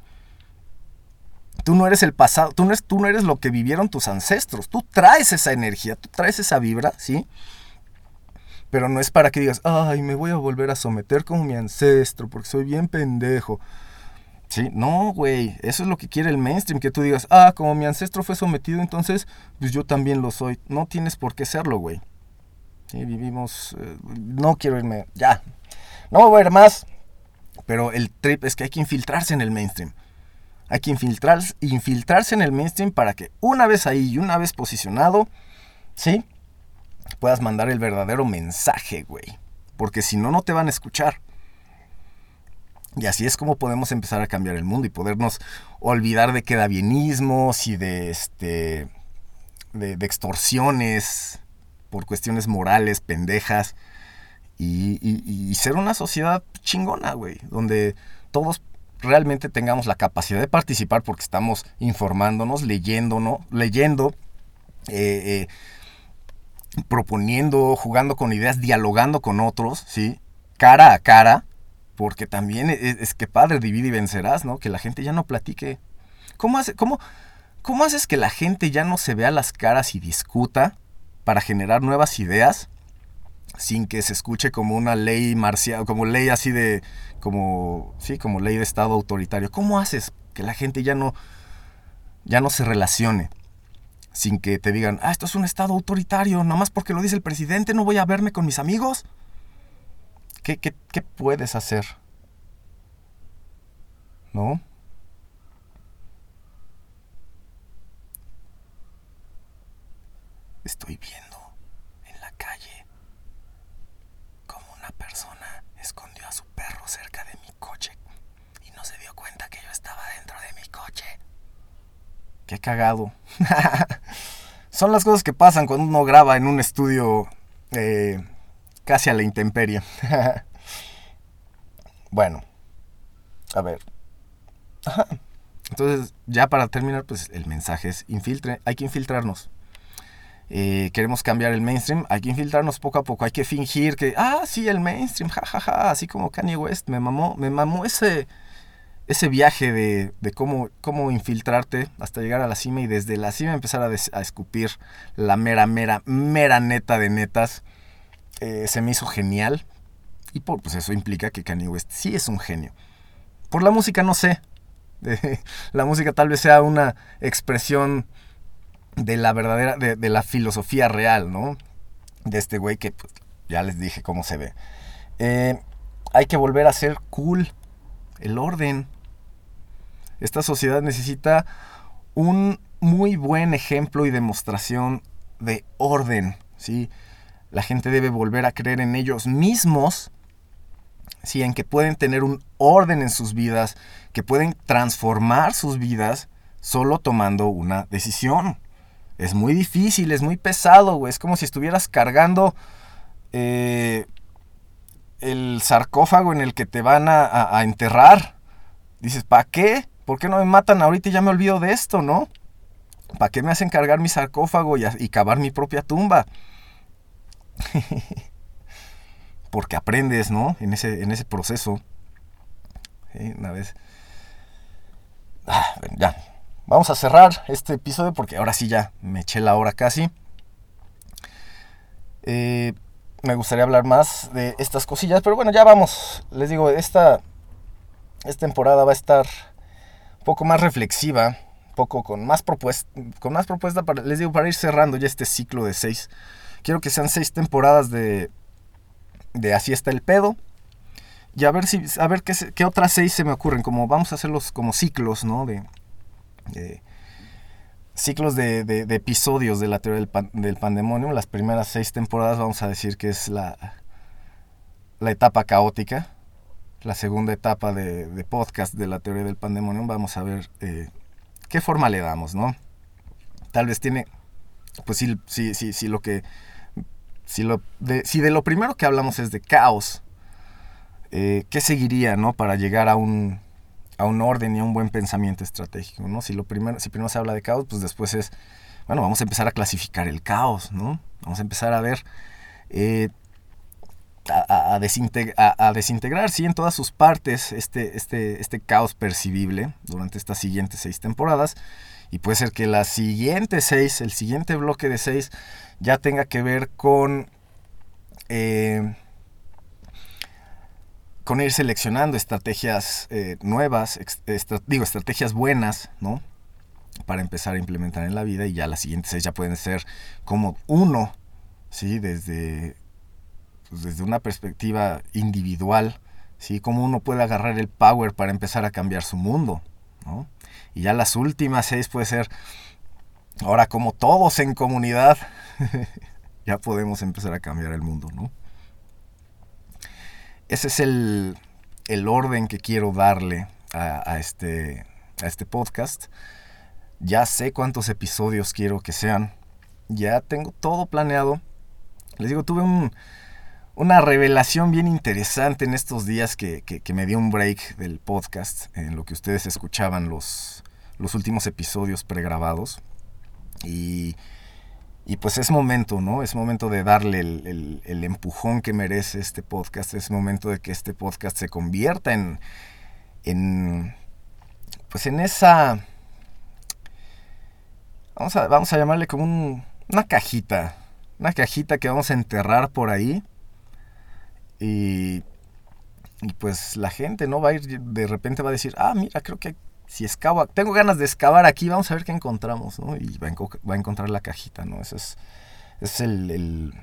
Tú 1.66 1.74
no 1.74 1.88
eres 1.88 2.04
el 2.04 2.14
pasado, 2.14 2.52
tú 2.52 2.64
no 2.64 2.70
eres, 2.70 2.84
tú 2.84 3.00
no 3.00 3.08
eres 3.08 3.24
lo 3.24 3.38
que 3.38 3.50
vivieron 3.50 3.90
tus 3.90 4.08
ancestros. 4.08 4.70
Tú 4.70 4.86
traes 4.94 5.34
esa 5.34 5.52
energía, 5.52 5.96
tú 5.96 6.10
traes 6.10 6.38
esa 6.38 6.60
vibra, 6.60 6.94
¿sí? 6.98 7.26
Pero 8.70 8.88
no 8.88 9.00
es 9.00 9.10
para 9.10 9.32
que 9.32 9.40
digas, 9.40 9.62
ay, 9.64 10.04
me 10.04 10.14
voy 10.14 10.30
a 10.30 10.36
volver 10.36 10.70
a 10.70 10.76
someter 10.76 11.26
como 11.26 11.44
mi 11.44 11.56
ancestro 11.56 12.30
porque 12.30 12.48
soy 12.48 12.66
bien 12.66 12.88
pendejo. 12.88 13.60
Sí, 14.48 14.70
no, 14.74 15.12
güey, 15.12 15.58
eso 15.64 15.82
es 15.82 15.90
lo 15.90 15.98
que 15.98 16.08
quiere 16.08 16.30
el 16.30 16.38
mainstream, 16.38 16.80
que 16.80 16.92
tú 16.92 17.02
digas, 17.02 17.26
ah, 17.32 17.54
como 17.56 17.74
mi 17.74 17.88
ancestro 17.88 18.22
fue 18.22 18.36
sometido, 18.36 18.80
entonces, 18.80 19.28
pues 19.58 19.72
yo 19.72 19.84
también 19.84 20.22
lo 20.22 20.30
soy. 20.30 20.60
No 20.68 20.86
tienes 20.86 21.16
por 21.16 21.34
qué 21.34 21.48
serlo, 21.48 21.80
güey. 21.80 22.00
Sí, 22.86 23.04
vivimos, 23.06 23.76
eh, 23.80 23.98
no 24.04 24.56
quiero 24.56 24.78
irme, 24.78 25.08
ya. 25.16 25.42
No 26.12 26.30
voy 26.30 26.44
a 26.44 26.46
ir 26.46 26.52
más, 26.52 26.86
pero 27.66 27.92
el 27.92 28.12
trip 28.12 28.44
es 28.44 28.56
que 28.56 28.66
hay 28.66 28.70
que 28.70 28.82
infiltrarse 28.82 29.34
en 29.34 29.42
el 29.42 29.50
mainstream. 29.50 29.94
Hay 30.68 30.80
que 30.80 30.90
infiltrar, 30.90 31.40
infiltrarse 31.62 32.34
en 32.34 32.42
el 32.42 32.52
mainstream 32.52 32.92
para 32.92 33.14
que 33.14 33.32
una 33.40 33.68
vez 33.68 33.86
ahí 33.86 34.10
y 34.10 34.18
una 34.18 34.38
vez 34.38 34.54
posicionado, 34.54 35.28
¿sí? 35.96 36.26
Puedas 37.20 37.42
mandar 37.42 37.70
el 37.70 37.78
verdadero 37.80 38.26
mensaje, 38.26 39.04
güey. 39.04 39.38
Porque 39.78 40.02
si 40.02 40.18
no, 40.18 40.32
no 40.32 40.42
te 40.42 40.54
van 40.54 40.68
a 40.68 40.72
escuchar. 40.72 41.22
Y 42.98 43.06
así 43.08 43.26
es 43.26 43.38
como 43.38 43.58
podemos 43.58 43.92
empezar 43.92 44.22
a 44.22 44.28
cambiar 44.28 44.56
el 44.56 44.64
mundo 44.64 44.88
y 44.88 44.90
podernos 44.90 45.40
olvidar 45.80 46.34
de 46.34 46.44
quedabienismos 46.44 47.68
y 47.68 47.78
de, 47.78 48.10
este, 48.10 48.88
de, 49.74 49.94
extorsiones 50.06 51.40
por 51.90 52.06
cuestiones 52.06 52.48
morales, 52.48 53.02
pendejas. 53.02 53.76
Y- 54.58 54.98
y 55.02 55.54
ser 55.56 55.74
una 55.74 55.94
sociedad 55.94 56.42
chingona, 56.62 57.14
güey. 57.14 57.40
Donde 57.50 57.96
todos 58.32 58.62
realmente 59.06 59.50
tengamos 59.50 59.86
la 59.86 59.96
capacidad 59.96 60.40
de 60.40 60.48
participar 60.48 61.04
porque 61.04 61.24
estamos 61.24 61.66
informándonos, 61.80 62.64
leyendo, 62.64 64.16
eh, 64.88 65.48
eh, 65.48 65.48
proponiendo, 66.88 67.76
jugando 67.76 68.16
con 68.16 68.34
ideas, 68.34 68.60
dialogando 68.60 69.22
con 69.22 69.40
otros, 69.40 69.86
¿sí? 69.88 70.20
Cara 70.58 70.94
a 70.94 71.00
cara, 71.00 71.46
porque 71.96 72.28
también 72.28 72.70
es, 72.70 72.82
es 72.82 73.14
que 73.14 73.28
padre, 73.28 73.60
divide 73.60 73.88
y 73.88 73.92
vencerás, 73.92 74.46
¿no? 74.46 74.58
Que 74.58 74.70
la 74.70 74.80
gente 74.80 75.04
ya 75.04 75.14
no 75.14 75.26
platique. 75.26 75.80
¿Cómo, 76.38 76.58
hace, 76.58 76.76
cómo, 76.76 77.00
¿Cómo 77.66 77.84
haces 77.84 78.06
que 78.06 78.16
la 78.16 78.30
gente 78.30 78.70
ya 78.70 78.84
no 78.84 78.96
se 78.98 79.16
vea 79.16 79.32
las 79.32 79.52
caras 79.52 79.96
y 79.96 80.00
discuta 80.00 80.78
para 81.24 81.42
generar 81.42 81.82
nuevas 81.82 82.20
ideas? 82.20 82.70
Sin 83.58 83.88
que 83.88 84.02
se 84.02 84.14
escuche 84.14 84.52
como 84.52 84.76
una 84.76 84.96
ley 84.96 85.36
marcial, 85.36 85.86
como 85.86 86.06
ley 86.06 86.30
así 86.30 86.52
de, 86.52 86.84
como, 87.20 87.96
sí, 88.00 88.18
como 88.18 88.40
ley 88.40 88.58
de 88.58 88.64
Estado 88.64 88.94
autoritario. 88.94 89.52
¿Cómo 89.52 89.80
haces 89.80 90.14
que 90.34 90.44
la 90.44 90.54
gente 90.54 90.84
ya 90.84 90.96
no, 90.96 91.14
ya 92.24 92.42
no 92.42 92.50
se 92.50 92.66
relacione? 92.66 93.30
Sin 94.12 94.40
que 94.40 94.60
te 94.60 94.72
digan, 94.72 95.00
ah, 95.02 95.12
esto 95.12 95.26
es 95.26 95.36
un 95.36 95.44
Estado 95.44 95.74
autoritario, 95.74 96.44
nada 96.44 96.60
más 96.60 96.70
porque 96.70 96.94
lo 96.94 97.02
dice 97.02 97.16
el 97.16 97.22
presidente, 97.22 97.74
no 97.74 97.84
voy 97.84 97.98
a 97.98 98.06
verme 98.06 98.32
con 98.32 98.46
mis 98.46 98.60
amigos. 98.60 99.06
¿Qué, 100.44 100.58
qué, 100.58 100.76
qué 100.92 101.02
puedes 101.02 101.56
hacer? 101.56 101.86
¿No? 104.32 104.62
Estoy 110.64 110.98
viendo 110.98 111.38
en 112.06 112.20
la 112.22 112.32
calle 112.32 112.86
como 114.48 114.66
una 114.74 114.90
persona 114.92 115.64
escondió 115.80 116.28
a 116.28 116.32
su 116.32 116.44
perro 116.46 116.88
cerca 116.88 117.24
de 117.24 117.34
mi 117.46 117.54
coche 117.60 117.92
y 118.64 118.72
no 118.72 118.84
se 118.84 118.98
dio 118.98 119.14
cuenta 119.14 119.48
que 119.50 119.60
yo 119.62 119.70
estaba 119.70 120.02
dentro 120.18 120.36
de 120.42 120.60
mi 120.60 120.68
coche. 120.70 121.06
Qué 122.46 122.60
cagado. 122.60 123.12
Son 124.70 124.92
las 124.92 125.04
cosas 125.04 125.24
que 125.24 125.34
pasan 125.34 125.68
cuando 125.68 125.86
uno 125.86 126.04
graba 126.04 126.38
en 126.38 126.48
un 126.48 126.60
estudio 126.60 127.28
eh, 127.72 128.24
casi 128.84 129.10
a 129.10 129.14
la 129.14 129.24
intemperie. 129.24 129.82
bueno, 132.12 132.44
a 133.54 133.62
ver. 133.62 133.80
Entonces, 135.72 136.14
ya 136.28 136.48
para 136.48 136.68
terminar, 136.68 137.06
pues 137.06 137.30
el 137.34 137.46
mensaje 137.48 137.90
es 137.90 138.06
infiltre, 138.08 138.62
hay 138.66 138.76
que 138.76 138.84
infiltrarnos. 138.86 139.50
Eh, 140.50 140.92
queremos 140.94 141.24
cambiar 141.24 141.54
el 141.54 141.62
mainstream, 141.62 142.06
hay 142.10 142.22
que 142.22 142.30
infiltrarnos 142.30 142.80
poco 142.80 143.00
a 143.00 143.04
poco, 143.04 143.26
hay 143.26 143.32
que 143.32 143.46
fingir 143.46 143.96
que, 143.96 144.14
ah, 144.16 144.44
sí, 144.46 144.68
el 144.68 144.80
mainstream, 144.80 145.30
jajaja, 145.30 145.90
así 145.90 146.06
como 146.06 146.30
Kanye 146.30 146.56
West, 146.56 146.88
me 146.88 147.00
mamó, 147.00 147.36
me 147.36 147.50
mamó 147.50 147.84
ese, 147.84 148.28
ese 149.08 149.30
viaje 149.30 149.72
de, 149.72 150.14
de 150.22 150.32
cómo, 150.32 150.70
cómo 150.82 151.12
infiltrarte 151.12 151.90
hasta 152.00 152.22
llegar 152.22 152.42
a 152.42 152.48
la 152.48 152.56
cima 152.56 152.82
y 152.82 152.88
desde 152.88 153.18
la 153.18 153.32
cima 153.32 153.54
empezar 153.54 153.82
a, 153.82 154.22
escupir 154.22 154.72
la 155.16 155.38
mera, 155.38 155.68
mera, 155.68 156.02
mera 156.06 156.60
neta 156.60 156.98
de 156.98 157.10
netas. 157.10 157.64
Eh, 158.42 158.66
se 158.68 158.82
me 158.82 158.92
hizo 158.92 159.06
genial 159.06 159.66
y 160.34 160.42
pues 160.42 160.76
eso 160.76 160.92
implica 160.92 161.32
que 161.32 161.44
Kanye 161.44 161.68
West 161.68 161.90
sí 161.92 162.16
es 162.16 162.28
un 162.28 162.40
genio. 162.40 162.74
Por 163.50 163.64
la 163.64 163.72
música 163.72 164.04
no 164.04 164.14
sé, 164.14 164.42
la 165.72 165.86
música 165.86 166.12
tal 166.12 166.30
vez 166.30 166.42
sea 166.42 166.62
una 166.62 166.96
expresión 167.22 168.06
de 168.96 169.18
la 169.18 169.34
verdadera, 169.34 169.78
de, 169.78 169.96
de 169.96 170.10
la 170.10 170.24
filosofía 170.24 170.88
real, 170.88 171.32
¿no? 171.32 171.58
De 172.24 172.38
este 172.38 172.58
güey 172.58 172.78
que 172.78 172.92
pues, 172.92 173.14
ya 173.48 173.64
les 173.64 173.80
dije 173.80 174.02
cómo 174.02 174.24
se 174.24 174.38
ve. 174.38 174.54
Eh, 175.20 175.60
hay 176.14 176.26
que 176.26 176.38
volver 176.38 176.68
a 176.68 176.74
ser 176.74 176.98
cool, 177.10 177.52
el 178.20 178.38
orden. 178.38 178.88
Esta 180.20 180.42
sociedad 180.42 180.82
necesita 180.82 181.46
un 182.14 182.60
muy 182.80 183.16
buen 183.16 183.54
ejemplo 183.54 184.06
y 184.06 184.12
demostración 184.12 185.02
de 185.40 185.66
orden, 185.78 186.38
¿sí? 186.58 186.90
La 187.52 187.62
gente 187.62 187.90
debe 187.90 188.10
volver 188.10 188.46
a 188.46 188.52
creer 188.52 188.82
en 188.82 188.96
ellos 188.96 189.28
mismos, 189.28 190.12
¿sí? 191.24 191.42
En 191.44 191.54
que 191.54 191.64
pueden 191.64 191.96
tener 191.96 192.24
un 192.24 192.44
orden 192.58 193.02
en 193.02 193.10
sus 193.10 193.34
vidas, 193.34 193.76
que 194.14 194.24
pueden 194.24 194.56
transformar 194.66 195.54
sus 195.54 195.78
vidas 195.78 196.30
solo 196.62 197.00
tomando 197.00 197.48
una 197.48 197.88
decisión. 197.90 198.60
Es 199.18 199.34
muy 199.34 199.54
difícil, 199.54 200.12
es 200.12 200.22
muy 200.22 200.38
pesado, 200.38 200.96
güey. 200.96 201.10
Es 201.10 201.20
como 201.20 201.36
si 201.38 201.46
estuvieras 201.46 201.88
cargando 201.88 202.56
eh, 203.32 204.06
el 205.20 205.62
sarcófago 205.64 206.34
en 206.34 206.42
el 206.42 206.54
que 206.54 206.66
te 206.66 206.82
van 206.82 207.08
a, 207.08 207.26
a- 207.58 207.64
enterrar. 207.64 208.36
Dices, 209.00 209.24
¿para 209.24 209.44
qué? 209.46 209.88
¿Por 210.06 210.20
qué 210.20 210.30
no 210.30 210.38
me 210.38 210.46
matan 210.46 210.82
ahorita 210.82 211.10
y 211.10 211.12
ya 211.12 211.22
me 211.22 211.32
olvido 211.32 211.60
de 211.60 211.72
esto, 211.72 212.02
no? 212.02 212.30
¿Para 213.18 213.30
qué 213.30 213.42
me 213.42 213.52
hacen 213.52 213.70
cargar 213.70 214.00
mi 214.00 214.10
sarcófago 214.10 214.78
y, 214.78 215.10
cavar 215.10 215.40
mi 215.40 215.52
propia 215.52 215.82
tumba? 215.82 216.26
Porque 219.50 219.76
aprendes, 219.76 220.32
¿no? 220.32 220.56
En 220.60 220.74
ese, 220.74 221.02
en 221.02 221.12
ese 221.12 221.26
proceso. 221.26 221.82
Una 223.14 223.52
vez. 223.52 223.76
Ah, 225.48 225.76
ya. 225.98 226.16
Vamos 226.68 226.90
a 226.90 226.96
cerrar 226.96 227.44
este 227.48 227.74
episodio 227.74 228.12
porque 228.12 228.38
ahora 228.38 228.52
sí 228.52 228.68
ya 228.68 228.92
me 229.02 229.22
eché 229.22 229.40
la 229.40 229.56
hora 229.56 229.72
casi. 229.72 230.10
Eh, 232.24 232.74
me 233.22 233.36
gustaría 233.36 233.64
hablar 233.64 233.84
más 233.84 234.34
de 234.34 234.56
estas 234.58 234.88
cosillas, 234.88 235.22
pero 235.22 235.36
bueno, 235.36 235.52
ya 235.52 235.64
vamos. 235.64 236.26
Les 236.32 236.50
digo, 236.50 236.72
esta, 236.72 237.22
esta 238.24 238.48
temporada 238.48 238.84
va 238.84 238.92
a 238.92 238.96
estar 238.96 239.28
poco 240.26 240.44
más 240.44 240.60
reflexiva, 240.60 241.38
poco 241.76 242.04
con 242.04 242.26
más 242.26 242.44
propuesta, 242.44 242.90
con 243.20 243.32
más 243.32 243.46
propuesta 243.46 243.84
para, 243.84 244.04
les 244.04 244.20
digo, 244.20 244.34
para 244.34 244.48
ir 244.50 244.54
cerrando 244.54 244.98
ya 244.98 245.08
este 245.08 245.24
ciclo 245.26 245.64
de 245.64 245.74
seis. 245.74 246.10
Quiero 246.64 246.82
que 246.82 246.90
sean 246.90 247.08
seis 247.08 247.32
temporadas 247.32 247.90
de, 247.92 248.30
de 249.34 249.54
Así 249.54 249.72
está 249.72 249.92
el 249.92 250.02
pedo. 250.02 250.36
Y 251.38 251.46
a 251.46 251.52
ver 251.52 251.68
si, 251.68 251.84
a 252.00 252.08
ver 252.08 252.24
qué, 252.24 252.34
qué 252.54 252.66
otras 252.66 252.92
seis 252.94 253.14
se 253.14 253.24
me 253.24 253.32
ocurren. 253.32 253.62
Como 253.62 253.88
vamos 253.88 254.12
a 254.12 254.16
hacerlos 254.16 254.52
como 254.52 254.74
ciclos, 254.74 255.24
¿no? 255.24 255.46
De, 255.46 255.64
de- 256.52 256.82
ciclos 257.94 258.36
de, 258.36 258.64
de- 258.64 258.96
episodios 258.96 259.60
de 259.60 259.68
la 259.68 259.80
teoría 259.80 260.00
del, 260.00 260.08
pan- 260.10 260.32
del 260.34 260.56
pandemonium. 260.56 261.12
Las 261.12 261.28
primeras 261.28 261.68
seis 261.68 261.92
temporadas 261.92 262.38
vamos 262.40 262.62
a 262.62 262.68
decir 262.68 262.98
que 262.98 263.10
es 263.10 263.28
la, 263.28 263.58
la 265.00 265.12
etapa 265.12 265.44
caótica. 265.44 266.15
La 266.86 266.94
segunda 266.94 267.34
etapa 267.34 267.74
de, 267.74 268.24
podcast 268.30 268.76
de 268.76 268.86
la 268.86 269.00
teoría 269.00 269.24
del 269.24 269.38
pandemonium. 269.38 269.88
Vamos 269.88 270.18
a 270.18 270.24
ver 270.24 270.52
eh, 270.60 270.90
qué 271.50 271.60
forma 271.60 271.90
le 271.90 271.98
damos, 271.98 272.36
¿no? 272.36 272.56
Tal 273.52 273.66
vez 273.66 273.80
tiene, 273.80 274.06
pues 274.86 275.00
si, 275.00 275.20
si, 275.26 275.56
si, 275.56 275.74
si 275.74 275.88
lo 275.88 276.00
que, 276.00 276.22
si, 277.26 277.42
lo 277.42 277.64
de, 277.80 278.04
de 278.04 278.30
lo 278.30 278.44
primero 278.44 278.76
que 278.76 278.86
hablamos 278.86 279.18
es 279.18 279.32
de 279.32 279.42
caos, 279.42 280.04
eh, 281.10 281.46
¿qué 281.50 281.60
seguiría, 281.60 282.18
no? 282.18 282.34
Para 282.34 282.56
llegar 282.56 282.88
a 282.88 282.96
un, 282.96 283.40
a 283.98 284.06
un 284.06 284.22
orden 284.22 284.56
y 284.56 284.60
a 284.60 284.64
un 284.64 284.76
buen 284.76 284.90
pensamiento 284.90 285.44
estratégico, 285.44 286.08
¿no? 286.08 286.22
Si, 286.22 286.34
lo 286.34 286.44
primero, 286.44 286.80
si 286.80 286.90
primero 286.90 287.10
se 287.10 287.18
habla 287.18 287.34
de 287.34 287.42
caos, 287.42 287.66
pues 287.68 287.82
después 287.82 288.14
es, 288.14 288.32
bueno, 288.86 289.02
vamos 289.02 289.20
a 289.22 289.24
empezar 289.24 289.48
a 289.48 289.52
clasificar 289.52 290.08
el 290.08 290.22
caos, 290.22 290.72
¿no? 290.72 291.00
Vamos 291.24 291.40
a 291.40 291.42
empezar 291.42 291.74
a 291.74 291.82
ver, 291.82 292.06
eh, 292.70 293.10
a, 294.30 294.46
a- 294.54 294.76
a 294.76 294.80
desinteg- 294.80 295.34
a- 295.38 295.68
a 295.68 295.74
desintegrar, 295.74 296.30
sí, 296.32 296.46
en 296.46 296.54
todas 296.54 296.74
sus 296.76 296.92
partes 296.92 297.52
este, 297.52 297.96
este, 297.98 298.42
este 298.42 298.60
caos 298.60 298.94
percibible 298.96 299.74
durante 299.84 300.18
estas 300.18 300.38
siguientes 300.40 300.80
seis 300.82 301.00
temporadas. 301.00 301.56
Y 302.12 302.20
puede 302.20 302.36
ser 302.36 302.52
que 302.52 302.68
las 302.68 302.88
siguientes 302.88 303.66
seis, 303.66 304.00
el 304.02 304.12
siguiente 304.12 304.56
bloque 304.56 304.90
de 304.90 304.98
seis, 304.98 305.32
ya 305.80 305.98
tenga 305.98 306.26
que 306.26 306.42
ver 306.42 306.70
con... 306.70 307.30
eh, 308.30 308.96
con 311.24 311.42
ir 311.42 311.52
seleccionando 311.52 312.18
estrategias 312.18 313.08
eh, 313.10 313.38
nuevas, 313.42 314.00
digo, 314.68 314.84
estrategias 314.84 315.34
buenas, 315.34 315.90
¿no? 316.00 316.22
Para 317.08 317.22
empezar 317.22 317.56
a 317.56 317.58
implementar 317.58 318.04
en 318.06 318.14
la 318.14 318.24
vida 318.24 318.46
y 318.46 318.54
ya 318.54 318.68
las 318.68 318.82
siguientes 318.82 319.10
seis 319.10 319.24
ya 319.24 319.32
pueden 319.34 319.58
ser 319.58 319.86
como 320.24 320.56
uno, 320.68 321.12
¿sí? 321.72 321.98
Desde, 321.98 322.76
pues, 323.76 323.84
desde 323.84 324.04
una 324.04 324.20
perspectiva 324.22 325.02
individual, 325.12 326.00
¿sí? 326.38 326.62
Cómo 326.62 326.82
uno 326.86 327.02
puede 327.02 327.22
agarrar 327.24 327.60
el 327.60 327.68
power 327.68 328.14
para 328.14 328.32
empezar 328.32 328.64
a 328.64 328.72
cambiar 328.72 329.04
su 329.04 329.18
mundo, 329.18 329.62
¿no? 330.06 330.28
Y 330.74 330.84
ya 330.84 330.94
las 330.94 331.18
últimas 331.18 331.66
seis 331.66 331.90
puede 331.90 332.06
ser, 332.06 332.30
ahora 333.42 333.68
como 333.68 333.92
todos 333.92 334.40
en 334.40 334.54
comunidad, 334.54 335.18
ya 336.46 336.58
podemos 336.58 337.02
empezar 337.02 337.34
a 337.34 337.42
cambiar 337.42 337.74
el 337.74 337.82
mundo, 337.82 338.08
¿no? 338.14 338.32
Ese 340.48 340.68
es 340.68 340.80
el, 340.80 341.38
el 341.90 342.08
orden 342.08 342.48
que 342.48 342.60
quiero 342.60 342.94
darle 342.94 343.50
a, 343.74 344.10
a 344.10 344.20
este, 344.20 344.86
a 345.22 345.26
este 345.26 345.46
podcast. 345.46 346.06
Ya 347.02 347.26
sé 347.26 347.52
cuántos 347.52 347.90
episodios 347.90 348.54
quiero 348.54 348.80
que 348.80 348.94
sean. 348.94 349.34
Ya 349.90 350.22
tengo 350.22 350.54
todo 350.62 350.86
planeado. 350.86 351.42
Les 352.18 352.30
digo, 352.30 352.44
tuve 352.44 352.62
un, 352.62 352.94
una 353.76 354.00
revelación 354.02 354.72
bien 354.72 354.88
interesante 354.88 355.66
en 355.66 355.74
estos 355.74 356.06
días 356.06 356.36
que, 356.36 356.62
que- 356.62 356.94
me 356.94 357.06
dio 357.06 357.18
un 357.18 357.30
break 357.30 357.76
del 357.78 358.00
podcast, 358.00 358.76
en 358.78 358.96
lo 358.96 359.04
que 359.04 359.14
ustedes 359.14 359.46
escuchaban 359.46 360.10
los, 360.10 360.64
los 360.98 361.14
últimos 361.16 361.46
episodios 361.48 362.04
pregrabados. 362.04 362.80
Y, 363.64 364.16
y 365.06 365.18
pues 365.18 365.38
es 365.38 365.52
momento, 365.52 366.00
¿no? 366.02 366.24
Es 366.24 366.36
momento 366.36 366.70
de 366.70 366.84
darle 366.84 367.20
el, 367.20 367.48
el- 367.48 367.82
el 367.86 368.04
empujón 368.04 368.62
que 368.62 368.74
merece 368.74 369.20
este 369.20 369.44
podcast. 369.44 369.94
Es 369.94 370.10
momento 370.10 370.50
de 370.50 370.60
que 370.60 370.72
este 370.72 370.94
podcast 370.94 371.38
se 371.38 371.50
convierta 371.50 372.14
en, 372.14 372.40
en 373.24 373.94
pues 374.90 375.06
en 375.06 375.20
esa... 375.20 375.80
Vamos 378.16 378.36
a, 378.38 378.48
vamos 378.48 378.72
a 378.72 378.78
llamarle 378.78 379.08
como 379.08 379.26
un- 379.26 379.64
una 379.92 380.04
cajita. 380.06 380.76
Una 381.20 381.34
cajita 381.34 381.78
que 381.78 381.90
vamos 381.90 382.10
a 382.10 382.14
enterrar 382.14 382.70
por 382.70 382.90
ahí. 382.90 383.22
Y, 384.60 385.24
pues 386.40 386.78
la 386.78 386.90
gente, 386.90 387.28
¿no? 387.28 387.42
Va 387.42 387.50
a 387.50 387.54
ir, 387.54 387.80
de 387.80 388.08
repente 388.08 388.42
va 388.42 388.50
a 388.50 388.52
decir, 388.54 388.74
ah, 388.78 388.94
mira, 388.96 389.22
creo 389.22 389.38
que 389.38 389.56
si 389.88 390.06
excavo, 390.06 390.48
tengo 390.48 390.72
ganas 390.72 390.98
de 390.98 391.06
excavar 391.06 391.46
aquí, 391.46 391.70
vamos 391.70 391.92
a 391.92 391.96
ver 391.96 392.04
qué 392.04 392.12
encontramos, 392.12 392.80
¿no? 392.80 392.96
Y 392.96 393.18
va 393.18 393.28
a, 393.28 393.76
encontrar 393.76 394.10
la 394.10 394.22
cajita, 394.22 394.66
¿no? 394.66 394.82
Ese 394.82 394.96
es, 394.96 395.18
es 395.82 396.00
el, 396.00 396.32
el- 396.32 396.74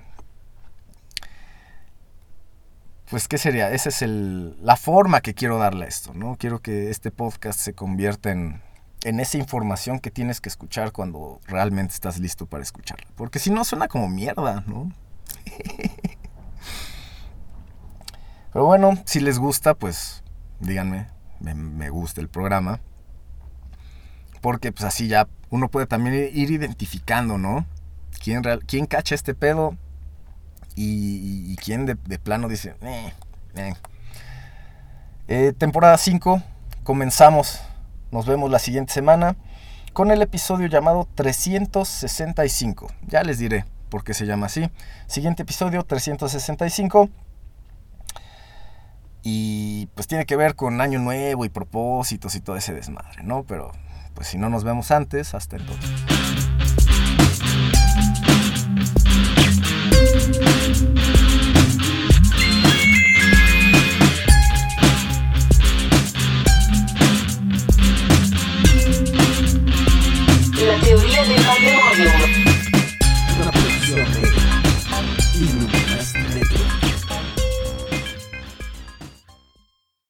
Pues, 3.10 3.28
¿qué 3.28 3.36
sería? 3.36 3.70
Esa 3.72 3.90
es 3.90 4.00
el, 4.02 4.56
la 4.64 4.76
forma 4.76 5.20
que 5.20 5.34
quiero 5.34 5.58
darle 5.58 5.84
a 5.84 5.88
esto, 5.88 6.14
¿no? 6.14 6.36
Quiero 6.38 6.60
que 6.60 6.90
este 6.90 7.10
podcast 7.10 7.58
se 7.60 7.74
convierta 7.74 8.30
en, 8.30 8.62
en 9.04 9.20
esa 9.20 9.36
información 9.36 9.98
que 10.00 10.10
tienes 10.10 10.40
que 10.40 10.48
escuchar 10.48 10.92
cuando 10.92 11.38
realmente 11.46 11.92
estás 11.92 12.18
listo 12.18 12.46
para 12.46 12.62
escucharla. 12.62 13.06
Porque 13.16 13.38
si 13.38 13.50
no, 13.50 13.64
suena 13.64 13.88
como 13.88 14.08
mierda, 14.08 14.64
¿no? 14.66 14.90
Pero 18.52 18.64
bueno, 18.66 18.94
si 19.04 19.20
les 19.20 19.38
gusta, 19.38 19.74
pues 19.74 20.22
díganme, 20.60 21.08
me, 21.40 21.90
gusta 21.90 22.20
el 22.20 22.28
programa. 22.28 22.80
Porque 24.40 24.72
pues 24.72 24.84
así 24.84 25.08
ya 25.08 25.28
uno 25.50 25.68
puede 25.68 25.86
también 25.86 26.30
ir 26.32 26.50
identificando, 26.50 27.38
¿no? 27.38 27.64
¿Quién, 28.22 28.42
real- 28.42 28.64
quién 28.66 28.86
cacha 28.86 29.14
este 29.14 29.34
pedo? 29.34 29.76
Y, 30.74 31.54
quién 31.56 31.84
de, 31.86 31.96
de 32.06 32.18
plano 32.18 32.48
dice, 32.48 32.74
"Eh, 32.80 33.12
eh". 33.54 33.74
Eh, 35.28 35.52
temporada 35.56 35.96
5, 35.98 36.42
comenzamos. 36.82 37.60
Nos 38.10 38.26
vemos 38.26 38.50
la 38.50 38.58
siguiente 38.58 38.92
semana 38.92 39.36
con 39.92 40.10
el 40.10 40.22
episodio 40.22 40.66
llamado 40.66 41.06
365. 41.14 42.88
Ya 43.06 43.22
les 43.22 43.38
diré 43.38 43.64
por 43.90 44.02
qué 44.04 44.14
se 44.14 44.26
llama 44.26 44.46
así. 44.46 44.70
Siguiente 45.06 45.42
episodio 45.42 45.84
365. 45.84 47.08
Y 49.22 49.86
pues 49.94 50.06
tiene 50.08 50.26
que 50.26 50.36
ver 50.36 50.56
con 50.56 50.80
año 50.80 50.98
nuevo 50.98 51.44
y 51.44 51.48
propósitos 51.48 52.34
y 52.34 52.40
todo 52.40 52.56
ese 52.56 52.74
desmadre, 52.74 53.22
¿no? 53.22 53.44
Pero 53.44 53.72
pues 54.14 54.28
si 54.28 54.38
no 54.38 54.48
nos 54.48 54.64
vemos 54.64 54.90
antes, 54.90 55.34
hasta 55.34 55.56
entonces. 55.56 55.90
La 70.66 70.80
teoría 70.80 71.24
del 71.24 71.44
patrimonio. 71.44 72.10
Una 73.92 74.04
de 74.08 75.81